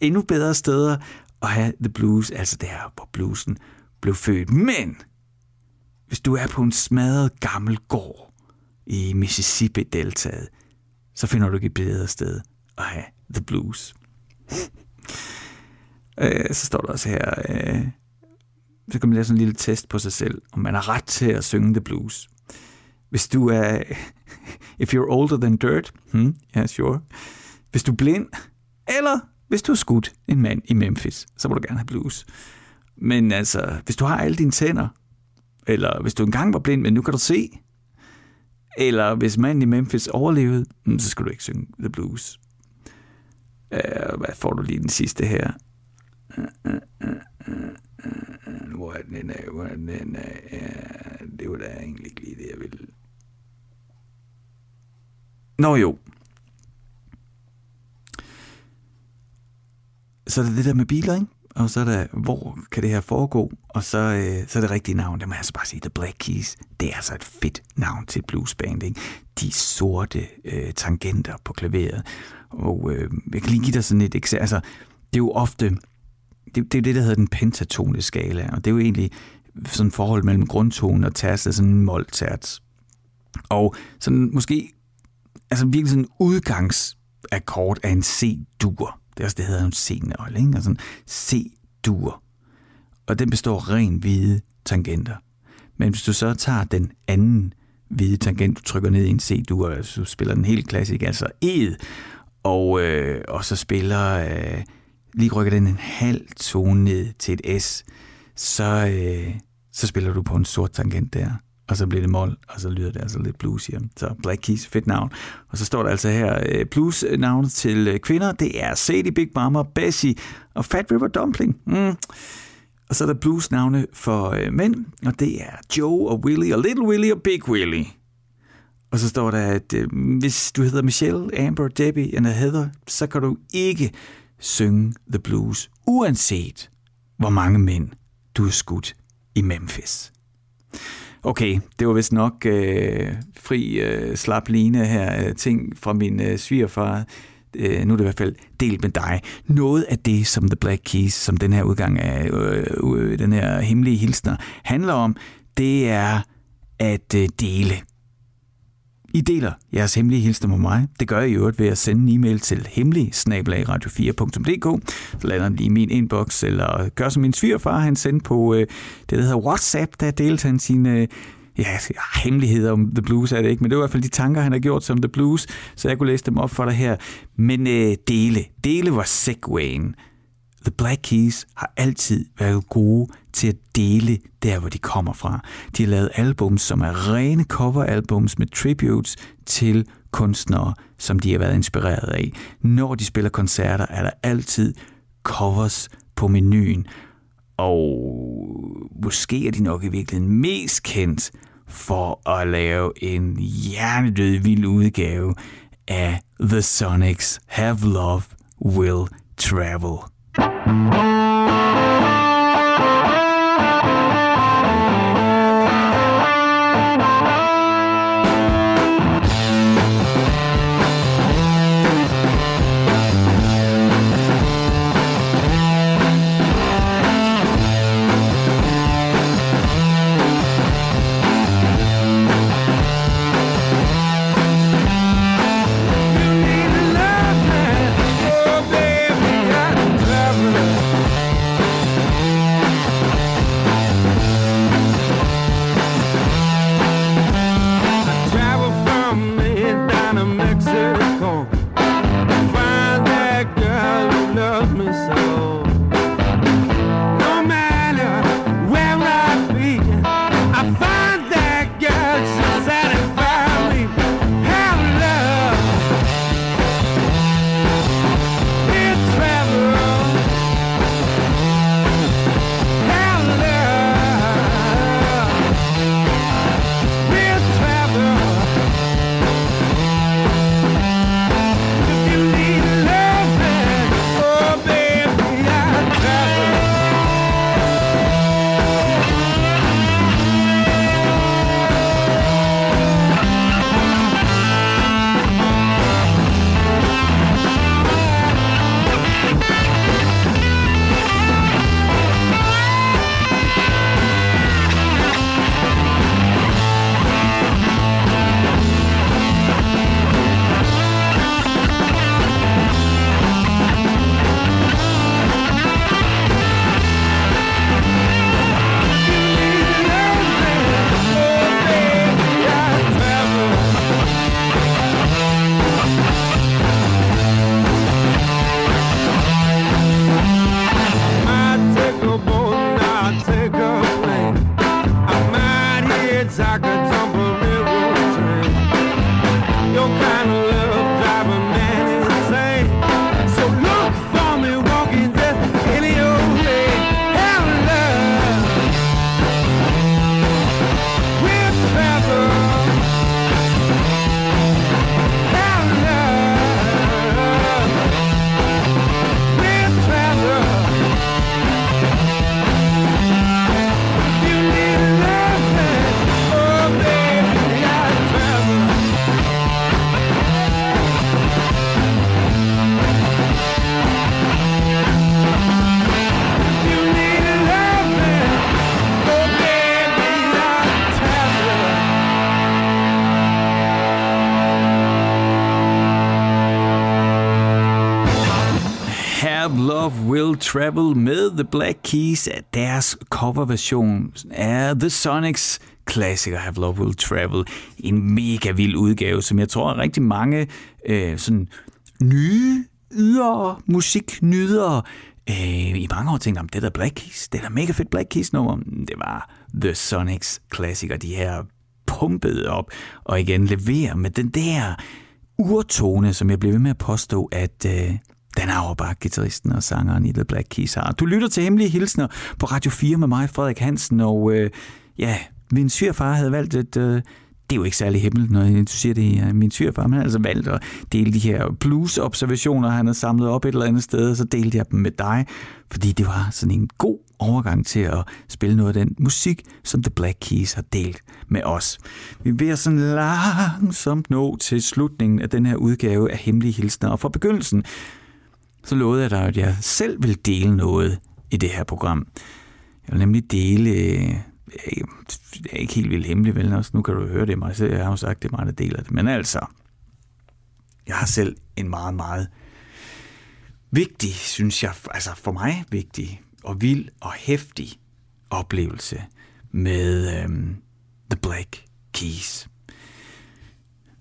endnu 0.00 0.22
bedre 0.22 0.54
steder 0.54 0.96
at 1.42 1.48
have 1.48 1.72
the 1.82 1.92
blues, 1.92 2.30
altså 2.30 2.56
der, 2.56 2.92
hvor 2.94 3.08
bluesen 3.12 3.56
blev 4.00 4.14
født. 4.14 4.50
Men 4.50 4.96
hvis 6.06 6.20
du 6.20 6.34
er 6.34 6.46
på 6.46 6.62
en 6.62 6.72
smadret 6.72 7.40
gammel 7.40 7.78
gård 7.88 8.34
i 8.86 9.12
Mississippi-deltaget, 9.12 10.48
så 11.14 11.26
finder 11.26 11.48
du 11.48 11.54
ikke 11.54 11.66
et 11.66 11.74
bedre 11.74 12.08
sted 12.08 12.40
at 12.78 12.84
have 12.84 13.04
the 13.34 13.44
blues. 13.44 13.94
øh, 16.22 16.54
så 16.54 16.66
står 16.66 16.80
der 16.80 16.88
også 16.88 17.08
her, 17.08 17.34
øh, 17.48 17.88
så 18.92 18.98
kan 18.98 19.08
man 19.08 19.14
lave 19.14 19.24
sådan 19.24 19.36
en 19.36 19.38
lille 19.38 19.54
test 19.54 19.88
på 19.88 19.98
sig 19.98 20.12
selv, 20.12 20.42
om 20.52 20.58
man 20.60 20.74
har 20.74 20.88
ret 20.88 21.04
til 21.04 21.30
at 21.30 21.44
synge 21.44 21.74
the 21.74 21.80
blues. 21.80 22.28
Hvis 23.10 23.28
du 23.28 23.48
er, 23.48 23.82
if 24.82 24.94
you're 24.94 25.10
older 25.10 25.36
than 25.36 25.56
dirt, 25.56 25.92
hmm, 26.12 26.36
yeah, 26.56 26.68
sure. 26.68 27.00
Hvis 27.70 27.82
du 27.82 27.92
er 27.92 27.96
blind, 27.96 28.26
eller 28.98 29.18
hvis 29.48 29.62
du 29.62 29.72
har 29.72 29.76
skudt 29.76 30.12
en 30.28 30.42
mand 30.42 30.62
i 30.64 30.74
Memphis, 30.74 31.26
så 31.36 31.48
må 31.48 31.54
du 31.54 31.60
gerne 31.68 31.78
have 31.78 31.86
blues. 31.86 32.26
Men 32.96 33.32
altså, 33.32 33.80
hvis 33.84 33.96
du 33.96 34.04
har 34.04 34.18
alle 34.18 34.36
dine 34.36 34.50
tænder, 34.50 34.88
eller 35.66 36.02
hvis 36.02 36.14
du 36.14 36.24
engang 36.24 36.52
var 36.52 36.58
blind, 36.58 36.82
men 36.82 36.94
nu 36.94 37.02
kan 37.02 37.12
du 37.12 37.18
se, 37.18 37.50
eller 38.78 39.14
hvis 39.14 39.38
manden 39.38 39.62
i 39.62 39.64
Memphis 39.64 40.06
overlevede, 40.06 40.64
hmm, 40.84 40.98
så 40.98 41.08
skal 41.08 41.24
du 41.24 41.30
ikke 41.30 41.42
synge 41.42 41.66
The 41.78 41.90
Blues. 41.90 42.40
Uh, 43.72 44.20
hvad 44.20 44.34
får 44.34 44.52
du 44.52 44.62
lige 44.62 44.78
den 44.78 44.88
sidste 44.88 45.26
her? 45.26 45.52
Uh, 46.38 46.44
uh, 46.64 47.08
uh, 47.48 48.76
hvor 48.76 48.92
er 48.92 49.02
den 49.02 49.30
af? 49.30 49.44
Hvor 49.52 49.64
er 49.64 49.76
den 49.76 50.16
af? 50.16 50.40
Uh, 50.52 51.28
det 51.38 51.50
var 51.50 51.56
da 51.56 51.64
egentlig 51.64 52.06
ikke 52.06 52.20
lige 52.20 52.36
det, 52.36 52.46
jeg 52.50 52.60
ville. 52.60 52.86
Nå 55.58 55.76
jo. 55.76 55.98
Så 60.26 60.40
er 60.40 60.44
det 60.44 60.56
det 60.56 60.64
der 60.64 60.74
med 60.74 60.86
biler, 60.86 61.14
ikke? 61.14 61.26
og 61.54 61.70
så 61.70 61.80
er 61.80 61.84
der, 61.84 62.06
hvor 62.12 62.58
kan 62.70 62.82
det 62.82 62.90
her 62.90 63.00
foregå, 63.00 63.52
og 63.68 63.84
så, 63.84 63.98
øh, 63.98 64.48
så 64.48 64.58
er 64.58 64.60
det 64.60 64.70
rigtige 64.70 64.96
navn, 64.96 65.20
det 65.20 65.28
må 65.28 65.34
jeg 65.34 65.38
altså 65.38 65.52
bare 65.52 65.66
sige, 65.66 65.80
The 65.80 65.90
Black 65.90 66.16
Keys, 66.18 66.56
det 66.80 66.90
er 66.90 66.96
altså 66.96 67.14
et 67.14 67.24
fedt 67.24 67.62
navn 67.76 68.06
til 68.06 68.22
bluesband, 68.28 68.82
ikke? 68.82 69.00
De 69.40 69.52
sorte 69.52 70.26
øh, 70.44 70.72
tangenter 70.72 71.34
på 71.44 71.52
klaveret, 71.52 72.06
og 72.50 72.90
øh, 72.92 73.10
jeg 73.32 73.42
kan 73.42 73.50
lige 73.50 73.62
give 73.62 73.72
dig 73.72 73.84
sådan 73.84 74.00
et 74.00 74.14
eksempel, 74.14 74.40
altså, 74.40 74.56
det 74.86 75.14
er 75.14 75.18
jo 75.18 75.30
ofte, 75.30 75.76
det, 76.54 76.72
det 76.72 76.74
er 76.74 76.82
det, 76.82 76.94
der 76.94 77.00
hedder 77.00 77.14
den 77.14 77.28
pentatoniske 77.28 78.06
skala, 78.06 78.48
og 78.52 78.56
det 78.56 78.66
er 78.66 78.74
jo 78.74 78.78
egentlig 78.78 79.10
sådan 79.66 79.88
et 79.88 79.94
forhold 79.94 80.24
mellem 80.24 80.46
grundtonen 80.46 81.04
og 81.04 81.14
tærst, 81.14 81.46
altså 81.46 81.56
sådan 81.56 81.70
en 81.70 81.84
måltært. 81.84 82.60
Og 83.48 83.74
sådan 84.00 84.30
måske, 84.32 84.72
altså 85.50 85.66
virkelig 85.66 85.88
sådan 85.88 86.04
en 86.04 86.10
udgangsakkord 86.18 87.78
af 87.82 87.90
en 87.90 88.02
C-dur. 88.02 89.00
Det 89.16 89.20
er 89.20 89.24
også 89.24 89.34
det, 89.38 89.46
hedder 89.46 89.64
en 89.64 89.72
C-nøgle, 89.72 90.38
ikke? 90.38 90.52
Altså 90.54 90.70
en 90.70 90.78
C-dur. 91.08 92.22
Og 93.06 93.18
den 93.18 93.30
består 93.30 93.56
af 93.56 93.68
ren 93.68 93.96
hvide 93.96 94.40
tangenter. 94.64 95.16
Men 95.76 95.90
hvis 95.90 96.02
du 96.02 96.12
så 96.12 96.34
tager 96.34 96.64
den 96.64 96.92
anden 97.08 97.54
hvide 97.88 98.16
tangent, 98.16 98.58
du 98.58 98.62
trykker 98.62 98.90
ned 98.90 99.04
i 99.04 99.10
en 99.10 99.20
C-dur, 99.20 99.68
og 99.68 99.84
så 99.84 100.04
spiller 100.04 100.34
den 100.34 100.44
helt 100.44 100.68
klassisk, 100.68 101.02
altså 101.02 101.26
E'et, 101.44 101.76
og, 102.42 102.80
øh, 102.82 103.24
og 103.28 103.44
så 103.44 103.56
spiller, 103.56 104.18
øh, 104.18 104.62
lige 105.14 105.32
rykker 105.32 105.50
den 105.50 105.66
en 105.66 105.78
halv 105.80 106.20
tone 106.36 106.84
ned 106.84 107.12
til 107.18 107.40
et 107.44 107.62
S, 107.62 107.84
så, 108.36 108.92
øh, 108.94 109.34
så 109.72 109.86
spiller 109.86 110.12
du 110.12 110.22
på 110.22 110.34
en 110.34 110.44
sort 110.44 110.72
tangent 110.72 111.14
der 111.14 111.30
og 111.70 111.76
så 111.76 111.86
bliver 111.86 112.02
det 112.02 112.10
mål, 112.10 112.36
og 112.48 112.60
så 112.60 112.70
lyder 112.70 112.92
det 112.92 113.02
altså 113.02 113.18
lidt 113.18 113.38
blues 113.38 113.66
her. 113.66 113.80
Så 113.96 114.14
Black 114.22 114.40
Keys, 114.42 114.66
fedt 114.66 114.86
navn. 114.86 115.10
Og 115.48 115.58
så 115.58 115.64
står 115.64 115.82
der 115.82 115.90
altså 115.90 116.08
her, 116.08 116.42
øh, 116.48 116.66
blues-navnet 116.66 117.52
til 117.52 117.88
øh, 117.88 117.98
kvinder, 117.98 118.32
det 118.32 118.64
er 118.64 118.74
Sadie, 118.74 119.12
Big 119.12 119.28
Mama, 119.34 119.62
Bessie 119.74 120.14
og 120.54 120.64
Fat 120.64 120.92
River 120.92 121.08
Dumpling. 121.08 121.56
Mm. 121.66 121.94
Og 122.88 122.96
så 122.96 123.04
er 123.04 123.06
der 123.06 123.14
blues-navne 123.14 123.86
for 123.92 124.30
øh, 124.30 124.52
mænd, 124.52 124.74
og 125.06 125.20
det 125.20 125.42
er 125.42 125.56
Joe 125.78 126.08
og 126.08 126.20
Willie 126.24 126.54
og 126.54 126.62
Little 126.62 126.86
Willie 126.86 127.14
og 127.14 127.22
Big 127.22 127.48
Willie. 127.48 127.86
Og 128.92 128.98
så 128.98 129.08
står 129.08 129.30
der, 129.30 129.46
at 129.46 129.74
øh, 129.74 129.88
hvis 130.18 130.52
du 130.52 130.62
hedder 130.62 130.82
Michelle, 130.82 131.38
Amber, 131.38 131.68
Debbie 131.68 132.14
eller 132.14 132.30
Heather, 132.30 132.68
så 132.86 133.06
kan 133.06 133.22
du 133.22 133.36
ikke 133.54 133.90
synge 134.38 134.94
The 135.12 135.18
Blues, 135.18 135.70
uanset 135.86 136.70
hvor 137.18 137.30
mange 137.30 137.58
mænd 137.58 137.88
du 138.34 138.46
er 138.46 138.50
skudt 138.50 138.94
i 139.34 139.42
Memphis. 139.42 140.12
Okay, 141.22 141.60
det 141.78 141.88
var 141.88 141.92
vist 141.92 142.12
nok 142.12 142.46
øh, 142.46 143.12
fri 143.36 143.80
øh, 143.80 144.16
slap 144.16 144.48
line 144.48 144.86
her, 144.86 145.26
øh, 145.26 145.34
ting 145.34 145.78
fra 145.78 145.92
min 145.92 146.20
øh, 146.20 146.38
svigerfar. 146.38 147.04
Øh, 147.56 147.84
nu 147.84 147.92
er 147.92 147.96
det 147.96 148.02
i 148.02 148.06
hvert 148.06 148.18
fald 148.18 148.34
delt 148.60 148.82
med 148.82 148.90
dig. 148.90 149.20
Noget 149.46 149.82
af 149.82 149.98
det, 149.98 150.26
som 150.26 150.48
The 150.48 150.56
Black 150.56 150.82
Keys, 150.84 151.14
som 151.14 151.36
den 151.36 151.52
her 151.52 151.62
udgang 151.62 152.00
af 152.00 152.30
øh, 152.32 152.66
øh, 152.96 153.18
den 153.18 153.32
her 153.32 153.60
hemmelige 153.60 153.96
hilsner, 153.96 154.36
handler 154.64 154.92
om, 154.92 155.16
det 155.56 155.88
er 155.88 156.20
at 156.78 157.14
øh, 157.14 157.28
dele. 157.40 157.74
I 159.14 159.20
deler 159.20 159.52
jeres 159.74 159.94
hemmelige 159.94 160.22
hilsner 160.22 160.48
med 160.48 160.58
mig. 160.58 160.88
Det 161.00 161.08
gør 161.08 161.20
I 161.20 161.32
øvrigt 161.32 161.58
ved 161.58 161.66
at 161.66 161.78
sende 161.78 162.12
en 162.12 162.18
e-mail 162.18 162.40
til 162.40 162.68
hemmelig 162.70 163.12
radio4.dk. 163.14 164.92
Så 165.20 165.26
lander 165.26 165.48
den 165.48 165.58
i 165.58 165.68
min 165.68 165.90
inbox, 165.90 166.42
eller 166.44 166.88
gør 166.88 167.08
som 167.08 167.22
min 167.22 167.32
svigerfar, 167.32 167.78
han 167.78 167.96
sendte 167.96 168.24
på 168.24 168.54
øh, 168.54 168.60
det, 168.60 169.18
der 169.18 169.22
hedder 169.22 169.36
WhatsApp, 169.36 169.92
der 170.00 170.10
delte 170.10 170.46
han 170.46 170.58
sine 170.58 170.98
øh, 170.98 171.08
ja, 171.58 171.78
hemmeligheder 172.24 172.72
om 172.72 172.90
The 172.94 173.02
Blues 173.02 173.32
er 173.32 173.42
det 173.42 173.48
ikke, 173.50 173.62
men 173.62 173.70
det 173.70 173.78
var 173.78 173.82
i 173.82 173.84
hvert 173.84 173.92
fald 173.92 174.02
de 174.02 174.08
tanker, 174.08 174.40
han 174.40 174.52
har 174.52 174.58
gjort 174.58 174.84
som 174.84 174.98
The 174.98 175.08
Blues, 175.08 175.46
så 175.76 175.88
jeg 175.88 175.98
kunne 175.98 176.10
læse 176.10 176.24
dem 176.24 176.38
op 176.38 176.50
for 176.50 176.64
dig 176.64 176.74
her. 176.74 176.96
Men 177.36 177.66
øh, 177.66 177.96
dele, 178.08 178.44
dele 178.64 178.96
var 178.96 179.04
segwayen. 179.04 179.94
The 180.62 180.70
Black 180.70 181.00
Keys 181.02 181.46
har 181.54 181.72
altid 181.76 182.26
været 182.38 182.68
gode 182.68 183.12
til 183.32 183.48
at 183.48 183.56
dele 183.76 184.18
der, 184.42 184.58
hvor 184.58 184.68
de 184.68 184.78
kommer 184.78 185.12
fra. 185.12 185.40
De 185.76 185.82
har 185.82 185.90
lavet 185.90 186.10
albums, 186.14 186.62
som 186.62 186.80
er 186.80 187.12
rene 187.12 187.44
coveralbums 187.44 188.38
med 188.38 188.46
tributes 188.46 189.16
til 189.46 189.86
kunstnere, 190.10 190.74
som 190.98 191.18
de 191.18 191.32
har 191.32 191.38
været 191.38 191.54
inspireret 191.54 192.08
af. 192.08 192.32
Når 192.60 192.94
de 192.94 193.04
spiller 193.04 193.30
koncerter, 193.30 193.86
er 193.88 194.02
der 194.02 194.10
altid 194.22 194.74
covers 195.22 195.88
på 196.16 196.28
menuen. 196.28 196.86
Og 197.56 198.10
måske 199.02 199.46
er 199.46 199.50
de 199.50 199.62
nok 199.62 199.84
i 199.84 199.88
virkeligheden 199.88 200.40
mest 200.40 200.82
kendt 200.82 201.30
for 201.68 202.30
at 202.30 202.48
lave 202.48 202.92
en 203.04 203.36
hjernedød 203.36 204.38
vild 204.38 204.66
udgave 204.66 205.34
af 205.88 206.20
The 206.40 206.62
Sonics 206.62 207.40
Have 207.46 207.78
Love 207.82 208.22
Will 208.64 209.06
Travel. 209.36 209.98
Oh. 210.38 211.09
Travel 390.52 390.96
med 390.96 391.30
The 391.30 391.44
Black 391.44 391.78
Keys. 391.84 392.28
Deres 392.54 392.98
coverversion 393.10 394.12
af 394.30 394.80
The 394.80 394.90
Sonics 394.90 395.60
klassiker 395.84 396.38
Have 396.38 396.54
Love 396.54 396.80
Will 396.80 396.94
Travel. 396.94 397.44
En 397.78 398.14
mega 398.14 398.50
vild 398.50 398.76
udgave, 398.76 399.22
som 399.22 399.38
jeg 399.38 399.48
tror 399.48 399.78
rigtig 399.78 400.02
mange 400.02 400.46
øh, 400.86 401.18
sådan 401.18 401.48
nye 402.02 402.64
ydre 402.92 403.56
musiknydere 403.66 404.82
øh, 405.30 405.80
i 405.80 405.86
mange 405.90 406.12
år 406.12 406.16
tænkte, 406.16 406.42
det 406.52 406.62
der 406.62 406.70
Black 406.70 406.94
Keys, 406.94 407.28
det 407.28 407.42
der 407.42 407.48
mega 407.48 407.72
fedt 407.72 407.90
Black 407.90 408.08
Keys 408.10 408.32
nummer, 408.32 408.56
det 408.88 408.94
var 408.98 409.30
The 409.60 409.74
Sonics 409.74 410.42
klassiker, 410.48 410.96
de 410.96 411.14
her 411.14 411.42
pumpet 411.86 412.46
op, 412.46 412.70
og 413.04 413.20
igen 413.20 413.46
leverer 413.46 413.94
med 413.94 414.10
den 414.10 414.28
der 414.28 414.74
urtone, 415.38 416.14
som 416.14 416.30
jeg 416.30 416.40
bliver 416.40 416.52
ved 416.52 416.60
med 416.60 416.70
at 416.70 416.78
påstå, 416.78 417.28
at 417.32 417.66
øh, 417.66 417.94
den 418.36 418.48
er 418.48 418.74
bare 418.74 418.94
guitaristen 419.02 419.52
og 419.52 419.62
sangeren 419.62 420.06
i 420.06 420.12
The 420.12 420.24
Black 420.24 420.46
Keys 420.50 420.74
har. 420.74 420.92
Du 420.92 421.06
lytter 421.06 421.28
til 421.28 421.42
Hemmelige 421.42 421.70
Hilsner 421.70 422.06
på 422.38 422.46
Radio 422.46 422.70
4 422.70 422.96
med 422.96 423.08
mig, 423.08 423.30
Frederik 423.30 423.58
Hansen, 423.58 424.00
og 424.00 424.32
øh, 424.32 424.50
ja, 424.98 425.18
min 425.52 425.70
svigerfar 425.70 426.12
havde 426.12 426.32
valgt 426.32 426.54
et... 426.54 426.76
Øh, 426.76 427.02
det 427.50 427.56
er 427.56 427.60
jo 427.60 427.64
ikke 427.64 427.76
særlig 427.76 428.02
hemmeligt, 428.02 428.30
når 428.30 428.44
du 428.44 428.64
siger 428.66 428.94
det 428.94 429.18
er 429.18 429.32
min 429.32 429.50
svigerfar, 429.50 429.82
men 429.82 429.92
han 429.92 429.98
har 429.98 430.04
altså 430.04 430.18
valgt 430.18 430.48
at 430.48 430.62
dele 430.92 431.12
de 431.12 431.18
her 431.18 431.56
blues-observationer, 431.60 432.68
han 432.68 432.86
har 432.86 432.92
samlet 432.92 433.28
op 433.28 433.44
et 433.44 433.48
eller 433.48 433.66
andet 433.66 433.82
sted, 433.82 434.10
og 434.10 434.16
så 434.16 434.24
delte 434.24 434.58
jeg 434.58 434.70
dem 434.70 434.80
med 434.80 434.90
dig, 434.90 435.26
fordi 435.72 435.92
det 435.92 436.06
var 436.06 436.28
sådan 436.30 436.54
en 436.54 436.68
god 436.78 436.98
overgang 437.18 437.66
til 437.66 437.80
at 437.80 438.04
spille 438.28 438.56
noget 438.56 438.76
af 438.76 438.86
den 438.86 438.96
musik, 438.98 439.42
som 439.64 439.82
The 439.82 439.90
Black 439.90 440.16
Keys 440.20 440.52
har 440.52 440.64
delt 440.72 441.02
med 441.28 441.40
os. 441.44 441.78
Vi 442.22 442.30
vil 442.30 442.56
sådan 442.56 442.78
langsomt 442.78 444.10
nå 444.10 444.36
til 444.36 444.62
slutningen 444.62 445.22
af 445.22 445.30
den 445.30 445.46
her 445.46 445.56
udgave 445.56 446.12
af 446.12 446.18
Hemmelige 446.18 446.52
Hilsner, 446.52 446.88
og 446.88 447.00
fra 447.00 447.08
begyndelsen, 447.08 447.64
så 448.64 448.74
lovede 448.74 449.02
jeg 449.02 449.10
dig, 449.10 449.22
at 449.22 449.36
jeg 449.36 449.56
selv 449.60 450.02
vil 450.02 450.26
dele 450.26 450.56
noget 450.56 450.98
i 451.30 451.36
det 451.36 451.50
her 451.50 451.64
program. 451.64 452.06
Jeg 452.88 452.92
vil 452.92 452.98
nemlig 452.98 453.32
dele 453.32 453.70
øh, 453.70 454.14
øh, 454.66 454.84
det 455.34 455.46
er 455.52 455.56
ikke 455.56 455.74
helt 455.74 455.90
vildt 455.90 456.06
hemmeligt, 456.06 456.36
vel? 456.36 456.54
Også 456.54 456.70
nu 456.74 456.82
kan 456.82 456.94
du 456.94 457.06
høre 457.06 457.26
det 457.26 457.38
mig, 457.38 457.56
selv. 457.56 457.72
jeg 457.72 457.84
har 457.84 457.90
jo 457.90 457.96
sagt, 457.96 458.22
det 458.22 458.32
er 458.32 458.36
mig, 458.36 458.46
der 458.46 458.52
deler 458.52 458.82
det. 458.82 458.90
Men 458.90 459.08
altså, 459.08 459.46
jeg 460.86 460.96
har 460.96 461.06
selv 461.06 461.36
en 461.56 461.68
meget, 461.68 461.94
meget 461.94 462.28
vigtig, 463.70 464.14
synes 464.14 464.62
jeg, 464.62 464.72
altså 464.90 465.10
for 465.14 465.32
mig 465.32 465.64
vigtig 465.70 466.20
og 466.44 466.62
vild 466.62 466.88
og 467.00 467.12
hæftig 467.12 467.68
oplevelse 468.30 469.02
med 469.50 470.22
øhm, 470.22 470.56
The 471.10 471.20
Black 471.22 471.64
Keys. 471.92 472.49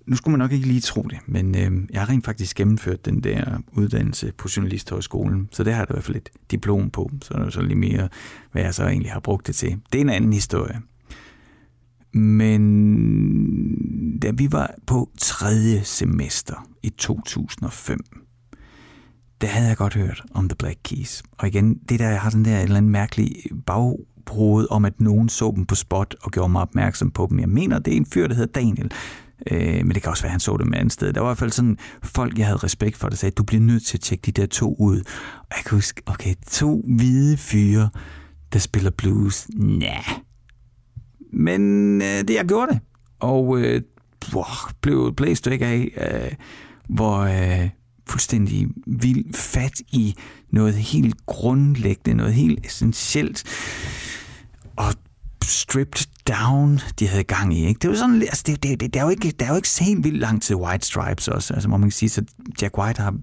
Nu 0.09 0.15
skulle 0.15 0.31
man 0.31 0.39
nok 0.39 0.51
ikke 0.51 0.67
lige 0.67 0.81
tro 0.81 1.01
det, 1.01 1.17
men 1.25 1.55
øh, 1.55 1.71
jeg 1.89 2.01
har 2.01 2.09
rent 2.09 2.25
faktisk 2.25 2.57
gennemført 2.57 3.05
den 3.05 3.23
der 3.23 3.57
uddannelse 3.71 4.31
på 4.37 4.47
Journalisthøjskolen, 4.57 5.47
så 5.51 5.63
det 5.63 5.73
har 5.73 5.81
jeg 5.81 5.89
i 5.89 5.93
hvert 5.93 6.03
fald 6.03 6.15
et 6.15 6.29
diplom 6.51 6.89
på, 6.89 7.11
så 7.21 7.33
er 7.33 7.43
det 7.43 7.53
så 7.53 7.61
lige 7.61 7.75
mere, 7.75 8.09
hvad 8.51 8.61
jeg 8.61 8.73
så 8.73 8.83
egentlig 8.83 9.11
har 9.11 9.19
brugt 9.19 9.47
det 9.47 9.55
til. 9.55 9.77
Det 9.93 9.99
er 9.99 10.01
en 10.01 10.09
anden 10.09 10.33
historie. 10.33 10.81
Men 12.13 12.59
da 14.19 14.31
vi 14.31 14.51
var 14.51 14.73
på 14.87 15.09
tredje 15.17 15.83
semester 15.83 16.67
i 16.83 16.89
2005, 16.89 17.99
der 19.41 19.47
havde 19.47 19.67
jeg 19.67 19.77
godt 19.77 19.93
hørt 19.93 20.23
om 20.31 20.49
The 20.49 20.55
Black 20.55 20.79
Keys. 20.83 21.23
Og 21.37 21.47
igen, 21.47 21.79
det 21.89 21.99
der, 21.99 22.09
jeg 22.09 22.21
har 22.21 22.29
sådan 22.29 22.45
der 22.45 22.57
et 22.57 22.63
eller 22.63 22.77
andet 22.77 22.91
mærkelig 22.91 23.35
bagbrud 23.65 24.67
om, 24.69 24.85
at 24.85 25.01
nogen 25.01 25.29
så 25.29 25.53
dem 25.55 25.65
på 25.65 25.75
spot 25.75 26.15
og 26.21 26.31
gjorde 26.31 26.51
mig 26.51 26.61
opmærksom 26.61 27.11
på 27.11 27.27
dem. 27.29 27.39
Jeg 27.39 27.49
mener, 27.49 27.79
det 27.79 27.93
er 27.93 27.97
en 27.97 28.05
fyr, 28.05 28.27
der 28.27 28.35
hedder 28.35 28.61
Daniel, 28.61 28.91
Øh, 29.51 29.85
men 29.85 29.91
det 29.91 30.01
kan 30.01 30.09
også 30.09 30.23
være, 30.23 30.29
at 30.29 30.31
han 30.31 30.39
så 30.39 30.57
det 30.57 30.67
med 30.67 30.77
andet 30.77 30.93
sted. 30.93 31.13
Der 31.13 31.21
var 31.21 31.27
i 31.27 31.29
hvert 31.29 31.37
fald 31.37 31.51
sådan 31.51 31.77
folk, 32.03 32.37
jeg 32.37 32.45
havde 32.45 32.57
respekt 32.57 32.97
for, 32.97 33.09
der 33.09 33.15
sagde, 33.15 33.31
du 33.31 33.43
bliver 33.43 33.61
nødt 33.61 33.85
til 33.85 33.97
at 33.97 34.01
tjekke 34.01 34.21
de 34.21 34.31
der 34.31 34.45
to 34.45 34.75
ud. 34.79 34.97
Og 35.39 35.55
jeg 35.57 35.63
kan 35.65 35.77
huske, 35.77 36.01
okay, 36.05 36.35
to 36.51 36.83
hvide 36.87 37.37
fyre, 37.37 37.89
der 38.53 38.59
spiller 38.59 38.91
blues. 38.91 39.47
Næh. 39.55 40.09
Men 41.33 41.61
øh, 42.01 42.07
det, 42.07 42.29
jeg 42.29 42.45
gjorde 42.45 42.73
det. 42.73 42.79
Og 43.19 43.59
øh, 43.59 43.81
wow, 44.33 44.45
blev 44.81 45.13
blæst 45.15 45.47
ikke 45.47 45.65
af, 45.65 45.91
øh, 45.97 46.31
hvor 46.89 47.17
øh, 47.19 47.69
fuldstændig 48.07 48.67
vild 48.87 49.33
fat 49.33 49.81
i 49.91 50.15
noget 50.51 50.73
helt 50.73 51.25
grundlæggende, 51.25 52.17
noget 52.17 52.33
helt 52.33 52.65
essentielt. 52.65 53.43
Og 54.75 54.93
stripped 55.45 56.05
down, 56.27 56.79
de 56.99 57.07
havde 57.07 57.23
gang 57.23 57.57
i. 57.57 57.65
Ikke? 57.65 57.79
Det 57.79 57.89
var 57.89 57.95
sådan, 57.95 58.21
altså 58.21 58.43
det, 58.45 58.63
det, 58.63 58.79
det, 58.79 58.93
det, 58.93 58.99
er 58.99 59.03
jo 59.03 59.09
ikke, 59.09 59.31
det 59.31 59.41
er 59.41 59.49
jo 59.49 59.55
ikke 59.55 59.69
helt 59.79 60.03
vildt 60.03 60.19
langt 60.19 60.43
til 60.43 60.55
White 60.55 60.85
Stripes 60.85 61.27
også. 61.27 61.53
Altså, 61.53 61.69
må 61.69 61.77
man 61.77 61.89
kan 61.89 61.91
sige, 61.91 62.09
så 62.09 62.23
Jack 62.61 62.77
White 62.77 63.01
har 63.01 63.15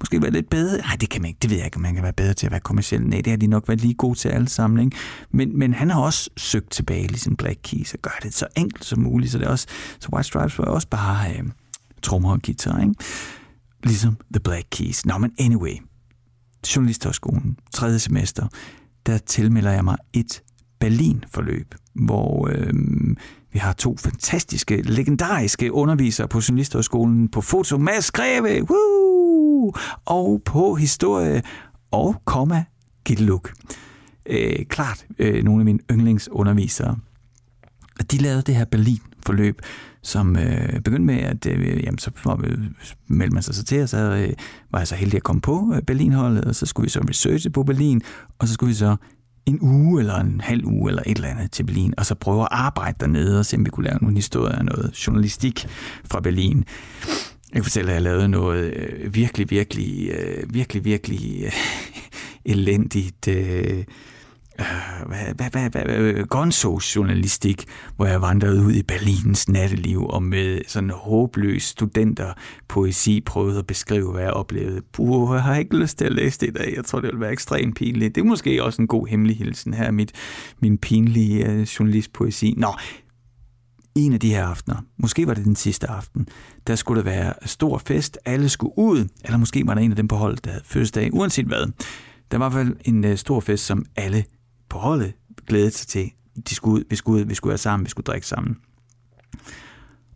måske 0.00 0.22
været 0.22 0.32
lidt 0.32 0.50
bedre. 0.50 0.78
Nej, 0.78 0.96
det 1.00 1.08
kan 1.10 1.22
man 1.22 1.28
ikke. 1.28 1.38
Det 1.42 1.50
ved 1.50 1.56
jeg 1.56 1.66
ikke, 1.66 1.80
man 1.80 1.94
kan 1.94 2.02
være 2.02 2.12
bedre 2.12 2.34
til 2.34 2.46
at 2.46 2.50
være 2.50 2.60
kommersiel. 2.60 3.02
Nej, 3.02 3.20
det 3.20 3.30
har 3.30 3.36
de 3.36 3.46
nok 3.46 3.68
været 3.68 3.80
lige 3.80 3.94
gode 3.94 4.18
til 4.18 4.28
alle 4.28 4.48
sammen. 4.48 4.84
Ikke? 4.84 4.96
Men, 5.30 5.58
men 5.58 5.74
han 5.74 5.90
har 5.90 6.00
også 6.00 6.30
søgt 6.36 6.70
tilbage, 6.70 7.06
ligesom 7.06 7.36
Black 7.36 7.58
Keys, 7.62 7.94
og 7.94 8.00
gør 8.02 8.18
det 8.22 8.34
så 8.34 8.46
enkelt 8.56 8.84
som 8.84 8.98
muligt. 8.98 9.32
Så, 9.32 9.38
det 9.38 9.46
er 9.46 9.50
også, 9.50 9.66
så 10.00 10.08
White 10.12 10.26
Stripes 10.26 10.58
var 10.58 10.64
også 10.64 10.88
bare 10.88 11.30
øh, 11.30 11.44
trommer 12.02 12.32
og 12.32 12.42
guitar. 12.42 12.80
Ikke? 12.80 12.94
Ligesom 13.82 14.16
The 14.32 14.40
Black 14.40 14.66
Keys. 14.70 15.06
Nå, 15.06 15.18
men 15.18 15.32
anyway. 15.38 15.76
Journalisthøjskolen, 16.76 17.56
tredje 17.74 17.98
semester, 17.98 18.48
der 19.06 19.18
tilmelder 19.18 19.70
jeg 19.70 19.84
mig 19.84 19.96
et 20.12 20.42
Berlin-forløb, 20.84 21.74
hvor 21.94 22.48
øh, 22.52 22.74
vi 23.52 23.58
har 23.58 23.72
to 23.72 23.96
fantastiske, 23.96 24.82
legendariske 24.82 25.72
undervisere 25.72 26.28
på 26.28 26.40
Journalisthøjskolen 26.48 27.28
på 27.28 27.40
foto, 27.40 27.78
Mads 27.78 28.10
Greve, 28.10 28.62
woo! 28.70 29.72
og 30.04 30.42
på 30.44 30.74
historie 30.74 31.42
og 31.90 32.22
komma 32.24 32.64
Gitte 33.04 33.24
Luk. 33.24 33.52
Øh, 34.26 34.64
klart 34.68 35.06
øh, 35.18 35.44
nogle 35.44 35.60
af 35.60 35.64
mine 35.64 35.78
yndlingsundervisere. 35.90 36.96
Og 38.00 38.10
de 38.10 38.18
lavede 38.18 38.42
det 38.42 38.56
her 38.56 38.64
Berlin-forløb, 38.64 39.60
som 40.02 40.36
øh, 40.36 40.80
begyndte 40.80 41.06
med, 41.06 41.18
at 41.18 41.46
øh, 41.46 41.84
jamen, 41.84 41.98
så 41.98 42.10
øh, 42.44 42.58
meldte 43.06 43.34
man 43.34 43.42
sig 43.42 43.54
så 43.54 43.64
til, 43.64 43.82
og 43.82 43.88
så 43.88 43.98
øh, 43.98 44.32
var 44.70 44.78
jeg 44.78 44.88
så 44.88 44.94
heldig 44.94 45.16
at 45.16 45.22
komme 45.22 45.40
på 45.40 45.72
øh, 45.76 45.82
Berlinholdet, 45.82 46.44
og 46.44 46.54
så 46.54 46.66
skulle 46.66 46.84
vi 46.84 46.90
så 46.90 47.00
researche 47.08 47.50
på 47.50 47.62
Berlin, 47.62 48.02
og 48.38 48.48
så 48.48 48.54
skulle 48.54 48.68
vi 48.68 48.74
så 48.74 48.96
en 49.46 49.58
uge 49.60 50.00
eller 50.00 50.14
en 50.14 50.40
halv 50.40 50.64
uge 50.64 50.90
eller 50.90 51.02
et 51.06 51.16
eller 51.16 51.28
andet 51.28 51.50
til 51.50 51.64
Berlin, 51.64 51.94
og 51.98 52.06
så 52.06 52.14
prøve 52.14 52.42
at 52.42 52.48
arbejde 52.50 52.96
dernede 53.00 53.38
og 53.38 53.46
se, 53.46 53.56
om 53.56 53.64
vi 53.64 53.70
kunne 53.70 53.86
lave 53.86 53.98
nogle 54.00 54.16
historier 54.16 54.58
og 54.58 54.64
noget 54.64 55.06
journalistik 55.06 55.66
fra 56.04 56.20
Berlin. 56.20 56.64
Jeg 57.52 57.54
kan 57.54 57.64
fortælle, 57.64 57.90
at 57.90 57.94
jeg 57.94 58.02
lavede 58.02 58.28
noget 58.28 58.74
øh, 58.74 59.14
virkelig, 59.14 59.50
virkelig, 59.50 60.10
øh, 60.10 60.54
virkelig, 60.54 60.84
virkelig, 60.84 61.20
virkelig 61.20 61.44
øh, 61.44 61.52
elendigt 62.52 63.28
øh, 63.28 63.84
hvad, 65.06 65.50
hvad, 65.50 65.70
hvad, 65.70 65.84
hvad, 65.84 66.26
gonzo-journalistik, 66.26 67.64
hvor 67.96 68.06
jeg 68.06 68.22
vandrede 68.22 68.64
ud 68.64 68.72
i 68.72 68.82
Berlins 68.82 69.48
natteliv 69.48 70.06
og 70.06 70.22
med 70.22 70.60
sådan 70.66 70.90
håbløs 70.90 71.62
studenter 71.62 72.32
poesi 72.68 73.20
prøvede 73.20 73.58
at 73.58 73.66
beskrive, 73.66 74.12
hvad 74.12 74.22
jeg 74.22 74.32
oplevede. 74.32 74.82
Puh, 74.92 75.34
jeg 75.34 75.42
har 75.42 75.56
ikke 75.56 75.76
lyst 75.76 75.98
til 75.98 76.04
at 76.04 76.12
læse 76.12 76.40
det 76.40 76.46
i 76.46 76.52
dag. 76.52 76.72
Jeg 76.76 76.84
tror, 76.84 77.00
det 77.00 77.12
vil 77.12 77.20
være 77.20 77.32
ekstremt 77.32 77.76
pinligt. 77.76 78.14
Det 78.14 78.20
er 78.20 78.24
måske 78.24 78.64
også 78.64 78.82
en 78.82 78.88
god 78.88 79.06
hemmelig 79.06 79.36
hilsen 79.36 79.74
her, 79.74 79.90
mit, 79.90 80.12
min 80.60 80.78
pinlige 80.78 81.48
uh, 81.48 81.60
journalistpoesi. 81.60 82.54
Nå, 82.56 82.74
en 83.94 84.12
af 84.12 84.20
de 84.20 84.30
her 84.30 84.44
aftener, 84.44 84.76
måske 84.98 85.26
var 85.26 85.34
det 85.34 85.44
den 85.44 85.56
sidste 85.56 85.90
aften, 85.90 86.26
der 86.66 86.74
skulle 86.74 86.98
der 86.98 87.10
være 87.10 87.32
stor 87.42 87.78
fest, 87.78 88.18
alle 88.24 88.48
skulle 88.48 88.78
ud, 88.78 89.08
eller 89.24 89.36
måske 89.36 89.66
var 89.66 89.74
der 89.74 89.80
en 89.80 89.90
af 89.90 89.96
dem 89.96 90.08
på 90.08 90.16
holdet, 90.16 90.44
der 90.44 90.50
havde 90.50 90.64
fødselsdag, 90.66 91.10
uanset 91.12 91.46
hvad. 91.46 91.72
Der 92.30 92.38
var 92.38 92.50
i 92.50 92.52
hvert 92.52 92.66
fald 92.66 92.76
en 92.84 93.04
uh, 93.04 93.14
stor 93.14 93.40
fest, 93.40 93.64
som 93.64 93.84
alle 93.96 94.24
på 94.68 94.78
holdet 94.78 95.12
glædede 95.46 95.70
sig 95.70 95.86
til. 95.88 96.10
De 96.48 96.54
skulle 96.54 96.80
ud, 96.80 96.84
vi 96.90 96.96
skulle 96.96 97.20
ud, 97.20 97.26
vi 97.26 97.34
skulle 97.34 97.50
være 97.50 97.58
sammen, 97.58 97.84
vi 97.84 97.90
skulle 97.90 98.04
drikke 98.04 98.26
sammen. 98.26 98.56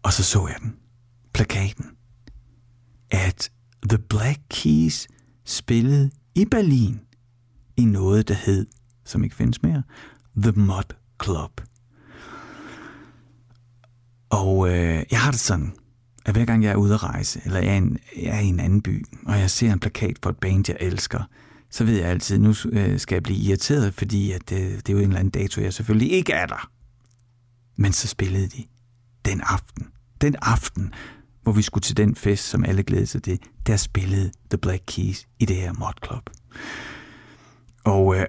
Og 0.02 0.12
så 0.12 0.24
så 0.24 0.46
jeg 0.46 0.56
den, 0.60 0.76
plakaten, 1.32 1.86
at 3.10 3.50
The 3.88 3.98
Black 3.98 4.40
Keys 4.50 5.08
spillede 5.44 6.10
i 6.34 6.44
Berlin 6.44 7.00
i 7.76 7.84
noget, 7.84 8.28
der 8.28 8.34
hed, 8.34 8.66
som 9.04 9.24
ikke 9.24 9.36
findes 9.36 9.62
mere, 9.62 9.82
The 10.36 10.52
Mud 10.52 10.94
Club. 11.24 11.60
Og 14.30 14.68
øh, 14.68 15.04
jeg 15.10 15.20
har 15.20 15.30
det 15.30 15.40
sådan, 15.40 15.72
at 16.24 16.34
hver 16.34 16.44
gang 16.44 16.64
jeg 16.64 16.72
er 16.72 16.76
ude 16.76 16.94
at 16.94 17.02
rejse, 17.02 17.40
eller 17.44 17.60
jeg 17.60 17.72
er, 17.72 17.78
en, 17.78 17.98
jeg 18.16 18.36
er 18.36 18.40
i 18.40 18.46
en 18.46 18.60
anden 18.60 18.82
by, 18.82 19.04
og 19.26 19.38
jeg 19.38 19.50
ser 19.50 19.72
en 19.72 19.80
plakat 19.80 20.18
for 20.22 20.30
et 20.30 20.36
band, 20.36 20.64
jeg 20.68 20.76
elsker, 20.80 21.22
så 21.70 21.84
ved 21.84 21.96
jeg 21.96 22.08
altid, 22.08 22.38
nu 22.38 22.54
øh, 22.72 22.98
skal 22.98 23.16
jeg 23.16 23.22
blive 23.22 23.38
irriteret, 23.38 23.94
fordi 23.94 24.32
at, 24.32 24.50
det, 24.50 24.86
det 24.86 24.88
er 24.88 24.92
jo 24.92 24.98
en 24.98 25.04
eller 25.04 25.18
anden 25.18 25.30
dato, 25.30 25.60
jeg 25.60 25.74
selvfølgelig 25.74 26.12
ikke 26.12 26.32
er 26.32 26.46
der. 26.46 26.70
Men 27.76 27.92
så 27.92 28.08
spillede 28.08 28.48
de 28.48 28.64
den 29.24 29.40
aften. 29.40 29.86
Den 30.20 30.36
aften, 30.42 30.94
hvor 31.42 31.52
vi 31.52 31.62
skulle 31.62 31.82
til 31.82 31.96
den 31.96 32.14
fest, 32.14 32.44
som 32.44 32.64
alle 32.64 32.82
glædede 32.82 33.06
sig 33.06 33.22
til, 33.22 33.38
der 33.66 33.76
spillede 33.76 34.30
The 34.50 34.58
Black 34.58 34.82
Keys 34.86 35.26
i 35.38 35.44
det 35.44 35.56
her 35.56 35.72
mod 35.72 36.06
club. 36.06 36.30
Og 37.84 38.16
øh, 38.16 38.26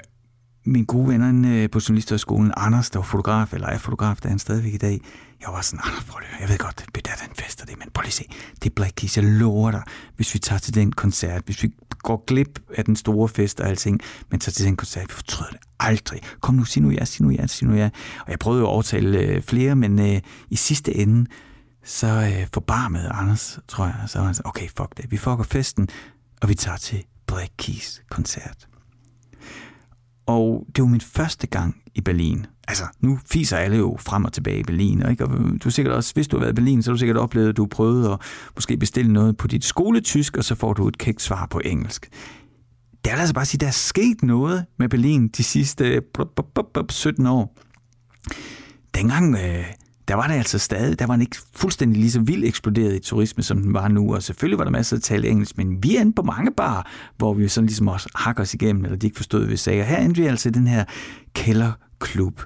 min 0.70 0.86
gode 0.86 1.08
venner 1.08 1.64
øh, 1.64 1.70
på 1.70 1.80
Journalisterskolen, 1.90 2.54
Anders, 2.58 2.90
der 2.90 3.00
var 3.00 3.04
fotograf, 3.06 3.54
eller 3.54 3.68
er 3.68 3.78
fotograf, 3.78 4.18
der 4.18 4.26
er 4.26 4.30
han 4.30 4.40
stadigvæk 4.40 4.74
i 4.74 4.78
dag, 4.78 5.02
jeg 5.42 5.50
var 5.54 5.62
sådan, 5.62 5.80
Anders, 5.86 6.04
prøv 6.04 6.20
lige, 6.20 6.30
jeg 6.40 6.50
ved 6.50 6.58
godt, 6.58 6.86
det 6.96 7.08
er 7.08 7.26
den 7.28 7.36
fest 7.36 7.62
og 7.62 7.68
det, 7.68 7.80
men 7.80 7.88
prøv 7.94 8.02
lige 8.02 8.12
se, 8.12 8.26
det 8.64 8.70
er 8.70 8.74
Black 8.76 8.94
Keys, 8.96 9.18
jeg 9.18 9.26
lover 9.26 9.72
dig, 9.72 9.84
hvis 10.16 10.34
vi 10.34 10.40
tager 10.40 10.60
til 10.60 10.76
den 10.76 10.92
koncert, 10.92 11.42
hvis 11.46 11.64
vi 11.64 11.72
går 12.04 12.24
glip 12.28 12.60
af 12.76 12.86
den 12.86 12.96
store 12.96 13.30
fest 13.30 13.60
og 13.60 13.68
alting, 13.68 14.00
men 14.32 14.40
tager 14.40 14.52
til 14.52 14.66
den 14.66 14.76
koncert, 14.76 15.08
vi 15.10 15.14
fortryder 15.14 15.50
det 15.52 15.60
aldrig. 15.80 16.22
Kom 16.42 16.56
nu, 16.56 16.66
sig 16.66 16.82
nu 16.82 16.90
ja, 16.90 17.06
sig 17.06 17.26
nu 17.26 17.30
ja, 17.30 17.48
sig 17.48 17.68
nu 17.68 17.76
ja. 17.76 17.90
Og 18.26 18.32
jeg 18.32 18.40
prøvede 18.40 18.62
jo 18.62 18.68
at 18.68 18.72
overtale 18.72 19.20
øh, 19.20 19.42
flere, 19.42 19.76
men 19.76 20.00
øh, 20.00 20.22
i 20.50 20.56
sidste 20.56 20.96
ende, 20.96 21.30
så 21.84 22.08
øh, 22.08 22.48
forbarmede 22.54 23.10
Anders, 23.10 23.60
tror 23.68 23.86
jeg, 23.86 23.96
så 24.08 24.20
var 24.20 24.26
han 24.26 24.36
sådan, 24.36 24.50
okay, 24.50 24.68
fuck 24.78 24.98
det, 24.98 25.12
vi 25.12 25.18
fucker 25.18 25.44
festen, 25.44 25.88
og 26.42 26.50
vi 26.50 26.56
tager 26.56 26.78
til 26.78 27.04
Black 27.28 27.52
Keys 27.58 28.02
koncert. 28.10 28.68
Og 30.30 30.66
det 30.76 30.82
var 30.82 30.88
min 30.88 31.02
første 31.02 31.48
gang 31.48 31.76
i 31.96 32.02
Berlin. 32.02 32.46
Altså, 32.68 32.84
nu 33.00 33.20
fiser 33.26 33.58
alle 33.58 33.78
jo 33.78 33.98
frem 34.00 34.26
og 34.26 34.34
tilbage 34.34 34.60
i 34.60 34.64
Berlin, 34.64 35.10
ikke? 35.10 35.26
og 35.26 35.30
du 35.64 35.70
er 35.70 35.70
sikkert 35.70 35.96
også, 35.96 36.14
hvis 36.14 36.28
du 36.28 36.38
har 36.38 36.40
været 36.40 36.52
i 36.52 36.56
Berlin, 36.56 36.84
så 36.84 36.92
har 36.92 36.94
du 36.94 37.00
sikkert 37.00 37.18
oplevet, 37.18 37.50
at 37.50 37.58
du 37.58 37.66
prøvede 37.66 38.12
at 38.12 38.20
måske 38.56 38.78
bestille 38.78 39.14
noget 39.14 39.38
på 39.38 39.48
dit 39.48 39.66
skoletysk, 39.66 40.38
og 40.38 40.44
så 40.44 40.56
får 40.56 40.74
du 40.74 40.88
et 40.88 40.98
kægt 40.98 41.22
svar 41.22 41.46
på 41.46 41.62
engelsk. 41.66 42.10
Det 43.06 43.14
er 43.14 43.18
altså 43.18 43.34
bare 43.34 43.42
at 43.42 43.48
sige, 43.48 43.60
der 43.60 43.68
er 43.68 43.72
sket 43.72 44.24
noget 44.24 44.66
med 44.80 44.90
Berlin 44.90 45.28
de 45.28 45.44
sidste 45.44 46.02
17 46.90 47.26
år. 47.26 47.58
Dengang, 48.96 49.36
øh, 49.36 49.66
der 50.10 50.16
var 50.16 50.28
det 50.28 50.34
altså 50.34 50.60
stadig, 50.60 51.00
der 51.00 51.06
var 51.06 51.14
den 51.14 51.22
ikke 51.22 51.38
fuldstændig 51.56 52.00
lige 52.00 52.12
så 52.12 52.20
vildt 52.20 52.46
eksploderet 52.46 52.96
i 52.96 53.00
turisme, 53.00 53.44
som 53.44 53.62
den 53.62 53.74
var 53.74 53.88
nu, 53.88 54.16
og 54.16 54.24
selvfølgelig 54.24 54.58
var 54.58 54.64
der 54.64 54.72
masser 54.72 54.96
af 54.96 55.02
tale 55.02 55.28
engelsk, 55.28 55.58
men 55.58 55.84
vi 55.84 55.96
er 55.96 56.02
inde 56.02 56.14
på 56.14 56.22
mange 56.22 56.52
bar, 56.52 56.92
hvor 57.18 57.34
vi 57.34 57.48
sådan 57.48 57.66
ligesom 57.66 57.88
også 57.88 58.10
hakker 58.16 58.44
os 58.44 58.54
igennem, 58.54 58.86
eller 58.86 58.98
de 58.98 59.08
ikke 59.08 59.18
forstod, 59.18 59.40
hvad 59.40 59.50
vi 59.50 59.58
sagde. 59.58 59.82
Og 59.82 59.88
her 59.88 59.98
endte 59.98 60.22
vi 60.22 60.28
altså 60.28 60.50
i 60.50 60.52
den 60.52 60.68
her 60.68 60.86
kælderklub, 61.34 62.42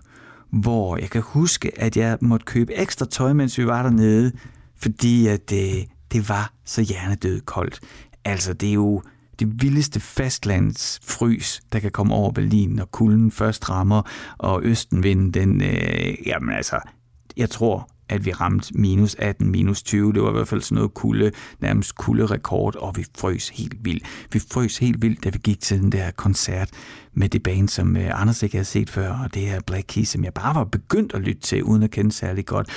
hvor 0.52 0.98
jeg 0.98 1.10
kan 1.10 1.22
huske, 1.22 1.82
at 1.82 1.98
jeg 1.98 2.18
måtte 2.22 2.46
købe 2.46 2.74
ekstra 2.74 3.06
tøj, 3.06 3.34
mens 3.34 3.58
vi 3.58 3.68
var 3.68 3.84
dernede, 3.84 4.32
fordi 4.78 5.28
at 5.28 5.50
det, 5.50 5.86
det 6.12 6.30
var 6.30 6.54
så 6.66 6.82
hjernedød 6.82 7.42
koldt. 7.42 7.80
Altså, 8.26 8.54
det 8.54 8.70
er 8.70 8.74
jo 8.74 9.02
det 9.40 9.62
vildeste 9.62 10.00
fastlandsfrys, 10.00 11.62
der 11.72 11.80
kan 11.80 11.92
komme 11.92 12.14
over 12.14 12.32
Berlin, 12.32 12.70
når 12.70 12.86
kulden 12.86 13.32
først 13.32 13.70
rammer, 13.70 14.02
og 14.38 14.64
østenvinden, 14.64 15.32
den, 15.32 15.64
øh, 15.64 16.28
jamen 16.28 16.56
altså, 16.56 16.80
jeg 17.38 17.50
tror, 17.50 17.90
at 18.10 18.26
vi 18.26 18.32
ramte 18.32 18.78
minus 18.78 19.16
18, 19.20 19.52
minus 19.52 19.84
20. 19.84 20.14
Det 20.14 20.22
var 20.22 20.30
i 20.30 20.32
hvert 20.32 20.48
fald 20.48 20.62
sådan 20.62 20.76
noget 20.76 20.94
kulde, 20.94 21.32
nærmest 21.60 21.96
kulde 21.96 22.26
rekord, 22.26 22.76
og 22.76 22.94
vi 22.96 23.06
frøs 23.18 23.50
helt 23.50 23.86
vildt. 23.86 24.04
Vi 24.34 24.40
frøs 24.40 24.78
helt 24.78 25.02
vildt, 25.02 25.24
da 25.24 25.30
vi 25.30 25.38
gik 25.44 25.62
til 25.62 25.82
den 25.82 25.92
der 25.92 26.12
koncert 26.12 26.70
med 27.14 27.30
det 27.30 27.44
band, 27.44 27.70
som 27.70 27.98
øh, 27.98 28.22
Anders 28.22 28.44
ikke 28.44 28.56
havde 28.56 28.66
set 28.66 28.90
før, 28.90 29.14
og 29.14 29.34
det 29.34 29.42
her 29.42 29.62
Black 29.68 29.86
Keys, 29.88 30.10
som 30.10 30.24
jeg 30.24 30.34
bare 30.34 30.56
var 30.56 30.64
begyndt 30.64 31.14
at 31.14 31.22
lytte 31.22 31.42
til, 31.42 31.64
uden 31.64 31.84
at 31.84 31.92
kende 31.92 32.12
særlig 32.12 32.46
godt. 32.46 32.70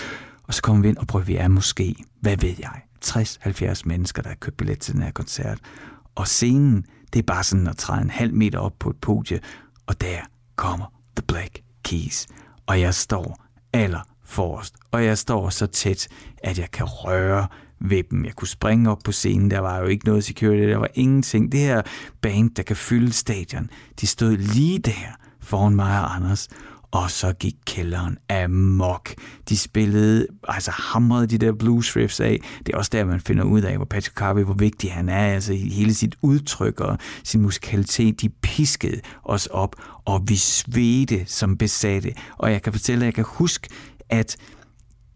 Og 0.42 0.54
så 0.54 0.62
kom 0.62 0.82
vi 0.82 0.88
ind 0.88 0.96
og 0.96 1.06
prøvede, 1.06 1.26
vi 1.26 1.36
er 1.36 1.48
måske, 1.48 1.96
hvad 2.20 2.36
ved 2.36 2.54
jeg, 2.58 2.80
60-70 3.04 3.82
mennesker, 3.84 4.22
der 4.22 4.28
har 4.28 4.36
købt 4.36 4.56
billet 4.56 4.78
til 4.78 4.94
den 4.94 5.02
her 5.02 5.10
koncert. 5.10 5.58
Og 6.14 6.28
scenen, 6.28 6.86
det 7.12 7.18
er 7.18 7.22
bare 7.22 7.44
sådan 7.44 7.66
at 7.66 7.76
træde 7.76 8.02
en 8.02 8.10
halv 8.10 8.34
meter 8.34 8.58
op 8.58 8.74
på 8.78 8.90
et 8.90 8.96
podie, 8.96 9.40
og 9.86 10.00
der 10.00 10.18
kommer 10.56 10.86
The 11.16 11.24
Black 11.26 11.62
Keys. 11.84 12.26
Og 12.66 12.80
jeg 12.80 12.94
står 12.94 13.44
aller 13.72 14.15
forrest, 14.26 14.74
og 14.90 15.04
jeg 15.04 15.18
står 15.18 15.50
så 15.50 15.66
tæt, 15.66 16.08
at 16.38 16.58
jeg 16.58 16.70
kan 16.70 16.86
røre 16.86 17.46
ved 17.80 18.02
dem. 18.10 18.24
Jeg 18.24 18.34
kunne 18.34 18.48
springe 18.48 18.90
op 18.90 18.98
på 19.04 19.12
scenen, 19.12 19.50
der 19.50 19.58
var 19.58 19.78
jo 19.78 19.86
ikke 19.86 20.06
noget 20.06 20.24
security, 20.24 20.62
der 20.62 20.76
var 20.76 20.90
ingenting. 20.94 21.52
Det 21.52 21.60
her 21.60 21.82
band, 22.20 22.50
der 22.50 22.62
kan 22.62 22.76
fylde 22.76 23.12
stadion, 23.12 23.70
de 24.00 24.06
stod 24.06 24.36
lige 24.36 24.78
der 24.78 25.16
foran 25.40 25.76
mig 25.76 26.00
og 26.00 26.14
Anders, 26.14 26.48
og 26.90 27.10
så 27.10 27.32
gik 27.32 27.54
kælderen 27.66 28.18
amok. 28.30 29.14
De 29.48 29.58
spillede, 29.58 30.26
altså 30.48 30.70
hamrede 30.70 31.26
de 31.26 31.38
der 31.38 31.52
blues 31.52 31.96
riffs 31.96 32.20
af. 32.20 32.40
Det 32.66 32.72
er 32.72 32.78
også 32.78 32.90
der, 32.92 33.04
man 33.04 33.20
finder 33.20 33.44
ud 33.44 33.62
af, 33.62 33.76
hvor 33.76 33.84
Patrick 33.84 34.14
Carvey, 34.14 34.42
hvor 34.42 34.54
vigtig 34.54 34.92
han 34.92 35.08
er. 35.08 35.34
Altså 35.34 35.54
hele 35.54 35.94
sit 35.94 36.16
udtryk 36.22 36.80
og 36.80 36.98
sin 37.24 37.42
musikalitet, 37.42 38.20
de 38.20 38.28
piskede 38.28 39.00
os 39.24 39.46
op, 39.46 39.76
og 40.04 40.22
vi 40.28 40.36
svedte 40.36 41.26
som 41.26 41.56
besatte. 41.56 42.12
Og 42.36 42.52
jeg 42.52 42.62
kan 42.62 42.72
fortælle, 42.72 43.04
at 43.04 43.06
jeg 43.06 43.14
kan 43.14 43.24
huske, 43.28 43.68
at 44.10 44.36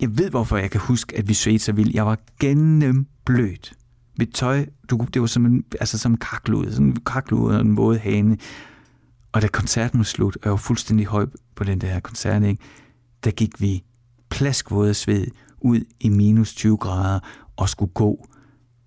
jeg 0.00 0.18
ved, 0.18 0.30
hvorfor 0.30 0.56
jeg 0.56 0.70
kan 0.70 0.80
huske, 0.80 1.16
at 1.18 1.28
vi 1.28 1.34
svedte 1.34 1.64
så 1.64 1.72
vildt. 1.72 1.94
Jeg 1.94 2.06
var 2.06 2.18
gennemblødt. 2.40 3.72
Mit 4.18 4.30
tøj, 4.34 4.66
du, 4.90 5.06
det 5.14 5.20
var 5.20 5.26
som 5.26 5.46
en, 5.46 5.64
altså 5.80 5.98
som 5.98 6.16
kaklud, 6.16 6.70
sådan 6.70 6.86
en 6.86 6.96
kaklud 7.06 7.54
og 7.54 7.60
en 7.60 7.76
våd 7.76 7.98
hane. 7.98 8.38
Og 9.32 9.42
da 9.42 9.48
koncerten 9.48 9.98
var 9.98 10.04
slut, 10.04 10.36
og 10.36 10.42
jeg 10.44 10.50
var 10.50 10.56
fuldstændig 10.56 11.06
høj 11.06 11.26
på 11.54 11.64
den 11.64 11.80
der 11.80 12.00
koncert, 12.00 12.42
ikke? 12.42 12.62
der 13.24 13.30
gik 13.30 13.60
vi 13.60 13.84
plaskvåde 14.30 14.94
sved 14.94 15.26
ud 15.60 15.80
i 16.00 16.08
minus 16.08 16.54
20 16.54 16.76
grader 16.76 17.20
og 17.56 17.68
skulle 17.68 17.92
gå 17.92 18.26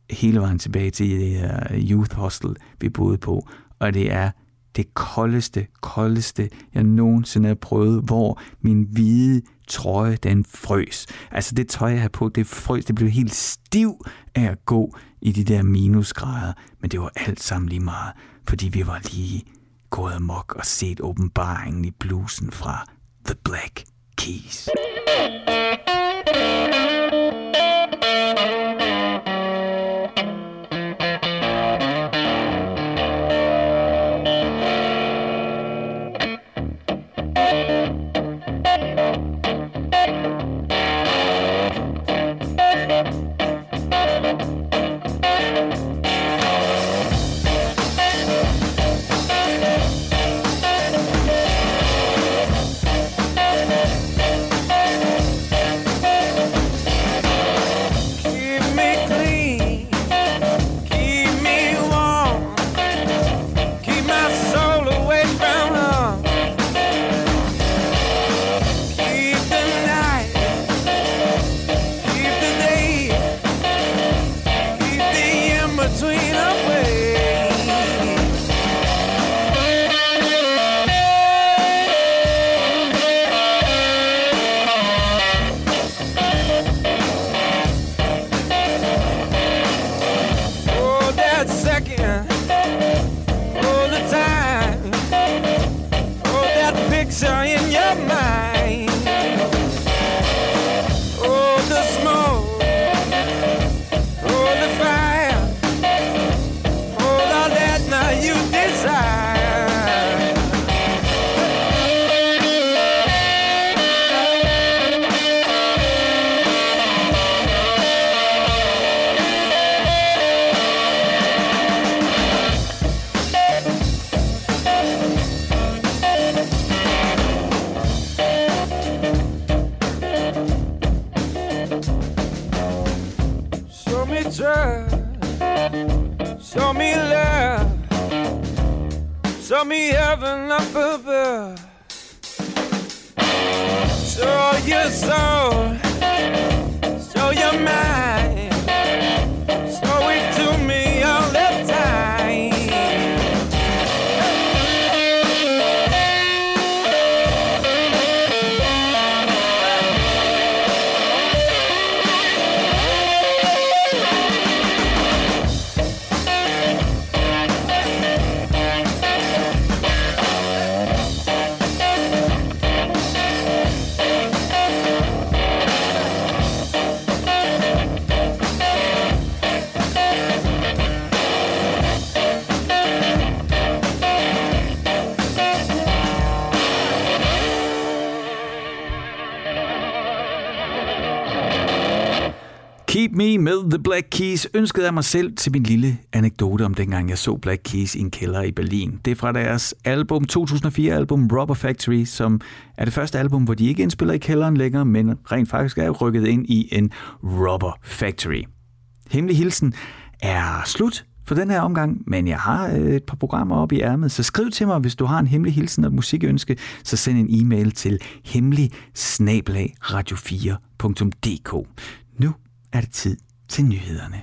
hele 0.09 0.39
vejen 0.39 0.59
tilbage 0.59 0.91
til 0.91 1.09
det 1.09 1.29
her 1.29 1.67
youth 1.73 2.15
hostel, 2.15 2.55
vi 2.79 2.89
boede 2.89 3.17
på. 3.17 3.47
Og 3.79 3.93
det 3.93 4.11
er 4.11 4.31
det 4.75 4.93
koldeste, 4.93 5.67
koldeste, 5.81 6.49
jeg 6.73 6.83
nogensinde 6.83 7.47
har 7.47 7.55
prøvet, 7.55 8.03
hvor 8.03 8.41
min 8.61 8.87
hvide 8.91 9.41
trøje, 9.68 10.16
den 10.16 10.45
frøs. 10.45 11.07
Altså 11.32 11.55
det 11.55 11.68
tøj, 11.68 11.89
jeg 11.89 11.99
havde 11.99 12.11
på, 12.11 12.30
det 12.30 12.47
frøs, 12.47 12.86
det 12.86 12.95
blev 12.95 13.09
helt 13.09 13.36
stiv 13.36 14.05
af 14.36 14.43
at 14.43 14.66
gå 14.66 14.97
i 15.22 15.32
de 15.32 15.43
der 15.43 15.64
minusgrader, 15.64 16.53
men 16.82 16.91
det 16.91 17.01
var 17.01 17.11
alt 17.16 17.43
sammen 17.43 17.70
lige 17.70 17.80
meget, 17.80 18.14
fordi 18.47 18.68
vi 18.68 18.88
var 18.88 19.01
lige 19.14 19.43
gået 19.89 20.14
amok 20.14 20.55
og 20.55 20.66
set 20.66 21.01
åbenbaringen 21.01 21.86
i 21.86 21.91
blusen 21.91 22.51
fra 22.51 22.86
The 23.26 23.36
Black 23.43 23.84
Keys. 24.18 24.70
got 139.64 139.70
me 139.70 139.88
heaven 139.88 140.51
up 140.51 140.76
above. 140.76 141.57
Sure, 144.05 144.59
you 144.68 144.89
saw. 144.89 145.72
Me 193.34 193.38
med 193.38 193.69
The 193.69 193.84
Black 193.84 194.07
Keys 194.11 194.47
ønskede 194.53 194.86
jeg 194.86 194.93
mig 194.93 195.03
selv 195.03 195.36
til 195.36 195.51
min 195.51 195.63
lille 195.63 195.97
anekdote 196.13 196.65
om 196.65 196.73
dengang 196.73 197.09
jeg 197.09 197.17
så 197.17 197.38
Black 197.38 197.61
Keys 197.63 197.95
i 197.95 197.99
en 197.99 198.11
kælder 198.11 198.41
i 198.41 198.51
Berlin. 198.51 198.99
Det 199.05 199.11
er 199.11 199.15
fra 199.15 199.31
deres 199.31 199.75
album 199.86 200.25
2004-album 200.31 201.29
Rubber 201.34 201.53
Factory, 201.53 202.03
som 202.03 202.41
er 202.77 202.86
det 202.86 202.93
første 202.93 203.19
album, 203.19 203.43
hvor 203.43 203.53
de 203.53 203.65
ikke 203.65 203.84
indspiller 203.84 204.13
i 204.13 204.17
kælderen 204.17 204.57
længere, 204.57 204.86
men 204.86 205.15
rent 205.31 205.49
faktisk 205.49 205.77
er 205.77 205.89
rykket 205.89 206.27
ind 206.27 206.45
i 206.49 206.69
en 206.71 206.91
Rubber 207.23 207.79
Factory. 207.84 208.43
Hemmelig 209.11 209.38
hilsen 209.38 209.73
er 210.21 210.61
slut 210.65 211.05
for 211.27 211.36
den 211.36 211.49
her 211.49 211.61
omgang, 211.61 212.03
men 212.07 212.27
jeg 212.27 212.39
har 212.39 212.67
øh, 212.67 212.95
et 212.95 213.03
par 213.03 213.15
programmer 213.15 213.55
op 213.55 213.71
i 213.71 213.81
ærmet, 213.81 214.11
så 214.11 214.23
skriv 214.23 214.51
til 214.51 214.67
mig, 214.67 214.79
hvis 214.79 214.95
du 214.95 215.05
har 215.05 215.19
en 215.19 215.27
hemmelig 215.27 215.53
hilsen 215.53 215.84
og 215.84 215.93
musikønske, 215.93 216.57
så 216.84 216.97
send 216.97 217.17
en 217.17 217.27
e-mail 217.29 217.71
til 217.71 217.99
hemmelig 218.23 218.71
radio4.dk. 218.97 221.67
Nu 222.19 222.34
er 222.74 222.82
det 222.82 222.91
tid 222.91 223.17
til 223.49 223.65
nyhederne. 223.65 224.21